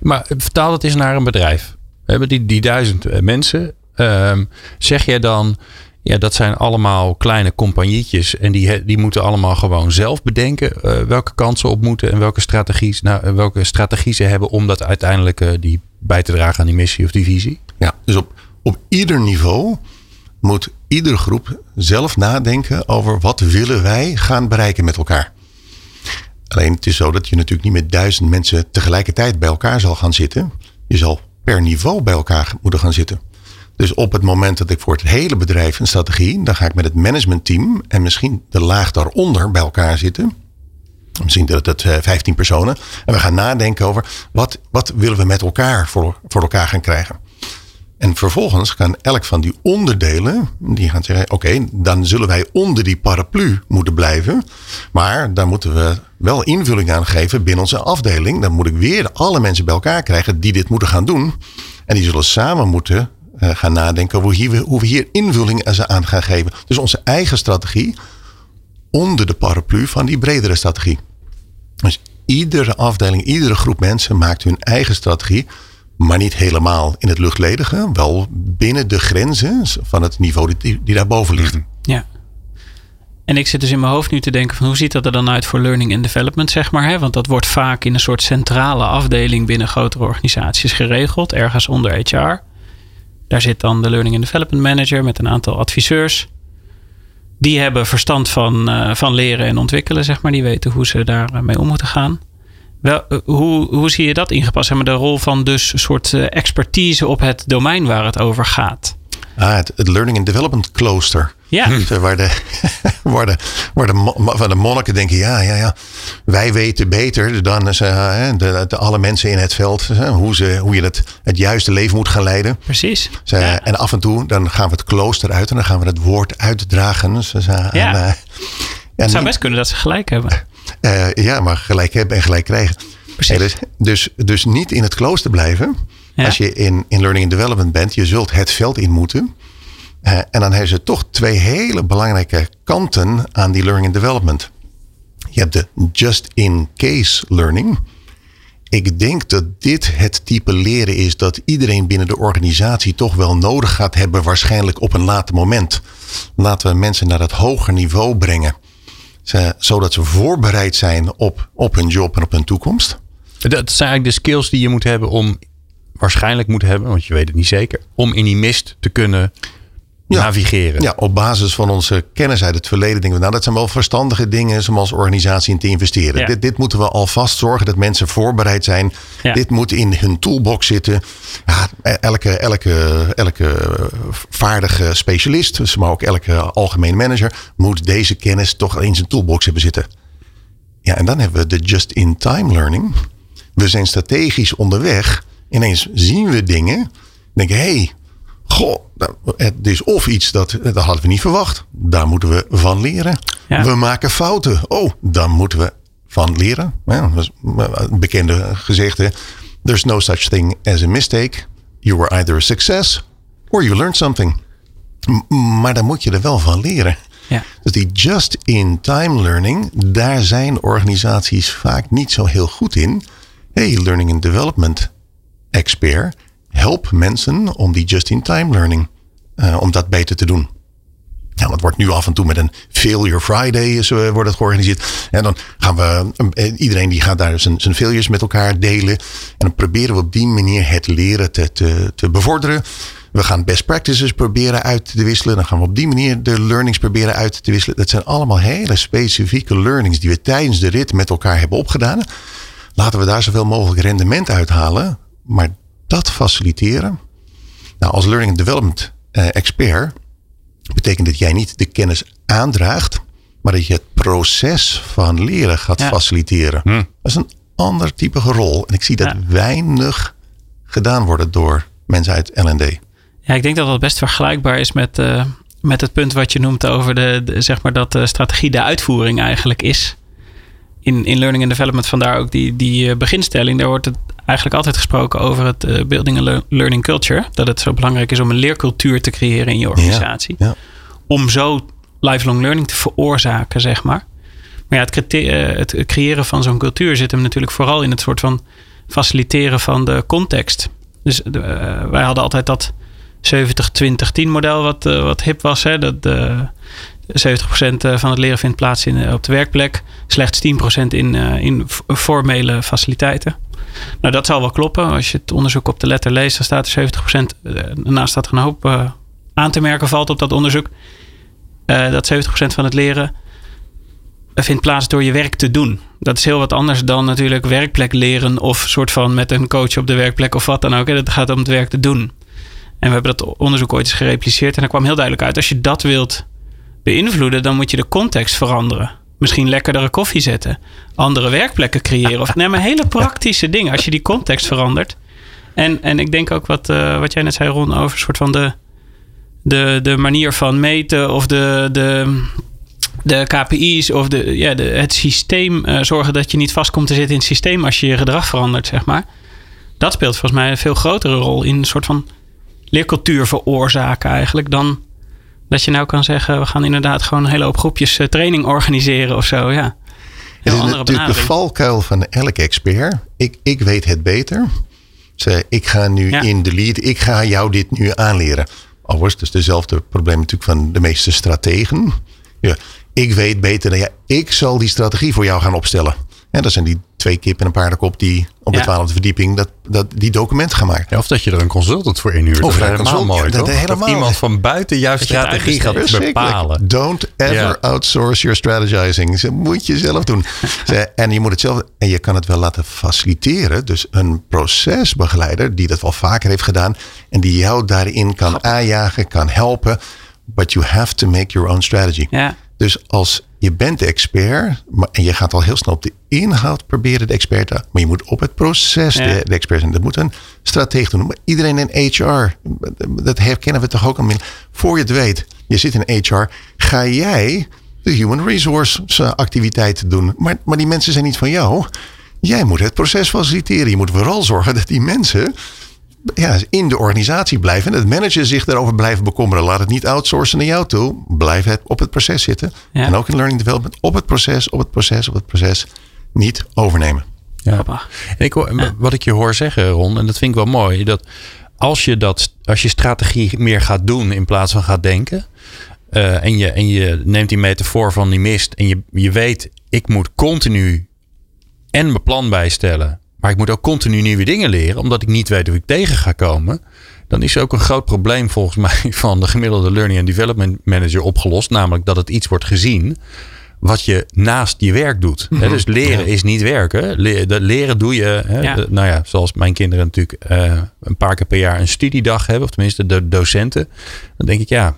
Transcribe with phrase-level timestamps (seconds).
[0.00, 1.76] Maar vertaal het eens naar een bedrijf.
[2.04, 3.74] We hebben die, die duizend eh, mensen.
[3.94, 4.44] Ehm,
[4.78, 5.56] zeg jij dan,
[6.02, 8.36] ja, dat zijn allemaal kleine compagnietjes.
[8.36, 12.40] En die, die moeten allemaal gewoon zelf bedenken uh, welke kansen op moeten en welke
[12.40, 16.66] strategie, nou, welke strategie ze hebben om dat uiteindelijk uh, die bij te dragen aan
[16.66, 17.60] die missie of die visie?
[17.78, 18.32] Ja, dus op,
[18.62, 19.76] op ieder niveau
[20.40, 25.32] moet iedere groep zelf nadenken over wat willen wij gaan bereiken met elkaar.
[26.48, 29.94] Alleen het is zo dat je natuurlijk niet met duizend mensen tegelijkertijd bij elkaar zal
[29.94, 30.52] gaan zitten.
[30.88, 33.20] Je zal per niveau bij elkaar moeten gaan zitten.
[33.80, 36.74] Dus op het moment dat ik voor het hele bedrijf een strategie, dan ga ik
[36.74, 40.32] met het managementteam en misschien de laag daaronder bij elkaar zitten.
[41.22, 42.76] Misschien dat het 15 personen.
[43.04, 46.80] En we gaan nadenken over wat, wat willen we met elkaar voor, voor elkaar gaan
[46.80, 47.16] krijgen.
[47.98, 52.84] En vervolgens gaan elk van die onderdelen, die gaan zeggen: oké, dan zullen wij onder
[52.84, 54.44] die paraplu moeten blijven.
[54.92, 58.42] Maar daar moeten we wel invulling aan geven binnen onze afdeling.
[58.42, 61.34] Dan moet ik weer alle mensen bij elkaar krijgen die dit moeten gaan doen.
[61.86, 66.52] En die zullen samen moeten gaan nadenken hoe, hier, we hier invulling aan gaan geven.
[66.66, 67.94] Dus onze eigen strategie
[68.90, 70.98] onder de paraplu van die bredere strategie.
[71.76, 75.46] Dus iedere afdeling, iedere groep mensen maakt hun eigen strategie
[76.06, 77.90] maar niet helemaal in het luchtledige.
[77.92, 81.58] Wel binnen de grenzen van het niveau die, die daarboven ligt.
[81.82, 82.06] Ja.
[83.24, 85.12] En ik zit dus in mijn hoofd nu te denken van hoe ziet dat er
[85.12, 86.88] dan uit voor learning and development, zeg maar.
[86.88, 86.98] Hè?
[86.98, 91.92] Want dat wordt vaak in een soort centrale afdeling binnen grotere organisaties geregeld, ergens onder
[91.92, 92.42] HR.
[93.30, 96.28] Daar zit dan de learning and development manager met een aantal adviseurs.
[97.38, 100.32] Die hebben verstand van, uh, van leren en ontwikkelen, zeg maar.
[100.32, 102.20] Die weten hoe ze daarmee om moeten gaan.
[102.80, 104.68] Wel, eh, hoe, hoe zie je dat ingepast?
[104.68, 108.18] Zeg maar, de rol van dus een soort eh, expertise op het domein waar het
[108.18, 108.96] over gaat.
[109.36, 111.34] Ah, het, het Learning and Development Klooster.
[111.50, 111.68] Ja.
[112.00, 112.30] Waar de,
[113.02, 113.36] waar de,
[113.74, 115.74] waar de, waar de monniken denken, ja, ja, ja,
[116.24, 120.58] wij weten beter dan ze, eh, de, de, alle mensen in het veld hoe, ze,
[120.58, 122.56] hoe je het, het juiste leven moet gaan leiden.
[122.64, 123.10] Precies.
[123.24, 123.60] Ze, ja.
[123.60, 125.98] En af en toe dan gaan we het klooster uit en dan gaan we het
[125.98, 127.24] woord uitdragen.
[127.24, 127.72] Ze, ja.
[127.72, 128.12] En, uh,
[128.96, 130.30] het zou best kunnen dat ze gelijk hebben.
[130.80, 132.76] Uh, ja, maar gelijk hebben en gelijk krijgen.
[133.16, 133.38] Precies.
[133.38, 135.76] dus, dus, dus niet in het klooster blijven.
[136.14, 136.24] Ja.
[136.24, 139.34] Als je in, in learning and development bent, je zult het veld in moeten.
[140.02, 144.50] Uh, en dan hebben ze toch twee hele belangrijke kanten aan die learning and development.
[145.30, 147.78] Je hebt de just-in-case learning.
[148.68, 153.36] Ik denk dat dit het type leren is dat iedereen binnen de organisatie toch wel
[153.36, 155.80] nodig gaat hebben, waarschijnlijk op een later moment.
[156.36, 158.54] Laten we mensen naar dat hoger niveau brengen.
[159.58, 162.98] Zodat ze voorbereid zijn op, op hun job en op hun toekomst.
[163.38, 165.38] Dat zijn eigenlijk de skills die je moet hebben om,
[165.92, 169.32] waarschijnlijk moet hebben, want je weet het niet zeker, om in die mist te kunnen
[170.14, 170.22] ja.
[170.22, 170.82] navigeren.
[170.82, 173.68] Ja, op basis van onze kennis uit het verleden denken we, nou dat zijn wel
[173.68, 176.20] verstandige dingen om als organisatie in te investeren.
[176.20, 176.26] Ja.
[176.26, 178.92] Dit, dit moeten we alvast zorgen dat mensen voorbereid zijn.
[179.22, 179.32] Ja.
[179.32, 181.02] Dit moet in hun toolbox zitten.
[181.46, 181.68] Ja,
[182.00, 183.78] elke, elke, elke
[184.28, 189.62] vaardige specialist, maar ook elke algemene manager, moet deze kennis toch in zijn toolbox hebben
[189.62, 189.86] zitten.
[190.82, 192.94] Ja, en dan hebben we de just-in-time learning.
[193.54, 195.24] We zijn strategisch onderweg.
[195.50, 196.90] Ineens zien we dingen.
[197.34, 197.92] Denken, hé, hey,
[198.52, 198.76] Goh,
[199.36, 201.64] het is of iets dat, dat hadden we niet verwacht.
[201.70, 203.18] Daar moeten we van leren.
[203.48, 203.64] Ja.
[203.64, 204.60] We maken fouten.
[204.68, 205.72] Oh, daar moeten we
[206.06, 206.74] van leren.
[206.86, 209.12] Ja, dat is een bekende gezegde.
[209.64, 211.38] There's no such thing as a mistake.
[211.80, 213.04] You were either a success
[213.48, 214.40] or you learned something.
[215.28, 216.96] M maar dan moet je er wel van leren.
[217.28, 217.44] Ja.
[217.62, 223.02] Dus die just-in-time learning, daar zijn organisaties vaak niet zo heel goed in.
[223.52, 224.90] Hey, learning and development
[225.50, 226.16] expert
[226.50, 228.88] help mensen om die just-in-time learning,
[229.36, 230.48] uh, om dat beter te doen.
[231.40, 235.08] Nou, dat wordt nu af en toe met een Failure Friday zo wordt het georganiseerd.
[235.10, 238.98] En dan gaan we, iedereen die gaat daar zijn, zijn failures met elkaar delen.
[238.98, 241.52] En dan proberen we op die manier het leren te,
[241.94, 242.62] te, bevorderen.
[243.12, 245.36] We gaan best practices proberen uit te wisselen.
[245.36, 247.76] Dan gaan we op die manier de learnings proberen uit te wisselen.
[247.76, 252.02] Dat zijn allemaal hele specifieke learnings die we tijdens de rit met elkaar hebben opgedaan.
[252.74, 254.98] Laten we daar zoveel mogelijk rendement uithalen.
[255.22, 255.48] Maar
[255.90, 256.98] dat faciliteren.
[257.78, 259.92] Nou, als learning and development uh, expert
[260.74, 263.00] betekent dat jij niet de kennis aandraagt,
[263.42, 265.88] maar dat je het proces van leren gaat Ja.
[265.88, 266.60] faciliteren.
[266.64, 266.70] Hm.
[266.76, 268.66] Dat is een ander type rol.
[268.66, 269.18] En ik zie dat Ja.
[269.28, 270.14] weinig
[270.64, 272.78] gedaan worden door mensen uit L&D.
[273.20, 275.24] Ja, ik denk dat dat best vergelijkbaar is met, eh,
[275.60, 278.62] met het punt wat je noemt over de, de- zeg maar dat de strategie de
[278.62, 279.96] uitvoering eigenlijk is.
[280.80, 283.58] In, in learning and development, vandaar ook die, die eh, beginstelling.
[283.58, 283.96] Daar wordt het
[284.30, 287.24] eigenlijk altijd gesproken over het eh, building a lear- learning culture.
[287.32, 290.34] Dat het zo belangrijk is om een leercultuur te creëren in je organisatie.
[290.38, 290.54] Ja.
[291.06, 291.66] Om zo
[292.00, 294.06] lifelong learning te veroorzaken, zeg maar.
[294.68, 298.20] Maar ja, het, het creëren van zo'n cultuur zit hem natuurlijk vooral in het soort
[298.20, 298.40] van
[298.88, 300.68] faciliteren van de context.
[301.02, 301.20] Dus
[301.90, 302.72] wij hadden altijd dat
[304.22, 305.62] 70-20-10 model wat, wat hip was.
[305.62, 305.78] Hè?
[305.78, 306.08] Dat,
[307.10, 309.82] 70% van het leren vindt plaats in, op de werkplek.
[310.06, 313.36] Slechts 10% in, in formele faciliteiten.
[314.00, 314.90] Nou, dat zal wel kloppen.
[314.90, 316.90] Als je het onderzoek op de letter leest, dan staat er
[317.22, 317.40] 70%.
[317.42, 318.90] Daarnaast staat er een hoop
[319.34, 320.68] aan te merken valt op dat onderzoek.
[321.66, 323.14] Dat 70% van het leren
[324.34, 325.80] vindt plaats door je werk te doen.
[325.98, 329.76] Dat is heel wat anders dan natuurlijk werkplek leren of soort van met een coach
[329.76, 330.88] op de werkplek of wat dan ook.
[330.88, 332.12] Het gaat om het werk te doen.
[332.78, 335.48] En we hebben dat onderzoek ooit eens gerepliceerd en er kwam heel duidelijk uit: als
[335.48, 336.26] je dat wilt
[336.82, 338.90] beïnvloeden, dan moet je de context veranderen.
[339.18, 340.58] Misschien lekkerdere koffie zetten,
[340.94, 342.20] andere werkplekken creëren.
[342.20, 344.96] Of nee, maar hele praktische dingen als je die context verandert.
[345.54, 348.16] En, en ik denk ook wat, uh, wat jij net zei, Ron, over een soort
[348.16, 348.52] van de,
[349.42, 352.20] de, de manier van meten of de, de,
[353.02, 355.66] de KPI's of de, ja, het systeem.
[355.66, 357.96] Uh, zorgen dat je niet vast komt te zitten in het systeem als je je
[357.96, 359.04] gedrag verandert, zeg maar.
[359.78, 362.06] Dat speelt volgens mij een veel grotere rol in een soort van
[362.64, 364.78] leercultuur veroorzaken eigenlijk dan
[365.50, 368.44] dat je nou kan zeggen, we gaan inderdaad gewoon een hele hoop groepjes uh, training
[368.44, 369.52] organiseren of zo.
[369.52, 369.76] Ja.
[370.42, 372.94] Het is natuurlijk de valkuil van elke expert.
[373.16, 374.46] Ik, ik weet het beter.
[375.48, 378.46] Ik ga nu in de lead, ik ga jou dit nu aanleren.
[378.82, 381.92] Overigens, het is dezelfde probleem natuurlijk van de meeste strategen.
[382.40, 382.56] Ja,
[382.92, 383.90] ik weet beter dan jij.
[384.06, 385.94] Ik zal die strategie voor jou gaan opstellen.
[386.30, 389.50] En dat zijn die twee kippen en een paardenkop die op de twaalfde verdieping dat,
[389.68, 390.86] dat, die documenten gaan maken.
[390.88, 392.42] Ja, of dat je er een consultant voor inhuurt.
[392.42, 393.88] Of dat is helemaal mooi, dat, helemaal.
[393.88, 396.68] iemand van buiten jouw strategie gaat bepalen.
[396.68, 399.20] Don't ever outsource your strategizing.
[399.20, 400.24] Dat moet je zelf doen.
[400.94, 401.62] en je moet het zelf...
[401.78, 403.64] En je kan het wel laten faciliteren.
[403.64, 406.76] Dus een procesbegeleider die dat wel vaker heeft gedaan.
[407.10, 409.78] En die jou daarin kan aanjagen, kan helpen.
[410.24, 412.06] But you have to make your own strategy.
[412.10, 412.36] Ja.
[412.56, 416.66] Dus als je bent de expert en je gaat al heel snel op de inhoud
[416.66, 419.72] proberen de expert te maar je moet op het proces de, de, expert zijn.
[419.72, 421.06] Dat moet een stratege doen.
[421.06, 422.36] Maar iedereen in HR,
[423.02, 424.06] dat herkennen we toch ook al.
[424.52, 426.22] Voor je het weet, je zit in HR,
[426.56, 427.48] ga jij
[427.82, 428.84] de human resource
[429.16, 430.14] activiteiten doen.
[430.16, 431.64] Maar, maar die mensen zijn niet van jou.
[432.20, 433.70] Jij moet het proces faciliteren.
[433.70, 435.34] Je moet vooral zorgen dat die mensen
[436.14, 437.72] ja, in de organisatie blijven.
[437.72, 439.44] En het manager zich daarover blijven bekommeren.
[439.44, 441.04] Laat het niet outsourcen naar jou toe.
[441.08, 442.52] Blijf het op het proces zitten.
[442.72, 445.66] En ook in learning development op het proces, op het proces, op het proces.
[446.12, 447.04] Niet overnemen.
[447.36, 447.64] Ja.
[448.18, 448.34] En ik,
[448.78, 450.84] wat ik je hoor zeggen, Ron, en dat vind ik wel mooi.
[450.84, 451.06] Dat
[451.56, 455.26] als je, dat, als je strategie meer gaat doen in plaats van gaat denken.
[455.90, 458.52] Uh, en, je, en je neemt die metafoor van die mist.
[458.52, 460.88] En je, je weet, ik moet continu
[461.70, 465.28] en mijn plan bijstellen maar ik moet ook continu nieuwe dingen leren, omdat ik niet
[465.28, 466.60] weet hoe ik tegen ga komen.
[467.08, 470.58] Dan is er ook een groot probleem volgens mij van de gemiddelde Learning and Development
[470.64, 471.50] Manager opgelost.
[471.50, 472.96] Namelijk dat het iets wordt gezien
[473.58, 475.26] wat je naast je werk doet.
[475.30, 477.00] Mm dus leren is niet werken.
[477.40, 478.22] leren doe je,
[478.68, 482.44] nou ja, zoals mijn kinderen natuurlijk uh, een paar keer per jaar een studiedag hebben,
[482.44, 483.68] of tenminste de docenten.
[484.16, 484.76] Dan denk ik, ja,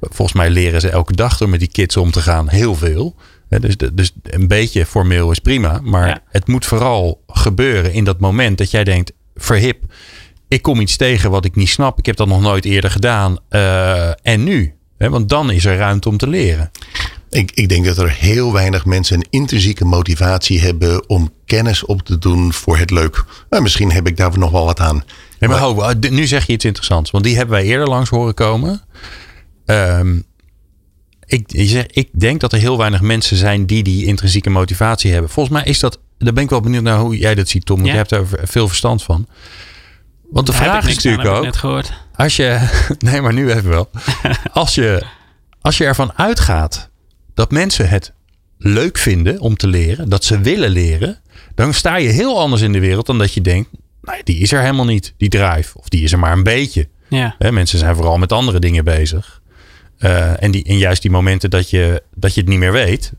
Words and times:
volgens 0.00 0.36
mij 0.36 0.50
leren 0.50 0.80
ze 0.80 0.88
elke 0.88 1.16
dag 1.16 1.36
door 1.36 1.48
met 1.48 1.60
die 1.60 1.70
kids 1.70 1.96
om 1.96 2.10
te 2.10 2.20
gaan 2.20 2.48
heel 2.48 2.74
veel 2.74 3.14
dus, 3.58 3.76
dus 3.92 4.12
een 4.22 4.48
beetje 4.48 4.86
formeel 4.86 5.30
is 5.30 5.38
prima. 5.38 5.80
Maar 5.82 6.22
het 6.28 6.46
moet 6.46 6.66
vooral 6.66 7.22
gebeuren 7.26 7.92
in 7.92 8.04
dat 8.04 8.20
moment 8.20 8.58
dat 8.58 8.70
jij 8.70 8.84
denkt: 8.84 9.12
verhip, 9.34 9.84
ik 10.48 10.62
kom 10.62 10.80
iets 10.80 10.96
tegen 10.96 11.30
wat 11.30 11.44
ik 11.44 11.54
niet 11.54 11.68
snap. 11.68 11.98
Ik 11.98 12.06
heb 12.06 12.16
dat 12.16 12.28
nog 12.28 12.40
nooit 12.40 12.64
eerder 12.64 12.90
gedaan. 12.90 13.38
Uh, 13.50 14.08
en 14.22 14.44
nu? 14.44 14.74
want 15.08 15.28
dan 15.28 15.50
is 15.50 15.64
er 15.64 15.76
ruimte 15.76 16.08
om 16.08 16.16
te 16.16 16.28
leren. 16.28 16.70
Ik, 17.30 17.50
ik, 17.54 17.68
denk 17.68 17.84
dat 17.84 17.98
er 17.98 18.10
heel 18.10 18.52
weinig 18.52 18.84
mensen 18.84 19.16
een 19.16 19.26
intrinsieke 19.30 19.84
motivatie 19.84 20.60
hebben 20.60 21.08
om 21.08 21.32
kennis 21.44 21.84
op 21.84 22.02
te 22.02 22.18
doen 22.18 22.52
voor 22.52 22.78
het 22.78 22.90
leuk. 22.90 23.24
Nou, 23.50 23.62
misschien 23.62 23.92
heb 23.92 24.06
ik 24.06 24.16
daar 24.16 24.38
nog 24.38 24.50
wel 24.50 24.64
wat 24.64 24.80
aan. 24.80 25.04
maar, 25.38 25.74
maar 25.74 25.96
nu 26.10 26.26
zeg 26.26 26.46
je 26.46 26.52
iets 26.52 26.64
interessants, 26.64 27.10
want 27.10 27.24
die 27.24 27.36
hebben 27.36 27.54
wij 27.54 27.64
eerder 27.64 27.88
langs 27.88 28.10
horen 28.10 28.34
komen. 28.34 28.82
Um, 29.66 30.24
ik, 31.32 31.68
zeg, 31.68 31.86
ik 31.86 32.08
denk 32.12 32.40
dat 32.40 32.52
er 32.52 32.58
heel 32.58 32.78
weinig 32.78 33.00
mensen 33.00 33.36
zijn 33.36 33.66
die 33.66 33.82
die 33.82 34.06
intrinsieke 34.06 34.50
motivatie 34.50 35.12
hebben. 35.12 35.30
Volgens 35.30 35.54
mij 35.54 35.64
is 35.64 35.80
dat, 35.80 36.00
daar 36.18 36.32
ben 36.32 36.42
ik 36.42 36.50
wel 36.50 36.60
benieuwd 36.60 36.82
naar 36.82 36.98
hoe 36.98 37.18
jij 37.18 37.34
dat 37.34 37.48
ziet, 37.48 37.66
Tom. 37.66 37.76
Want 37.76 37.88
je 37.88 37.96
hebt 37.96 38.10
er 38.10 38.26
veel 38.42 38.68
verstand 38.68 39.02
van. 39.02 39.26
Want 40.30 40.46
de 40.46 40.52
vraag 40.52 40.88
is 40.88 40.94
natuurlijk 40.94 41.28
ook. 41.28 41.44
Net 41.44 41.56
gehoord. 41.56 41.92
Als 42.14 42.36
je, 42.36 42.68
nee, 42.98 43.20
maar 43.20 43.32
nu 43.32 43.50
even 43.50 43.70
wel. 43.70 43.90
Als 44.52 44.74
je, 44.74 45.02
als 45.60 45.78
je 45.78 45.84
ervan 45.84 46.12
uitgaat 46.16 46.90
dat 47.34 47.50
mensen 47.50 47.88
het 47.88 48.12
leuk 48.58 48.98
vinden 48.98 49.40
om 49.40 49.56
te 49.56 49.66
leren, 49.66 50.08
dat 50.08 50.24
ze 50.24 50.40
willen 50.40 50.70
leren, 50.70 51.20
dan 51.54 51.74
sta 51.74 51.96
je 51.96 52.08
heel 52.08 52.40
anders 52.40 52.62
in 52.62 52.72
de 52.72 52.80
wereld 52.80 53.06
dan 53.06 53.18
dat 53.18 53.34
je 53.34 53.40
denkt, 53.40 53.70
nee, 54.02 54.20
die 54.24 54.38
is 54.38 54.52
er 54.52 54.60
helemaal 54.60 54.84
niet, 54.84 55.14
die 55.16 55.28
drive. 55.28 55.78
Of 55.78 55.88
die 55.88 56.02
is 56.02 56.12
er 56.12 56.18
maar 56.18 56.32
een 56.32 56.42
beetje. 56.42 56.88
Ja. 57.08 57.36
mensen 57.38 57.78
zijn 57.78 57.94
vooral 57.94 58.18
met 58.18 58.32
andere 58.32 58.58
dingen 58.58 58.84
bezig. 58.84 59.39
Uh, 60.00 60.42
en, 60.42 60.50
die, 60.50 60.64
en 60.64 60.78
juist 60.78 61.02
die 61.02 61.10
momenten 61.10 61.50
dat 61.50 61.70
je, 61.70 62.02
dat 62.14 62.34
je 62.34 62.40
het 62.40 62.48
niet 62.48 62.58
meer 62.58 62.72
weet, 62.72 63.12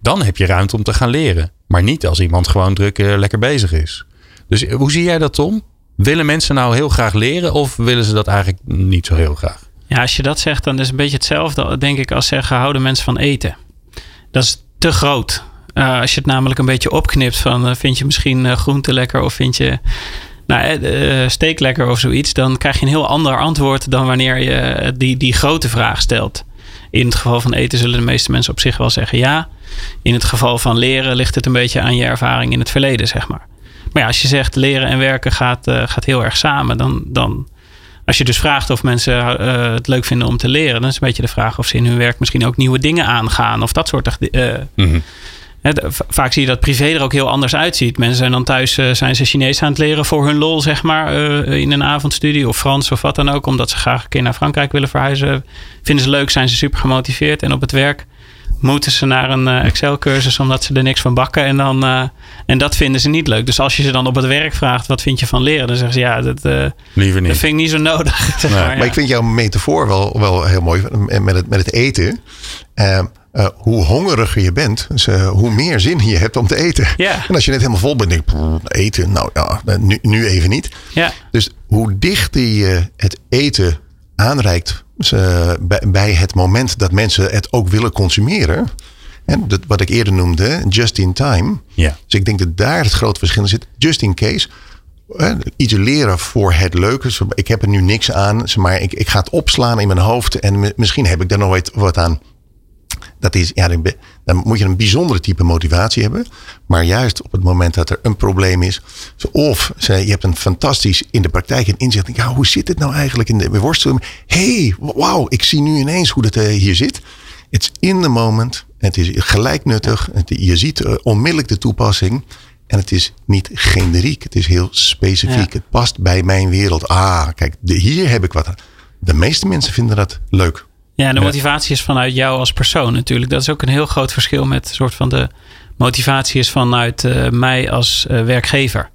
dan 0.00 0.22
heb 0.22 0.36
je 0.36 0.46
ruimte 0.46 0.76
om 0.76 0.82
te 0.82 0.94
gaan 0.94 1.08
leren. 1.08 1.50
Maar 1.66 1.82
niet 1.82 2.06
als 2.06 2.20
iemand 2.20 2.48
gewoon 2.48 2.74
druk 2.74 2.98
uh, 2.98 3.18
lekker 3.18 3.38
bezig 3.38 3.72
is. 3.72 4.04
Dus 4.48 4.64
eh, 4.64 4.74
hoe 4.74 4.90
zie 4.90 5.02
jij 5.02 5.18
dat, 5.18 5.34
Tom? 5.34 5.62
Willen 5.96 6.26
mensen 6.26 6.54
nou 6.54 6.74
heel 6.74 6.88
graag 6.88 7.12
leren 7.12 7.52
of 7.52 7.76
willen 7.76 8.04
ze 8.04 8.12
dat 8.12 8.26
eigenlijk 8.26 8.58
niet 8.64 9.06
zo 9.06 9.14
heel 9.14 9.34
graag? 9.34 9.68
Ja, 9.86 10.00
als 10.00 10.16
je 10.16 10.22
dat 10.22 10.38
zegt, 10.38 10.64
dan 10.64 10.74
is 10.74 10.80
het 10.80 10.90
een 10.90 10.96
beetje 10.96 11.16
hetzelfde, 11.16 11.78
denk 11.78 11.98
ik, 11.98 12.12
als 12.12 12.26
zeggen: 12.26 12.56
houden 12.56 12.82
mensen 12.82 13.04
van 13.04 13.18
eten. 13.18 13.56
Dat 14.30 14.42
is 14.42 14.64
te 14.78 14.92
groot. 14.92 15.42
Als 15.74 16.14
je 16.14 16.18
het 16.20 16.26
namelijk 16.26 16.58
een 16.58 16.66
beetje 16.66 16.90
opknipt 16.90 17.36
van 17.36 17.76
vind 17.76 17.98
je 17.98 18.04
misschien 18.04 18.56
groente 18.56 18.92
lekker 18.92 19.20
of 19.20 19.34
vind 19.34 19.56
je 19.56 19.78
nou, 20.46 20.78
uh, 20.78 21.28
steek 21.28 21.60
lekker 21.60 21.88
of 21.88 21.98
zoiets, 21.98 22.32
dan 22.32 22.58
krijg 22.58 22.76
je 22.78 22.82
een 22.82 22.88
heel 22.88 23.08
ander 23.08 23.38
antwoord 23.38 23.90
dan 23.90 24.06
wanneer 24.06 24.38
je 24.38 24.92
die, 24.96 25.16
die 25.16 25.32
grote 25.32 25.68
vraag 25.68 26.00
stelt. 26.00 26.44
In 26.90 27.06
het 27.06 27.14
geval 27.14 27.40
van 27.40 27.52
eten 27.52 27.78
zullen 27.78 27.98
de 27.98 28.04
meeste 28.04 28.30
mensen 28.30 28.52
op 28.52 28.60
zich 28.60 28.76
wel 28.76 28.90
zeggen 28.90 29.18
ja. 29.18 29.48
In 30.02 30.12
het 30.12 30.24
geval 30.24 30.58
van 30.58 30.78
leren 30.78 31.16
ligt 31.16 31.34
het 31.34 31.46
een 31.46 31.52
beetje 31.52 31.80
aan 31.80 31.96
je 31.96 32.04
ervaring 32.04 32.52
in 32.52 32.58
het 32.58 32.70
verleden, 32.70 33.08
zeg 33.08 33.28
maar. 33.28 33.46
Maar 33.92 34.02
ja, 34.02 34.08
als 34.08 34.22
je 34.22 34.28
zegt 34.28 34.56
leren 34.56 34.88
en 34.88 34.98
werken 34.98 35.32
gaat, 35.32 35.70
gaat 35.70 36.04
heel 36.04 36.24
erg 36.24 36.36
samen, 36.36 36.78
dan, 36.78 37.02
dan 37.06 37.48
als 38.04 38.18
je 38.18 38.24
dus 38.24 38.38
vraagt 38.38 38.70
of 38.70 38.82
mensen 38.82 39.24
het 39.72 39.86
leuk 39.86 40.04
vinden 40.04 40.28
om 40.28 40.36
te 40.36 40.48
leren, 40.48 40.80
dan 40.80 40.90
is 40.90 40.94
een 40.94 41.06
beetje 41.06 41.22
de 41.22 41.28
vraag 41.28 41.58
of 41.58 41.66
ze 41.66 41.76
in 41.76 41.86
hun 41.86 41.98
werk 41.98 42.18
misschien 42.18 42.46
ook 42.46 42.56
nieuwe 42.56 42.78
dingen 42.78 43.06
aangaan 43.06 43.62
of 43.62 43.72
dat 43.72 43.88
soort 43.88 44.16
uh, 44.20 44.54
mm 44.74 45.02
vaak 46.08 46.32
zie 46.32 46.42
je 46.42 46.48
dat 46.48 46.60
privé 46.60 46.84
er 46.84 47.02
ook 47.02 47.12
heel 47.12 47.30
anders 47.30 47.56
uitziet. 47.56 47.98
Mensen 47.98 48.16
zijn 48.16 48.30
dan 48.30 48.44
thuis 48.44 48.78
uh, 48.78 48.92
zijn 48.92 49.16
ze 49.16 49.24
Chinees 49.24 49.62
aan 49.62 49.68
het 49.68 49.78
leren 49.78 50.04
voor 50.04 50.26
hun 50.26 50.36
lol, 50.36 50.60
zeg 50.60 50.82
maar, 50.82 51.14
uh, 51.14 51.60
in 51.60 51.72
een 51.72 51.84
avondstudie 51.84 52.48
of 52.48 52.58
Frans 52.58 52.90
of 52.90 53.02
wat 53.02 53.14
dan 53.14 53.28
ook, 53.28 53.46
omdat 53.46 53.70
ze 53.70 53.76
graag 53.76 54.02
een 54.02 54.08
keer 54.08 54.22
naar 54.22 54.32
Frankrijk 54.32 54.72
willen 54.72 54.88
verhuizen. 54.88 55.44
Vinden 55.82 56.04
ze 56.04 56.10
leuk, 56.10 56.30
zijn 56.30 56.48
ze 56.48 56.56
super 56.56 56.78
gemotiveerd 56.78 57.42
en 57.42 57.52
op 57.52 57.60
het 57.60 57.72
werk 57.72 58.06
moeten 58.60 58.92
ze 58.92 59.06
naar 59.06 59.30
een 59.30 59.46
uh, 59.46 59.64
Excel-cursus 59.64 60.38
omdat 60.38 60.64
ze 60.64 60.74
er 60.74 60.82
niks 60.82 61.00
van 61.00 61.14
bakken. 61.14 61.44
En, 61.44 61.56
dan, 61.56 62.10
en 62.46 62.58
dat 62.58 62.76
vinden 62.76 63.00
ze 63.00 63.08
niet 63.08 63.26
leuk. 63.26 63.46
Dus 63.46 63.60
als 63.60 63.76
je 63.76 63.82
ze 63.82 63.92
dan 63.92 64.06
op 64.06 64.14
het 64.14 64.24
werk 64.24 64.54
vraagt, 64.54 64.86
wat 64.86 65.02
vind 65.02 65.20
je 65.20 65.26
van 65.26 65.42
leren? 65.42 65.66
Dan 65.66 65.76
zeggen 65.76 65.94
ze, 65.94 66.00
ja, 66.00 66.20
dat, 66.20 66.72
Liever 66.92 67.20
niet. 67.20 67.30
dat 67.30 67.38
vind 67.38 67.52
ik 67.52 67.58
niet 67.58 67.70
zo 67.70 67.78
nodig. 67.78 68.42
Maar 68.50 68.84
ik 68.84 68.94
vind 68.94 69.08
jouw 69.08 69.22
metafoor 69.22 69.86
wel, 69.86 70.20
wel 70.20 70.44
heel 70.44 70.60
mooi 70.60 70.82
met 71.20 71.34
het, 71.34 71.48
met 71.48 71.58
het 71.58 71.72
eten. 71.72 72.20
Uh, 72.74 72.98
hoe 73.54 73.84
hongeriger 73.84 74.42
je 74.42 74.52
bent, 74.52 74.86
dus, 74.88 75.06
uh, 75.06 75.28
hoe 75.28 75.50
meer 75.50 75.80
zin 75.80 75.98
je 75.98 76.16
hebt 76.16 76.36
om 76.36 76.46
te 76.46 76.56
eten. 76.56 76.88
Yeah. 76.96 77.24
En 77.28 77.34
als 77.34 77.44
je 77.44 77.50
net 77.50 77.60
helemaal 77.60 77.80
vol 77.80 77.96
bent, 77.96 78.10
denk 78.10 78.30
je, 78.30 78.58
eten, 78.64 79.12
nou 79.12 79.30
ja, 79.34 79.60
nu, 79.78 79.98
nu 80.02 80.26
even 80.26 80.50
niet. 80.50 80.68
Yeah. 80.92 81.10
Dus 81.30 81.50
hoe 81.66 81.98
dichter 81.98 82.42
je 82.42 82.90
het 82.96 83.18
eten 83.28 83.78
aanreikt 84.16 84.84
dus, 84.96 85.12
uh, 85.12 85.52
bij, 85.60 85.82
bij, 85.86 86.12
het 86.12 86.34
moment 86.34 86.78
dat 86.78 86.92
mensen 86.92 87.30
het 87.30 87.52
ook 87.52 87.68
willen 87.68 87.92
consumeren. 87.92 88.68
En 89.24 89.48
dat, 89.48 89.60
wat 89.66 89.80
ik 89.80 89.88
eerder 89.88 90.12
noemde, 90.12 90.62
just 90.68 90.98
in 90.98 91.12
time. 91.12 91.58
Yeah. 91.74 91.92
Dus 92.04 92.20
ik 92.20 92.24
denk 92.24 92.38
dat 92.38 92.56
daar 92.56 92.84
het 92.84 92.92
grote 92.92 93.18
verschil 93.18 93.46
zit. 93.46 93.66
Just 93.78 94.02
in 94.02 94.14
case. 94.14 94.48
Iets 95.56 95.72
leren 95.72 96.18
voor 96.18 96.52
het 96.52 96.74
leuke. 96.74 97.10
Ik 97.34 97.48
heb 97.48 97.62
er 97.62 97.68
nu 97.68 97.80
niks 97.80 98.12
aan, 98.12 98.44
maar 98.56 98.80
ik, 98.80 98.92
ik 98.94 99.08
ga 99.08 99.18
het 99.18 99.30
opslaan 99.30 99.80
in 99.80 99.86
mijn 99.86 99.98
hoofd. 100.00 100.34
En 100.34 100.72
misschien 100.76 101.06
heb 101.06 101.22
ik 101.22 101.28
daar 101.28 101.38
nooit 101.38 101.70
wat 101.74 101.98
aan 101.98 102.20
dat 103.18 103.34
is, 103.34 103.50
ja, 103.54 103.68
dan 104.24 104.36
moet 104.44 104.58
je 104.58 104.64
een 104.64 104.76
bijzondere 104.76 105.20
type 105.20 105.44
motivatie 105.44 106.02
hebben. 106.02 106.26
Maar 106.66 106.84
juist 106.84 107.22
op 107.22 107.32
het 107.32 107.42
moment 107.42 107.74
dat 107.74 107.90
er 107.90 107.98
een 108.02 108.16
probleem 108.16 108.62
is. 108.62 108.82
Of 109.32 109.72
je 109.76 109.92
hebt 109.92 110.24
een 110.24 110.36
fantastisch 110.36 111.02
in 111.10 111.22
de 111.22 111.28
praktijk 111.28 111.68
een 111.68 111.76
inzicht. 111.76 112.16
Ja, 112.16 112.34
hoe 112.34 112.46
zit 112.46 112.68
het 112.68 112.78
nou 112.78 112.94
eigenlijk 112.94 113.28
in 113.28 113.38
de 113.38 113.58
worsteling? 113.58 114.02
hey, 114.26 114.74
wauw, 114.78 115.26
ik 115.28 115.42
zie 115.42 115.60
nu 115.60 115.78
ineens 115.78 116.10
hoe 116.10 116.22
dat 116.22 116.34
hier 116.34 116.74
zit. 116.74 117.00
It's 117.50 117.72
in 117.78 118.02
the 118.02 118.08
moment. 118.08 118.66
Het 118.78 118.96
is 118.96 119.10
gelijk 119.14 119.64
nuttig. 119.64 120.10
Je 120.24 120.56
ziet 120.56 121.02
onmiddellijk 121.02 121.48
de 121.48 121.58
toepassing. 121.58 122.24
En 122.66 122.78
het 122.78 122.92
is 122.92 123.12
niet 123.26 123.50
generiek. 123.52 124.22
Het 124.22 124.34
is 124.34 124.46
heel 124.46 124.68
specifiek. 124.70 125.52
Ja. 125.52 125.58
Het 125.58 125.70
past 125.70 125.98
bij 126.00 126.22
mijn 126.22 126.48
wereld. 126.48 126.88
Ah, 126.88 127.28
kijk, 127.34 127.54
de, 127.60 127.74
hier 127.74 128.08
heb 128.08 128.24
ik 128.24 128.32
wat 128.32 128.46
aan. 128.46 128.54
De 129.00 129.14
meeste 129.14 129.46
mensen 129.46 129.72
vinden 129.72 129.96
dat 129.96 130.20
leuk. 130.28 130.66
Ja, 130.96 131.12
de 131.12 131.20
motivatie 131.20 131.72
is 131.72 131.82
vanuit 131.82 132.14
jou 132.14 132.38
als 132.38 132.52
persoon 132.52 132.92
natuurlijk. 132.92 133.30
Dat 133.30 133.40
is 133.40 133.48
ook 133.48 133.62
een 133.62 133.68
heel 133.68 133.86
groot 133.86 134.12
verschil 134.12 134.44
met 134.44 134.68
soort 134.68 134.94
van 134.94 135.08
de 135.08 135.28
motivatie 135.76 136.40
is 136.40 136.50
vanuit 136.50 137.04
uh, 137.04 137.28
mij 137.28 137.70
als 137.70 138.06
uh, 138.10 138.24
werkgever. 138.24 138.90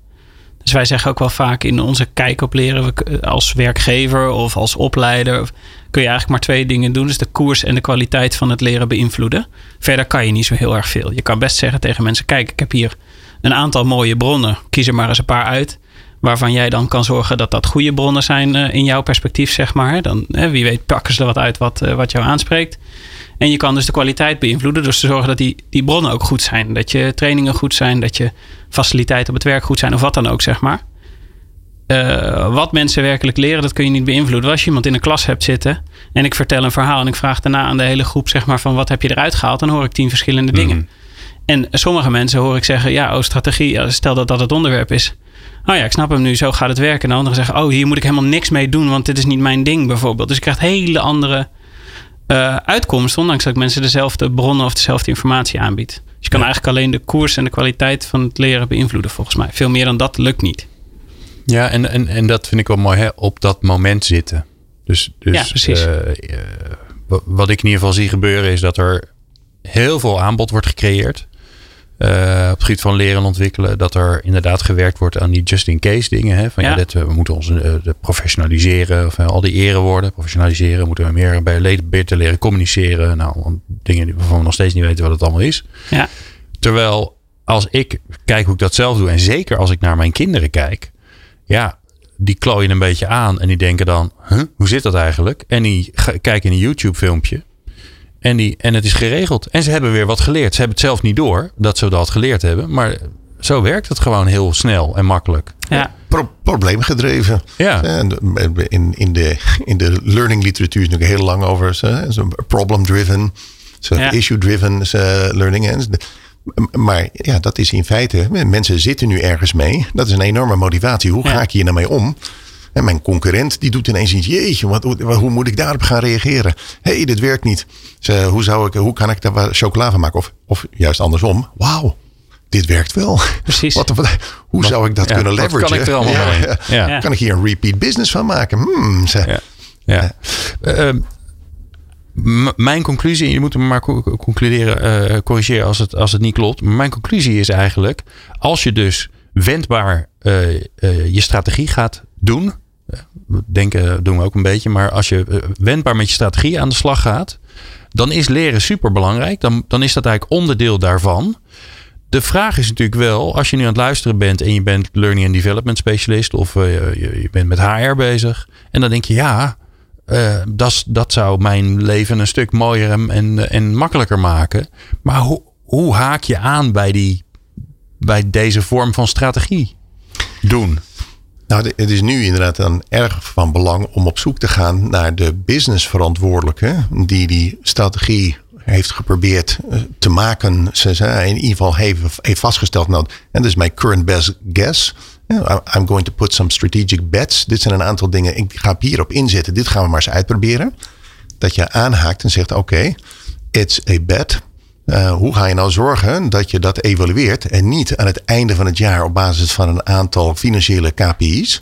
Dus 0.64 0.72
wij 0.72 0.86
zeggen 0.86 1.12
ook 1.12 1.20
wel 1.20 1.30
vaak 1.30 1.64
in 1.64 1.80
onze 1.80 2.06
kijk 2.06 2.42
op 2.42 2.54
leren, 2.54 2.94
als 3.22 3.54
werkgever 3.54 4.30
of 4.30 4.58
als 4.58 4.76
opleider, 4.76 5.50
kun 5.92 6.02
je 6.02 6.08
eigenlijk 6.08 6.28
maar 6.30 6.40
twee 6.40 6.66
dingen 6.66 6.92
doen. 6.92 7.08
Dus 7.08 7.18
de 7.18 7.26
koers 7.26 7.64
en 7.64 7.76
de 7.76 7.82
kwaliteit 7.82 8.36
van 8.36 8.50
het 8.50 8.62
leren 8.62 8.88
beïnvloeden. 8.88 9.48
Verder 9.80 10.06
kan 10.06 10.26
je 10.26 10.32
niet 10.32 10.46
zo 10.46 10.56
heel 10.56 10.76
erg 10.76 10.88
veel. 10.88 11.12
Je 11.12 11.22
kan 11.22 11.40
best 11.40 11.58
zeggen 11.58 11.80
tegen 11.80 12.04
mensen: 12.04 12.26
kijk, 12.26 12.52
ik 12.52 12.60
heb 12.60 12.72
hier 12.72 12.94
een 13.42 13.54
aantal 13.54 13.84
mooie 13.84 14.18
bronnen. 14.18 14.58
Kies 14.70 14.88
er 14.88 14.96
maar 14.96 15.10
eens 15.10 15.18
een 15.18 15.26
paar 15.26 15.46
uit 15.46 15.80
waarvan 16.22 16.52
jij 16.52 16.70
dan 16.70 16.88
kan 16.88 17.04
zorgen 17.04 17.38
dat 17.38 17.52
dat 17.52 17.66
goede 17.66 17.94
bronnen 17.94 18.24
zijn 18.24 18.56
uh, 18.56 18.74
in 18.74 18.84
jouw 18.84 19.02
perspectief, 19.02 19.52
zeg 19.52 19.74
maar. 19.74 20.02
Dan, 20.02 20.26
wie 20.28 20.64
weet, 20.64 20.86
pakken 20.86 21.14
ze 21.14 21.20
er 21.20 21.26
wat 21.26 21.38
uit 21.38 21.58
wat, 21.58 21.82
uh, 21.84 21.94
wat 21.94 22.12
jou 22.12 22.26
aanspreekt. 22.26 22.78
En 23.38 23.52
je 23.52 23.58
kan 23.58 23.76
dus 23.76 23.86
de 23.86 23.92
kwaliteit 23.92 24.40
beïnvloeden 24.40 24.84
door 24.84 24.92
te 24.92 25.08
zorgen 25.08 25.28
dat 25.28 25.38
die, 25.38 25.56
die 25.70 25.84
bronnen 25.84 26.12
ook 26.12 26.24
goed 26.24 26.42
zijn. 26.42 26.74
Dat 26.74 26.92
je 26.92 27.14
trainingen 27.16 27.54
goed 27.54 27.74
zijn, 27.74 28.00
dat 28.00 28.18
je 28.18 28.32
faciliteiten 28.70 29.28
op 29.28 29.34
het 29.34 29.44
werk 29.44 29.64
goed 29.64 29.80
zijn 29.80 29.94
of 29.94 30.02
wat 30.02 30.14
dan 30.14 30.28
ook, 30.28 30.42
zeg 30.42 30.62
maar. 30.62 30.82
wat 32.50 32.72
mensen 32.72 33.04
werkelijk 33.04 33.38
leren, 33.38 33.62
dat 33.62 33.74
kun 33.74 33.86
je 33.86 33.92
niet 33.92 34.04
beïnvloeden. 34.04 34.52
Als 34.52 34.60
je 34.60 34.66
iemand 34.66 34.86
in 34.86 34.94
een 34.94 35.00
klas 35.00 35.26
hebt 35.26 35.44
zitten 35.44 35.84
en 36.14 36.26
ik 36.26 36.36
vertel 36.36 36.64
een 36.64 36.72
verhaal 36.72 37.02
en 37.02 37.08
ik 37.08 37.16
vraag 37.16 37.40
daarna 37.40 37.64
aan 37.64 37.78
de 37.78 37.84
hele 37.84 38.04
groep, 38.04 38.30
zeg 38.30 38.46
maar, 38.46 38.60
van 38.60 38.76
wat 38.76 38.90
heb 38.90 39.02
je 39.02 39.12
eruit 39.12 39.36
gehaald, 39.36 39.60
dan 39.60 39.70
hoor 39.70 39.84
ik 39.84 39.92
tien 39.92 40.10
verschillende 40.10 40.52
dingen. 40.52 40.78
Mm. 40.78 40.88
En 41.46 41.68
sommige 41.72 42.10
mensen 42.10 42.40
hoor 42.40 42.56
ik 42.56 42.64
zeggen, 42.64 42.92
ja, 42.92 43.16
oh, 43.16 43.22
strategie, 43.22 43.90
stel 43.90 44.16
dat 44.16 44.28
dat 44.28 44.40
het 44.40 44.52
onderwerp 44.52 44.92
is 44.92 45.16
oh 45.66 45.76
ja, 45.76 45.84
ik 45.84 45.92
snap 45.92 46.10
hem 46.10 46.22
nu, 46.22 46.36
zo 46.36 46.52
gaat 46.52 46.70
het 46.70 46.78
werken. 46.78 47.02
En 47.02 47.10
de 47.10 47.16
anderen 47.16 47.36
zeggen, 47.36 47.64
oh, 47.64 47.70
hier 47.70 47.88
moet 47.88 47.98
ik 47.98 48.04
helemaal 48.04 48.24
niks 48.24 48.50
mee 48.50 48.70
doen, 48.70 48.90
want 48.90 49.06
dit 49.06 49.18
is 49.18 49.26
niet 49.26 49.40
mijn 49.40 49.64
ding 49.64 49.88
bijvoorbeeld. 49.88 50.28
Dus 50.28 50.38
je 50.38 50.44
krijgt 50.44 50.60
hele 50.60 51.00
andere 51.00 51.48
uh, 52.28 52.56
uitkomsten, 52.56 53.22
ondanks 53.22 53.44
dat 53.44 53.54
ik 53.54 53.60
mensen 53.60 53.82
dezelfde 53.82 54.32
bronnen 54.32 54.66
of 54.66 54.74
dezelfde 54.74 55.12
informatie 55.12 55.60
aanbied. 55.60 56.02
Dus 56.06 56.16
je 56.20 56.30
kan 56.30 56.44
eigenlijk 56.44 56.78
alleen 56.78 56.92
de 56.92 57.00
koers 57.00 57.38
en 57.38 57.44
de 57.44 57.50
kwaliteit 57.50 58.06
van 58.06 58.22
het 58.22 58.38
leren 58.38 58.68
beïnvloeden, 58.68 59.12
volgens 59.12 59.36
mij. 59.36 59.48
Veel 59.52 59.70
meer 59.70 59.86
dan 59.86 59.98
dat 59.98 60.18
lukt 60.18 60.42
niet. 60.42 60.68
Ja, 61.46 61.70
en, 61.70 61.90
en, 61.90 62.08
en 62.08 62.28
dat 62.28 62.48
vind 62.48 62.62
ik 62.62 62.68
wel 62.68 62.78
mooi, 62.78 63.00
hè? 63.00 63.08
op 63.16 63.40
dat 63.40 63.62
moment 63.62 64.06
zitten. 64.06 64.46
Dus, 64.86 65.12
dus 65.20 65.36
ja, 65.36 65.44
precies. 65.44 65.86
Uh, 65.86 65.96
uh, 65.96 67.18
wat 67.26 67.50
ik 67.50 67.58
in 67.58 67.66
ieder 67.66 67.80
geval 67.80 67.94
zie 67.94 68.10
gebeuren 68.10 68.52
is 68.52 68.62
dat 68.62 68.78
er 68.78 69.10
heel 69.62 70.00
veel 70.00 70.22
aanbod 70.22 70.50
wordt 70.50 70.68
gecreëerd. 70.68 71.28
Uh, 72.02 72.48
op 72.52 72.58
het 72.58 72.64
gebied 72.64 72.82
van 72.82 72.96
leren 72.96 73.18
en 73.18 73.24
ontwikkelen. 73.24 73.78
Dat 73.78 73.96
er 73.96 74.22
inderdaad 74.24 74.62
gewerkt 74.62 74.98
wordt 74.98 75.20
aan 75.20 75.32
die 75.32 75.44
just-in-case 75.44 76.10
dingen. 76.10 76.38
Hè? 76.38 76.52
Van 76.52 76.64
ja, 76.64 76.76
dit, 76.76 76.94
we 76.94 77.14
moeten 77.14 77.34
ons 77.34 77.50
uh, 77.50 77.74
professionaliseren. 78.02 79.06
Of 79.06 79.18
uh, 79.18 79.26
al 79.26 79.42
die 79.42 79.54
erewoorden 79.54 80.12
professionaliseren. 80.12 80.86
Moeten 80.86 81.06
we 81.06 81.12
meer 81.12 81.44
bij 81.44 81.60
leden 81.60 81.90
beter 81.90 82.18
leren 82.18 82.38
communiceren. 82.38 83.18
Nou, 83.18 83.60
dingen 83.68 84.16
waarvan 84.18 84.38
we 84.38 84.44
nog 84.44 84.54
steeds 84.54 84.74
niet 84.74 84.84
weten 84.84 85.04
wat 85.04 85.14
het 85.14 85.22
allemaal 85.22 85.40
is. 85.40 85.66
Ja. 85.90 86.10
Terwijl 86.60 87.18
als 87.44 87.68
ik 87.70 88.00
kijk 88.26 88.46
hoe 88.46 88.54
ik 88.54 88.60
dat 88.60 88.74
zelf 88.74 88.98
doe. 88.98 89.10
En 89.10 89.20
zeker 89.20 89.58
als 89.58 89.72
ik 89.72 89.80
naar 89.80 89.98
mijn 89.98 90.12
kinderen 90.12 90.50
kijk. 90.50 90.92
Ja, 91.46 91.80
die 92.18 92.36
klooien 92.36 92.72
een 92.72 92.80
beetje 92.80 93.08
aan. 93.08 93.40
En 93.40 93.48
die 93.48 93.58
denken 93.58 93.86
dan, 93.86 94.12
huh, 94.28 94.42
hoe 94.56 94.68
zit 94.68 94.84
dat 94.84 94.96
eigenlijk? 94.96 95.44
En 95.48 95.64
die 95.64 95.94
kijken 96.22 96.42
in 96.42 96.52
een 96.52 96.58
YouTube 96.58 96.98
filmpje. 96.98 97.44
En, 98.22 98.38
die, 98.38 98.56
en 98.58 98.74
het 98.74 98.86
is 98.86 98.94
geregeld. 98.94 99.46
En 99.46 99.64
ze 99.64 99.72
hebben 99.72 99.92
weer 99.92 100.06
wat 100.06 100.20
geleerd. 100.20 100.54
Ze 100.54 100.60
hebben 100.60 100.78
het 100.78 100.86
zelf 100.86 101.02
niet 101.02 101.16
door 101.16 101.52
dat 101.56 101.78
ze 101.78 101.90
dat 101.90 102.10
geleerd 102.10 102.42
hebben. 102.42 102.72
Maar 102.74 102.98
zo 103.40 103.62
werkt 103.62 103.88
het 103.88 104.00
gewoon 104.00 104.28
heel 104.28 104.54
snel 104.54 104.98
en 104.98 105.06
makkelijk. 105.06 105.54
Ja. 105.70 105.94
Pro 106.08 106.32
probleemgedreven. 106.44 107.42
Ja. 107.58 107.84
In, 107.84 108.94
in, 108.98 109.14
de, 109.14 109.38
in 109.64 109.78
de 109.78 110.00
learning 110.04 110.44
literatuur 110.44 110.82
is 110.82 110.90
natuurlijk 110.90 111.18
heel 111.18 111.28
lang 111.28 111.44
over 111.44 111.80
problem 112.48 112.84
driven, 112.86 113.34
ja. 113.80 114.12
issue 114.12 114.38
driven 114.38 114.82
learning. 115.38 115.88
Maar 116.72 117.10
ja, 117.14 117.40
dat 117.40 117.58
is 117.58 117.72
in 117.72 117.86
feite, 117.86 118.28
mensen 118.46 118.80
zitten 118.80 119.08
nu 119.08 119.20
ergens 119.20 119.54
mee. 119.54 119.86
Dat 119.94 120.08
is 120.08 120.14
een 120.14 120.22
enorme 120.22 120.56
motivatie. 120.56 121.12
Hoe 121.12 121.28
ga 121.28 121.42
ik 121.42 121.52
hier 121.52 121.64
nou 121.64 121.76
mee 121.76 121.90
om? 121.90 122.16
En 122.74 122.84
mijn 122.84 123.02
concurrent 123.02 123.60
die 123.60 123.72
doet 123.72 123.88
ineens 123.88 124.14
iets. 124.14 124.28
Jeetje, 124.28 124.68
wat, 124.68 124.84
hoe 125.00 125.30
moet 125.30 125.48
ik 125.48 125.58
daarop 125.58 125.82
gaan 125.82 126.00
reageren? 126.00 126.54
Hé, 126.82 126.96
hey, 126.96 127.06
dit 127.06 127.20
werkt 127.20 127.44
niet. 127.44 127.66
Dus, 128.00 128.24
hoe, 128.24 128.44
zou 128.44 128.68
ik, 128.68 128.74
hoe 128.74 128.94
kan 128.94 129.10
ik 129.10 129.22
daar 129.22 129.54
chocola 129.54 129.92
van 129.92 130.00
maken? 130.00 130.20
Of, 130.20 130.34
of 130.46 130.66
juist 130.72 131.00
andersom. 131.00 131.50
Wauw, 131.56 131.96
dit 132.50 132.66
werkt 132.66 132.94
wel. 132.94 133.20
Precies. 133.44 133.74
Wat, 133.74 133.90
wat, 133.90 134.18
hoe 134.48 134.66
zou 134.66 134.90
ik 134.90 134.96
dat 134.96 135.10
ja, 135.10 135.16
kunnen 135.16 135.34
leveragen? 135.34 135.70
kan 135.70 135.80
ik 135.80 135.88
er 135.88 135.94
allemaal 135.94 136.14
ja, 136.14 136.58
ja. 136.68 136.88
ja, 136.88 137.00
Kan 137.00 137.12
ik 137.12 137.20
hier 137.20 137.34
een 137.34 137.46
repeat 137.46 137.80
business 137.80 138.12
van 138.12 138.26
maken? 138.26 138.58
Hmm, 138.58 139.06
ja. 139.08 139.40
ja. 139.86 140.12
Uh, 140.62 140.90
mijn 142.56 142.84
conclusie, 142.84 143.30
je 143.30 143.40
moet 143.40 143.54
hem 143.54 143.68
maar 143.68 143.80
concluderen, 144.18 145.12
uh, 145.12 145.18
corrigeren 145.24 145.66
als 145.66 145.78
het, 145.78 145.96
als 145.96 146.12
het 146.12 146.22
niet 146.22 146.34
klopt. 146.34 146.62
Maar 146.62 146.74
mijn 146.74 146.90
conclusie 146.90 147.40
is 147.40 147.50
eigenlijk, 147.50 148.02
als 148.40 148.64
je 148.64 148.72
dus 148.72 149.10
wendbaar 149.34 150.10
je 151.06 151.22
strategie 151.22 151.68
gaat 151.68 152.04
doen, 152.16 152.54
denken 153.46 154.04
doen 154.04 154.18
we 154.18 154.24
ook 154.24 154.36
een 154.36 154.44
beetje. 154.44 154.70
Maar 154.70 154.92
als 154.92 155.10
je 155.10 155.26
eh, 155.30 155.38
wendbaar 155.54 155.96
met 155.96 156.08
je 156.08 156.14
strategie 156.14 156.62
aan 156.62 156.70
de 156.70 156.76
slag 156.76 157.02
gaat, 157.02 157.40
dan 157.90 158.12
is 158.12 158.28
leren 158.28 158.62
super 158.62 158.92
belangrijk. 158.92 159.40
Dan, 159.40 159.64
dan 159.68 159.84
is 159.84 159.94
dat 159.94 160.06
eigenlijk 160.06 160.42
onderdeel 160.42 160.80
daarvan. 160.80 161.38
De 162.10 162.22
vraag 162.22 162.58
is 162.58 162.68
natuurlijk 162.68 162.98
wel, 162.98 163.36
als 163.36 163.50
je 163.50 163.56
nu 163.56 163.62
aan 163.62 163.68
het 163.68 163.78
luisteren 163.78 164.18
bent 164.18 164.42
en 164.42 164.54
je 164.54 164.62
bent 164.62 164.90
learning 164.94 165.26
and 165.26 165.36
development 165.36 165.78
specialist 165.78 166.34
of 166.34 166.56
uh, 166.56 166.94
je, 166.94 167.22
je, 167.22 167.28
bent 167.32 167.48
met 167.48 167.60
HR 167.60 167.96
bezig. 167.96 168.48
En 168.72 168.82
dan 168.82 168.90
denk 168.90 169.06
je, 169.06 169.14
ja, 169.14 169.58
uh, 170.08 170.42
dat, 170.50 170.84
dat 170.88 171.14
zou 171.14 171.42
mijn 171.42 171.84
leven 171.84 172.20
een 172.20 172.28
stuk 172.28 172.52
mooier 172.52 172.92
en, 172.92 173.10
en, 173.10 173.50
en 173.50 173.76
makkelijker 173.76 174.20
maken. 174.20 174.68
Maar 175.02 175.20
hoe, 175.20 175.42
hoe 175.64 175.94
haak 175.94 176.24
je 176.24 176.38
aan 176.38 176.72
bij, 176.72 176.92
die, 176.92 177.24
bij 178.00 178.30
deze 178.30 178.62
vorm 178.62 178.94
van 178.94 179.08
strategie 179.08 179.76
doen? 180.42 180.80
Nou, 181.52 181.72
het 181.76 181.90
is 181.90 182.02
nu 182.02 182.24
inderdaad 182.24 182.56
dan 182.56 182.84
erg 182.90 183.32
van 183.34 183.52
belang 183.52 183.88
om 183.92 184.08
op 184.08 184.20
zoek 184.20 184.38
te 184.38 184.48
gaan 184.48 184.90
naar 184.90 185.16
de 185.16 185.34
businessverantwoordelijke 185.34 186.86
die 186.90 187.28
die 187.28 187.60
strategie 187.62 188.38
heeft 188.58 188.92
geprobeerd 188.92 189.58
eh, 189.70 189.80
te 190.00 190.10
maken. 190.10 190.68
Ze 190.72 190.90
in 191.26 191.36
ieder 191.36 191.50
geval 191.50 191.76
heeft, 191.76 192.00
heeft 192.22 192.40
vastgesteld. 192.40 192.88
Nou, 192.88 193.06
en 193.32 193.42
dat 193.42 193.46
is 193.52 193.56
mijn 193.56 193.74
current 193.74 194.06
best 194.06 194.38
guess. 194.54 194.96
I'm 195.76 195.88
going 195.88 196.06
to 196.06 196.12
put 196.16 196.34
some 196.34 196.52
strategic 196.52 197.10
bets. 197.10 197.46
Dit 197.46 197.62
zijn 197.62 197.74
een 197.74 197.84
aantal 197.84 198.10
dingen. 198.10 198.38
Ik 198.38 198.54
ga 198.56 198.76
hierop 198.80 199.12
inzetten. 199.12 199.54
Dit 199.54 199.68
gaan 199.68 199.84
we 199.84 199.90
maar 199.90 200.06
eens 200.06 200.16
uitproberen. 200.16 200.76
Dat 201.38 201.56
je 201.56 201.72
aanhaakt 201.72 202.24
en 202.24 202.30
zegt: 202.32 202.52
Oké, 202.52 202.94
it's 203.52 203.82
a 203.90 204.00
bet. 204.02 204.42
Uh, 204.86 205.12
hoe 205.12 205.36
ga 205.36 205.46
je 205.46 205.54
nou 205.54 205.72
zorgen 205.72 206.30
dat 206.30 206.52
je 206.52 206.60
dat 206.60 206.84
evalueert 206.84 207.46
en 207.46 207.70
niet 207.70 207.98
aan 207.98 208.06
het 208.06 208.26
einde 208.26 208.56
van 208.56 208.66
het 208.66 208.78
jaar 208.78 209.04
op 209.04 209.14
basis 209.14 209.52
van 209.52 209.70
een 209.70 209.86
aantal 209.86 210.36
financiële 210.36 210.92
KPI's? 210.92 211.62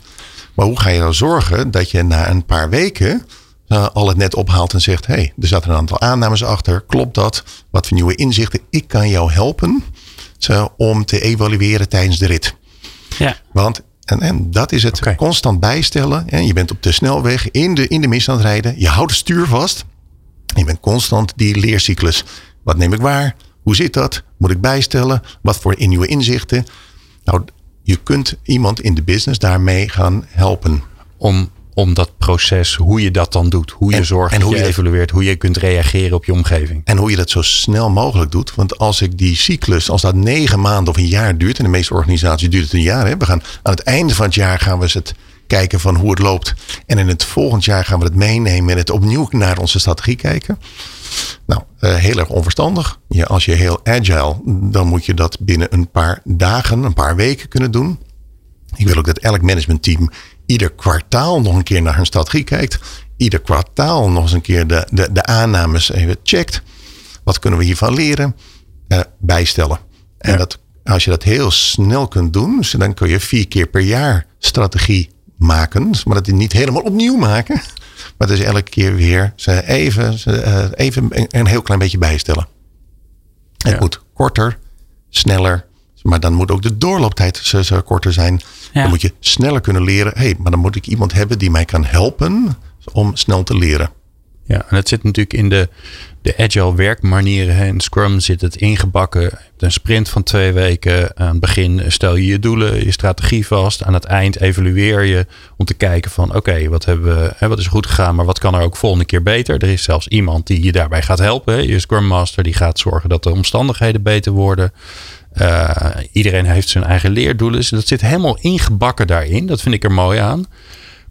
Maar 0.54 0.66
hoe 0.66 0.80
ga 0.80 0.88
je 0.88 0.98
nou 0.98 1.12
zorgen 1.12 1.70
dat 1.70 1.90
je 1.90 2.02
na 2.02 2.30
een 2.30 2.44
paar 2.44 2.70
weken 2.70 3.26
uh, 3.68 3.88
al 3.92 4.08
het 4.08 4.16
net 4.16 4.34
ophaalt 4.34 4.72
en 4.72 4.80
zegt: 4.80 5.06
hey, 5.06 5.32
er 5.40 5.48
zaten 5.48 5.70
een 5.70 5.76
aantal 5.76 6.00
aannames 6.00 6.44
achter. 6.44 6.80
Klopt 6.80 7.14
dat? 7.14 7.44
Wat 7.70 7.86
voor 7.86 7.96
nieuwe 7.96 8.14
inzichten? 8.14 8.60
Ik 8.70 8.88
kan 8.88 9.08
jou 9.08 9.32
helpen 9.32 9.84
zo, 10.38 10.72
om 10.76 11.04
te 11.04 11.20
evalueren 11.20 11.88
tijdens 11.88 12.18
de 12.18 12.26
rit. 12.26 12.54
Ja. 13.18 13.36
Want 13.52 13.80
en, 14.04 14.20
en 14.20 14.50
dat 14.50 14.72
is 14.72 14.82
het 14.82 15.14
constant 15.16 15.60
bijstellen. 15.60 16.28
En 16.28 16.46
je 16.46 16.52
bent 16.52 16.70
op 16.70 16.82
de 16.82 16.92
snelweg 16.92 17.50
in 17.50 17.74
de, 17.74 17.88
in 17.88 18.00
de 18.00 18.08
mist 18.08 18.28
aan 18.28 18.36
het 18.36 18.44
rijden. 18.44 18.74
Je 18.78 18.88
houdt 18.88 19.10
het 19.10 19.20
stuur 19.20 19.46
vast. 19.46 19.84
Je 20.46 20.64
bent 20.64 20.80
constant 20.80 21.32
die 21.36 21.58
leercyclus. 21.58 22.24
Wat 22.70 22.78
neem 22.78 22.92
ik 22.92 23.00
waar? 23.00 23.34
Hoe 23.62 23.76
zit 23.76 23.92
dat? 23.92 24.22
Moet 24.38 24.50
ik 24.50 24.60
bijstellen? 24.60 25.22
Wat 25.42 25.56
voor 25.56 25.74
nieuwe 25.78 26.06
inzichten? 26.06 26.66
Nou, 27.24 27.44
je 27.82 27.96
kunt 27.96 28.34
iemand 28.42 28.80
in 28.80 28.94
de 28.94 29.02
business 29.02 29.38
daarmee 29.38 29.88
gaan 29.88 30.24
helpen. 30.28 30.82
Om, 31.16 31.50
om 31.74 31.94
dat 31.94 32.18
proces, 32.18 32.74
hoe 32.74 33.02
je 33.02 33.10
dat 33.10 33.32
dan 33.32 33.48
doet. 33.48 33.70
Hoe 33.70 33.90
je 33.90 33.96
En- 33.96 34.04
zorgt 34.06 34.34
en 34.34 34.40
hoe 34.40 34.46
hoe 34.48 34.56
je 34.58 34.62
je- 34.62 34.68
evalueert. 34.68 35.10
Hoe 35.10 35.24
je 35.24 35.36
kunt 35.36 35.56
reageren 35.56 36.16
op 36.16 36.24
je 36.24 36.32
omgeving. 36.32 36.80
En 36.84 36.96
hoe 36.96 37.10
je 37.10 37.16
dat 37.16 37.30
zo 37.30 37.42
snel 37.42 37.90
mogelijk 37.90 38.30
doet. 38.30 38.54
Want 38.54 38.78
als 38.78 39.02
ik 39.02 39.18
die 39.18 39.36
cyclus, 39.36 39.90
als 39.90 40.02
dat 40.02 40.14
negen 40.14 40.60
maanden 40.60 40.92
of 40.94 40.98
een 40.98 41.06
jaar 41.06 41.38
duurt. 41.38 41.58
En 41.58 41.64
de 41.64 41.70
meeste 41.70 41.94
organisaties 41.94 42.50
duurt 42.50 42.64
het 42.64 42.72
een 42.72 42.80
jaar. 42.82 43.06
Hè? 43.06 43.16
We 43.16 43.24
gaan 43.24 43.42
aan 43.62 43.72
het 43.72 43.82
einde 43.82 44.14
van 44.14 44.24
het 44.26 44.34
jaar 44.34 44.58
gaan 44.58 44.76
we 44.76 44.82
eens 44.82 44.94
het 44.94 45.14
kijken 45.50 45.80
van 45.80 45.96
hoe 45.96 46.10
het 46.10 46.18
loopt. 46.18 46.54
En 46.86 46.98
in 46.98 47.08
het 47.08 47.24
volgend 47.24 47.64
jaar 47.64 47.84
gaan 47.84 47.98
we 47.98 48.04
het 48.04 48.14
meenemen 48.14 48.70
en 48.72 48.78
het 48.78 48.90
opnieuw 48.90 49.28
naar 49.30 49.58
onze 49.58 49.78
strategie 49.78 50.16
kijken. 50.16 50.58
Nou, 51.46 51.62
eh, 51.78 51.94
heel 51.94 52.18
erg 52.18 52.28
onverstandig. 52.28 52.98
Ja, 53.08 53.24
als 53.24 53.44
je 53.44 53.52
heel 53.52 53.80
agile, 53.84 54.36
dan 54.44 54.86
moet 54.86 55.04
je 55.04 55.14
dat 55.14 55.36
binnen 55.40 55.68
een 55.74 55.90
paar 55.90 56.20
dagen, 56.24 56.82
een 56.82 56.94
paar 56.94 57.16
weken 57.16 57.48
kunnen 57.48 57.70
doen. 57.70 57.98
Ik 58.76 58.86
wil 58.86 58.96
ook 58.96 59.06
dat 59.06 59.18
elk 59.18 59.42
managementteam 59.42 60.10
ieder 60.46 60.72
kwartaal 60.72 61.40
nog 61.40 61.54
een 61.54 61.62
keer 61.62 61.82
naar 61.82 61.96
hun 61.96 62.06
strategie 62.06 62.44
kijkt. 62.44 62.78
Ieder 63.16 63.40
kwartaal 63.40 64.10
nog 64.10 64.22
eens 64.22 64.32
een 64.32 64.40
keer 64.40 64.66
de, 64.66 64.86
de, 64.90 65.12
de 65.12 65.22
aannames 65.24 65.90
even 65.92 66.16
checkt. 66.22 66.62
Wat 67.24 67.38
kunnen 67.38 67.58
we 67.58 67.64
hiervan 67.64 67.94
leren? 67.94 68.36
Eh, 68.88 69.00
bijstellen. 69.18 69.78
En 70.18 70.30
Ja. 70.30 70.36
dat, 70.36 70.58
als 70.84 71.04
je 71.04 71.10
dat 71.10 71.22
heel 71.22 71.50
snel 71.50 72.08
kunt 72.08 72.32
doen, 72.32 72.56
dus 72.56 72.70
dan 72.70 72.94
kun 72.94 73.08
je 73.08 73.20
vier 73.20 73.48
keer 73.48 73.66
per 73.66 73.80
jaar 73.80 74.26
strategie 74.38 75.10
maken. 75.40 75.90
Maar 76.04 76.14
dat 76.14 76.26
is 76.26 76.32
niet 76.32 76.52
helemaal 76.52 76.82
opnieuw 76.82 77.16
maken. 77.16 77.60
Maar 78.18 78.28
dat 78.28 78.38
is 78.38 78.44
elke 78.44 78.62
keer 78.62 78.94
weer 78.94 79.32
ze 79.36 79.66
even, 79.66 80.18
ze, 80.18 80.40
eh, 80.40 80.64
even 80.74 81.08
een, 81.10 81.46
heel 81.46 81.62
klein 81.62 81.80
beetje 81.80 81.98
bijstellen. 81.98 82.46
Het 83.56 83.72
Ja. 83.72 83.78
moet 83.80 84.00
korter, 84.14 84.58
sneller. 85.08 85.66
Maar 86.02 86.20
dan 86.20 86.32
moet 86.32 86.50
ook 86.50 86.62
de 86.62 86.78
doorlooptijd 86.78 87.36
zo, 87.36 87.62
zo 87.62 87.80
korter 87.80 88.12
zijn. 88.12 88.40
Ja. 88.72 88.80
Dan 88.80 88.90
moet 88.90 89.00
je 89.00 89.12
sneller 89.20 89.60
kunnen 89.60 89.82
leren. 89.82 90.12
hey, 90.16 90.34
maar 90.38 90.50
dan 90.50 90.60
moet 90.60 90.76
ik 90.76 90.86
iemand 90.86 91.12
hebben 91.12 91.38
die 91.38 91.50
mij 91.50 91.64
kan 91.64 91.84
helpen 91.84 92.56
om 92.92 93.16
snel 93.16 93.42
te 93.42 93.56
leren. 93.56 93.90
Ja, 94.50 94.64
en 94.68 94.76
het 94.76 94.88
zit 94.88 95.02
natuurlijk 95.02 95.34
in 95.34 95.48
de, 95.48 95.68
de 96.22 96.36
agile 96.36 96.74
werkmanieren. 96.74 97.66
In 97.66 97.80
Scrum 97.80 98.20
zit 98.20 98.40
het 98.40 98.56
ingebakken. 98.56 99.30
Een 99.58 99.72
sprint 99.72 100.08
van 100.08 100.22
twee 100.22 100.52
weken. 100.52 101.16
Aan 101.16 101.28
het 101.28 101.40
begin 101.40 101.82
stel 101.88 102.16
je 102.16 102.26
je 102.26 102.38
doelen, 102.38 102.84
je 102.84 102.92
strategie 102.92 103.46
vast. 103.46 103.84
Aan 103.84 103.94
het 103.94 104.04
eind 104.04 104.40
evalueer 104.40 105.04
je 105.04 105.26
om 105.56 105.64
te 105.64 105.74
kijken 105.74 106.10
van 106.10 106.34
oké, 106.34 106.68
wat 106.68 106.84
hebben 106.84 107.14
we, 107.14 107.32
hè, 107.36 107.48
wat 107.48 107.58
is 107.58 107.66
goed 107.66 107.86
gegaan, 107.86 108.14
maar 108.14 108.24
wat 108.24 108.38
kan 108.38 108.54
er 108.54 108.62
ook 108.62 108.76
volgende 108.76 109.04
keer 109.04 109.22
beter? 109.22 109.62
Er 109.62 109.68
is 109.68 109.82
zelfs 109.82 110.08
iemand 110.08 110.46
die 110.46 110.62
je 110.62 110.72
daarbij 110.72 111.02
gaat 111.02 111.18
helpen. 111.18 111.66
Je 111.66 111.78
Scrum 111.78 112.06
Master 112.06 112.42
die 112.42 112.54
gaat 112.54 112.78
zorgen 112.78 113.08
dat 113.08 113.22
de 113.22 113.30
omstandigheden 113.30 114.02
beter 114.02 114.32
worden. 114.32 114.72
Eh, 115.32 115.90
iedereen 116.12 116.46
heeft 116.46 116.68
zijn 116.68 116.84
eigen 116.84 117.10
leerdoelen. 117.10 117.58
Dus 117.58 117.68
dat 117.68 117.86
zit 117.86 118.00
helemaal 118.00 118.38
ingebakken 118.40 119.06
daarin. 119.06 119.46
Dat 119.46 119.60
vind 119.60 119.74
ik 119.74 119.84
er 119.84 119.92
mooi 119.92 120.18
aan. 120.18 120.46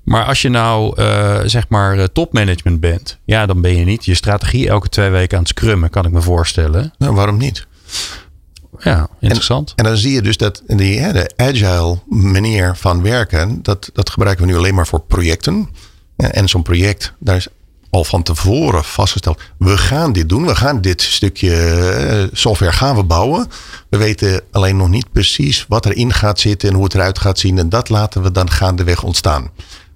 Maar 0.03 0.25
als 0.25 0.41
je 0.41 0.49
nou 0.49 0.95
eh, 0.95 1.39
zeg 1.45 1.65
maar 1.69 1.97
eh, 1.97 2.03
topmanagement 2.03 2.79
bent, 2.79 3.17
ja, 3.25 3.45
dan 3.45 3.61
ben 3.61 3.77
je 3.77 3.85
niet 3.85 4.05
je 4.05 4.13
strategie 4.13 4.69
elke 4.69 4.89
twee 4.89 5.09
weken 5.09 5.37
aan 5.37 5.43
het 5.43 5.51
scrummen, 5.51 5.89
kan 5.89 6.05
ik 6.05 6.11
me 6.11 6.21
voorstellen. 6.21 6.93
Nou, 6.97 7.13
waarom 7.13 7.37
niet? 7.37 7.67
Ja, 8.79 9.07
interessant. 9.19 9.73
En 9.75 9.83
dan 9.83 9.97
zie 9.97 10.11
je 10.11 10.21
dus 10.21 10.37
dat 10.37 10.63
die, 10.67 10.99
hè, 10.99 11.13
de 11.13 11.31
agile 11.35 11.99
manier 12.07 12.75
van 12.75 13.01
werken, 13.01 13.63
dat, 13.63 13.89
dat 13.93 14.09
gebruiken 14.09 14.45
we 14.45 14.51
nu 14.51 14.57
alleen 14.57 14.75
maar 14.75 14.87
voor 14.87 15.01
projecten. 15.01 15.69
En, 16.15 16.49
zo'n 16.49 16.61
project, 16.61 17.13
daar 17.19 17.35
is 17.35 17.47
al 17.89 18.03
van 18.03 18.23
tevoren 18.23 18.83
vastgesteld. 18.83 19.41
We 19.57 19.77
gaan 19.77 20.13
dit 20.13 20.29
doen. 20.29 20.45
We 20.45 20.55
gaan 20.55 20.81
dit 20.81 21.01
stukje 21.01 21.55
eh, 21.55 22.23
software 22.31 22.71
gaan 22.71 22.95
we 22.95 23.03
bouwen. 23.03 23.47
We 23.89 23.97
weten 23.97 24.41
alleen 24.51 24.77
nog 24.77 24.89
niet 24.89 25.11
precies 25.11 25.65
wat 25.67 25.85
erin 25.85 26.13
gaat 26.13 26.39
zitten 26.39 26.69
en 26.69 26.75
hoe 26.75 26.83
het 26.83 26.93
eruit 26.93 27.19
gaat 27.19 27.39
zien. 27.39 27.57
En 27.57 27.69
dat 27.69 27.89
laten 27.89 28.21
we 28.21 28.31
dan 28.31 28.49
gaandeweg 28.49 29.03
ontstaan. 29.03 29.49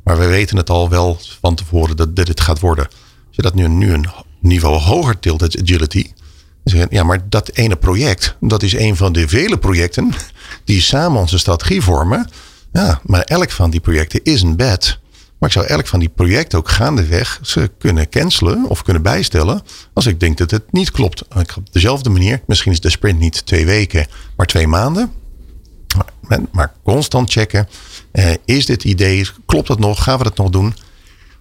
Maar 0.04 0.18
we 0.18 0.26
weten 0.26 0.58
het 0.58 0.70
al 0.70 0.90
wel 0.90 1.20
van 1.42 1.56
tevoren 1.56 1.96
dat 1.96 2.16
dit 2.16 2.28
het 2.28 2.42
gaat 2.42 2.60
worden. 2.60 2.86
Als 2.88 3.36
je 3.36 3.42
dat 3.42 3.54
nu, 3.54 3.68
nu 3.68 3.94
een 3.94 4.08
niveau 4.40 4.80
hoger 4.80 5.20
tilt, 5.20 5.42
het 5.42 5.62
agility. 5.62 6.04
dan 6.04 6.14
zeg 6.64 6.80
je, 6.80 6.88
Ja, 6.90 7.04
maar 7.04 7.30
dat 7.30 7.50
ene 7.50 7.76
project, 7.76 8.36
dat 8.40 8.64
is 8.64 8.74
een 8.76 8.96
van 8.96 9.14
de 9.14 9.28
vele 9.28 9.58
projecten 9.58 10.12
die 10.66 10.82
samen 10.82 11.20
onze 11.20 11.38
strategie 11.38 11.82
vormen. 11.82 12.30
Ja, 12.74 13.02
maar 13.04 13.22
elk 13.22 13.52
van 13.52 13.70
die 13.70 13.80
projecten 13.80 14.24
is 14.24 14.42
een 14.42 14.56
bed. 14.56 15.00
Maar 15.40 15.50
ik 15.50 15.58
zou 15.58 15.66
elk 15.68 15.88
van 15.88 16.00
die 16.00 16.10
projecten 16.10 16.60
ook 16.60 16.70
gaandeweg 16.70 17.40
ze 17.42 17.72
kunnen 17.78 18.10
cancelen 18.10 18.66
of 18.70 18.84
kunnen 18.84 19.02
bijstellen. 19.02 19.62
Als 19.94 20.06
ik 20.06 20.20
denk 20.20 20.38
dat 20.38 20.52
het 20.52 20.72
niet 20.72 20.92
klopt. 20.92 21.28
Op 21.58 21.72
dezelfde 21.72 22.10
manier, 22.10 22.42
misschien 22.48 22.72
is 22.72 22.80
de 22.80 22.90
sprint 22.90 23.20
niet 23.20 23.46
twee 23.46 23.66
weken, 23.66 24.08
maar 24.38 24.46
twee 24.46 24.68
maanden. 24.68 25.12
Maar, 26.52 26.74
constant 26.84 27.32
checken. 27.32 27.68
Eh, 28.12 28.32
is 28.46 28.66
dit 28.66 28.84
idee, 28.84 29.28
klopt 29.46 29.68
dat 29.68 29.80
nog? 29.80 30.04
Gaan 30.04 30.18
we 30.18 30.24
dat 30.24 30.38
nog 30.38 30.50
doen? 30.50 30.76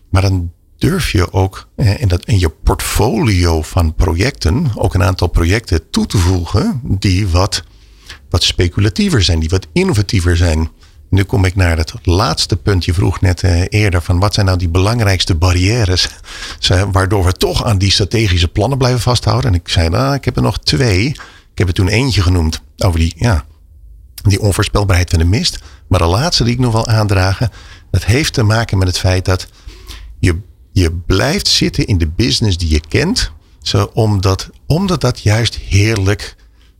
Maar 0.09 0.22
dan 0.22 0.53
durf 0.78 1.11
je 1.11 1.32
ook 1.32 1.68
eh, 1.76 2.00
in, 2.00 2.09
dat, 2.09 2.24
in 2.24 2.38
je 2.38 2.48
portfolio 2.48 3.62
van 3.62 3.94
projecten 3.94 4.70
ook 4.74 4.94
een 4.94 5.03
aantal 5.03 5.28
projecten 5.28 5.90
toe 5.90 6.07
te 6.07 6.18
voegen 6.18 6.80
die 6.82 7.28
wat, 7.28 7.62
wat 8.30 8.42
speculatiever 8.42 9.22
zijn, 9.22 9.40
die 9.40 9.48
wat 9.48 9.66
innovatiever 9.72 10.36
zijn. 10.36 10.70
Nu 11.09 11.22
kom 11.22 11.44
ik 11.44 11.55
naar 11.55 11.76
het 11.76 11.94
laatste 12.03 12.57
punt. 12.57 12.84
Je 12.84 12.94
vroeg 12.94 13.20
net 13.20 13.42
eh, 13.42 13.62
eerder 13.68 14.03
van 14.03 14.18
wat 14.18 14.34
zijn 14.34 14.46
nou 14.46 14.59
die 14.59 14.68
belangrijkste 14.68 15.34
barrières 15.34 16.09
waardoor 16.92 17.24
we 17.24 17.32
toch 17.32 17.64
aan 17.64 17.78
die 17.78 17.90
strategische 17.90 18.48
plannen 18.48 18.78
blijven 18.78 19.00
vasthouden. 19.00 19.50
En 19.50 19.57
ik 19.57 19.68
zei, 19.68 19.88
nou, 19.88 20.14
ik 20.14 20.24
heb 20.24 20.36
er 20.36 20.42
nog 20.42 20.59
twee. 20.59 21.07
Ik 21.53 21.59
heb 21.59 21.68
er 21.68 21.74
toen 21.74 21.88
eentje 21.88 22.22
genoemd 22.22 22.62
over 22.78 22.98
die, 22.98 23.14
ja, 23.16 23.44
die 24.30 24.40
onvoorspelbaarheid 24.40 25.10
van 25.10 25.18
de 25.18 25.24
mist. 25.24 25.58
Maar 25.86 25.98
de 25.98 26.06
laatste 26.06 26.44
die 26.44 26.52
ik 26.52 26.58
nog 26.58 26.72
wil 26.72 26.86
aandragen, 26.86 27.50
dat 27.90 28.04
heeft 28.04 28.32
te 28.32 28.42
maken 28.42 28.78
met 28.78 28.88
het 28.88 28.98
feit 28.98 29.24
dat 29.24 29.48
je, 30.18 30.40
je 30.72 30.92
blijft 30.92 31.48
zitten 31.48 31.86
in 31.86 31.98
de 31.98 32.08
business 32.08 32.58
die 32.58 32.70
je 32.70 32.80
kent. 32.88 33.32
Zo, 33.62 33.90
omdat, 33.92 34.50
omdat 34.66 35.00
dat 35.00 35.20
juist 35.20 35.54
heerlijk 35.54 36.36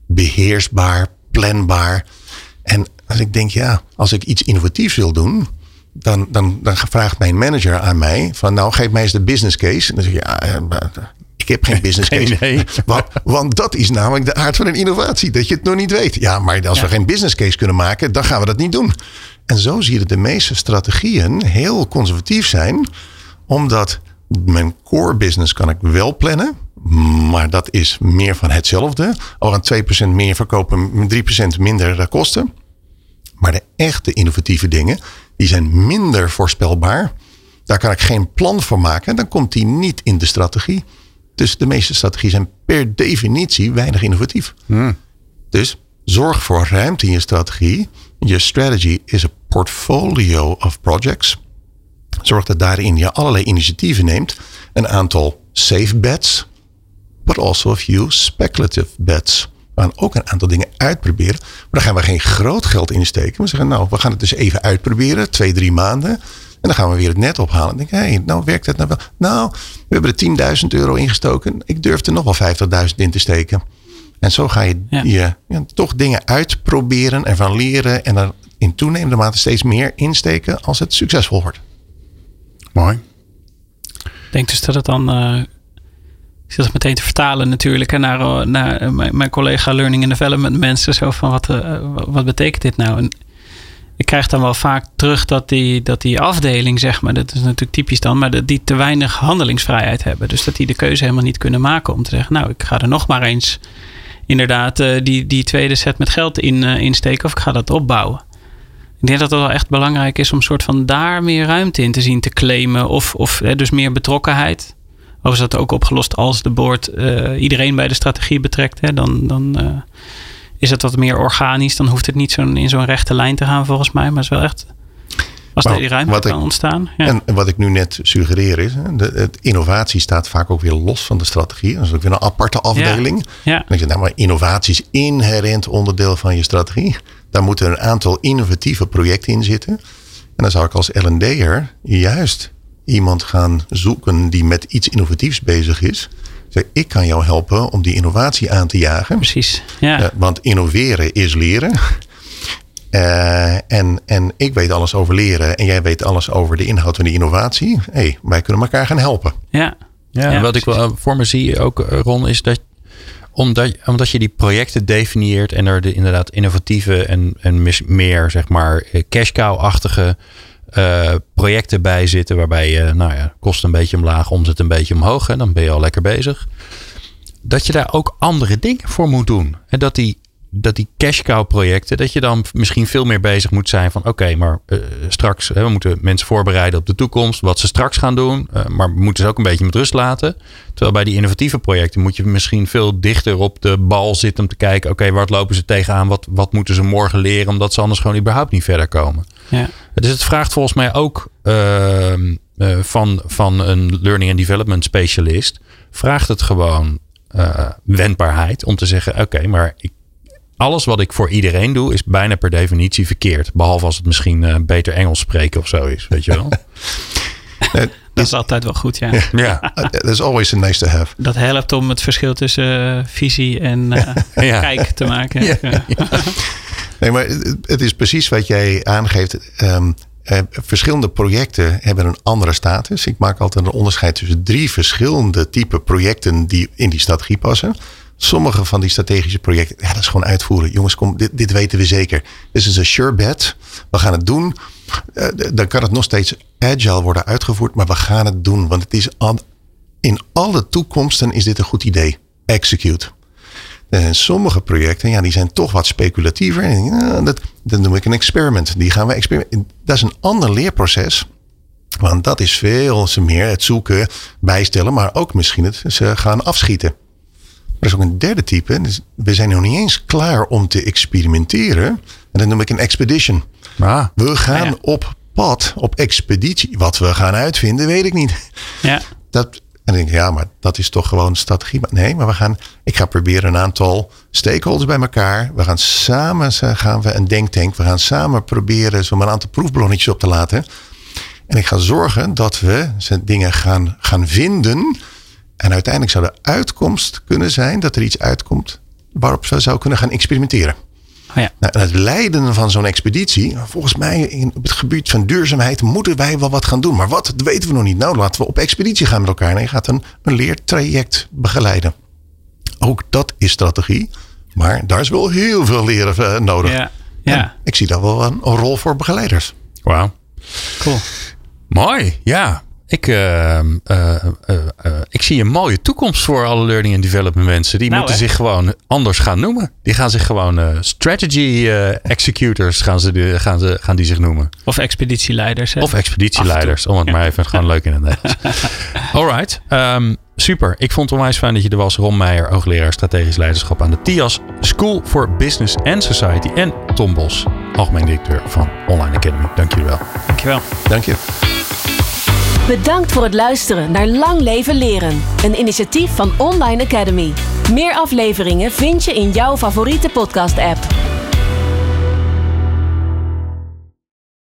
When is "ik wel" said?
25.69-26.17, 160.75-160.97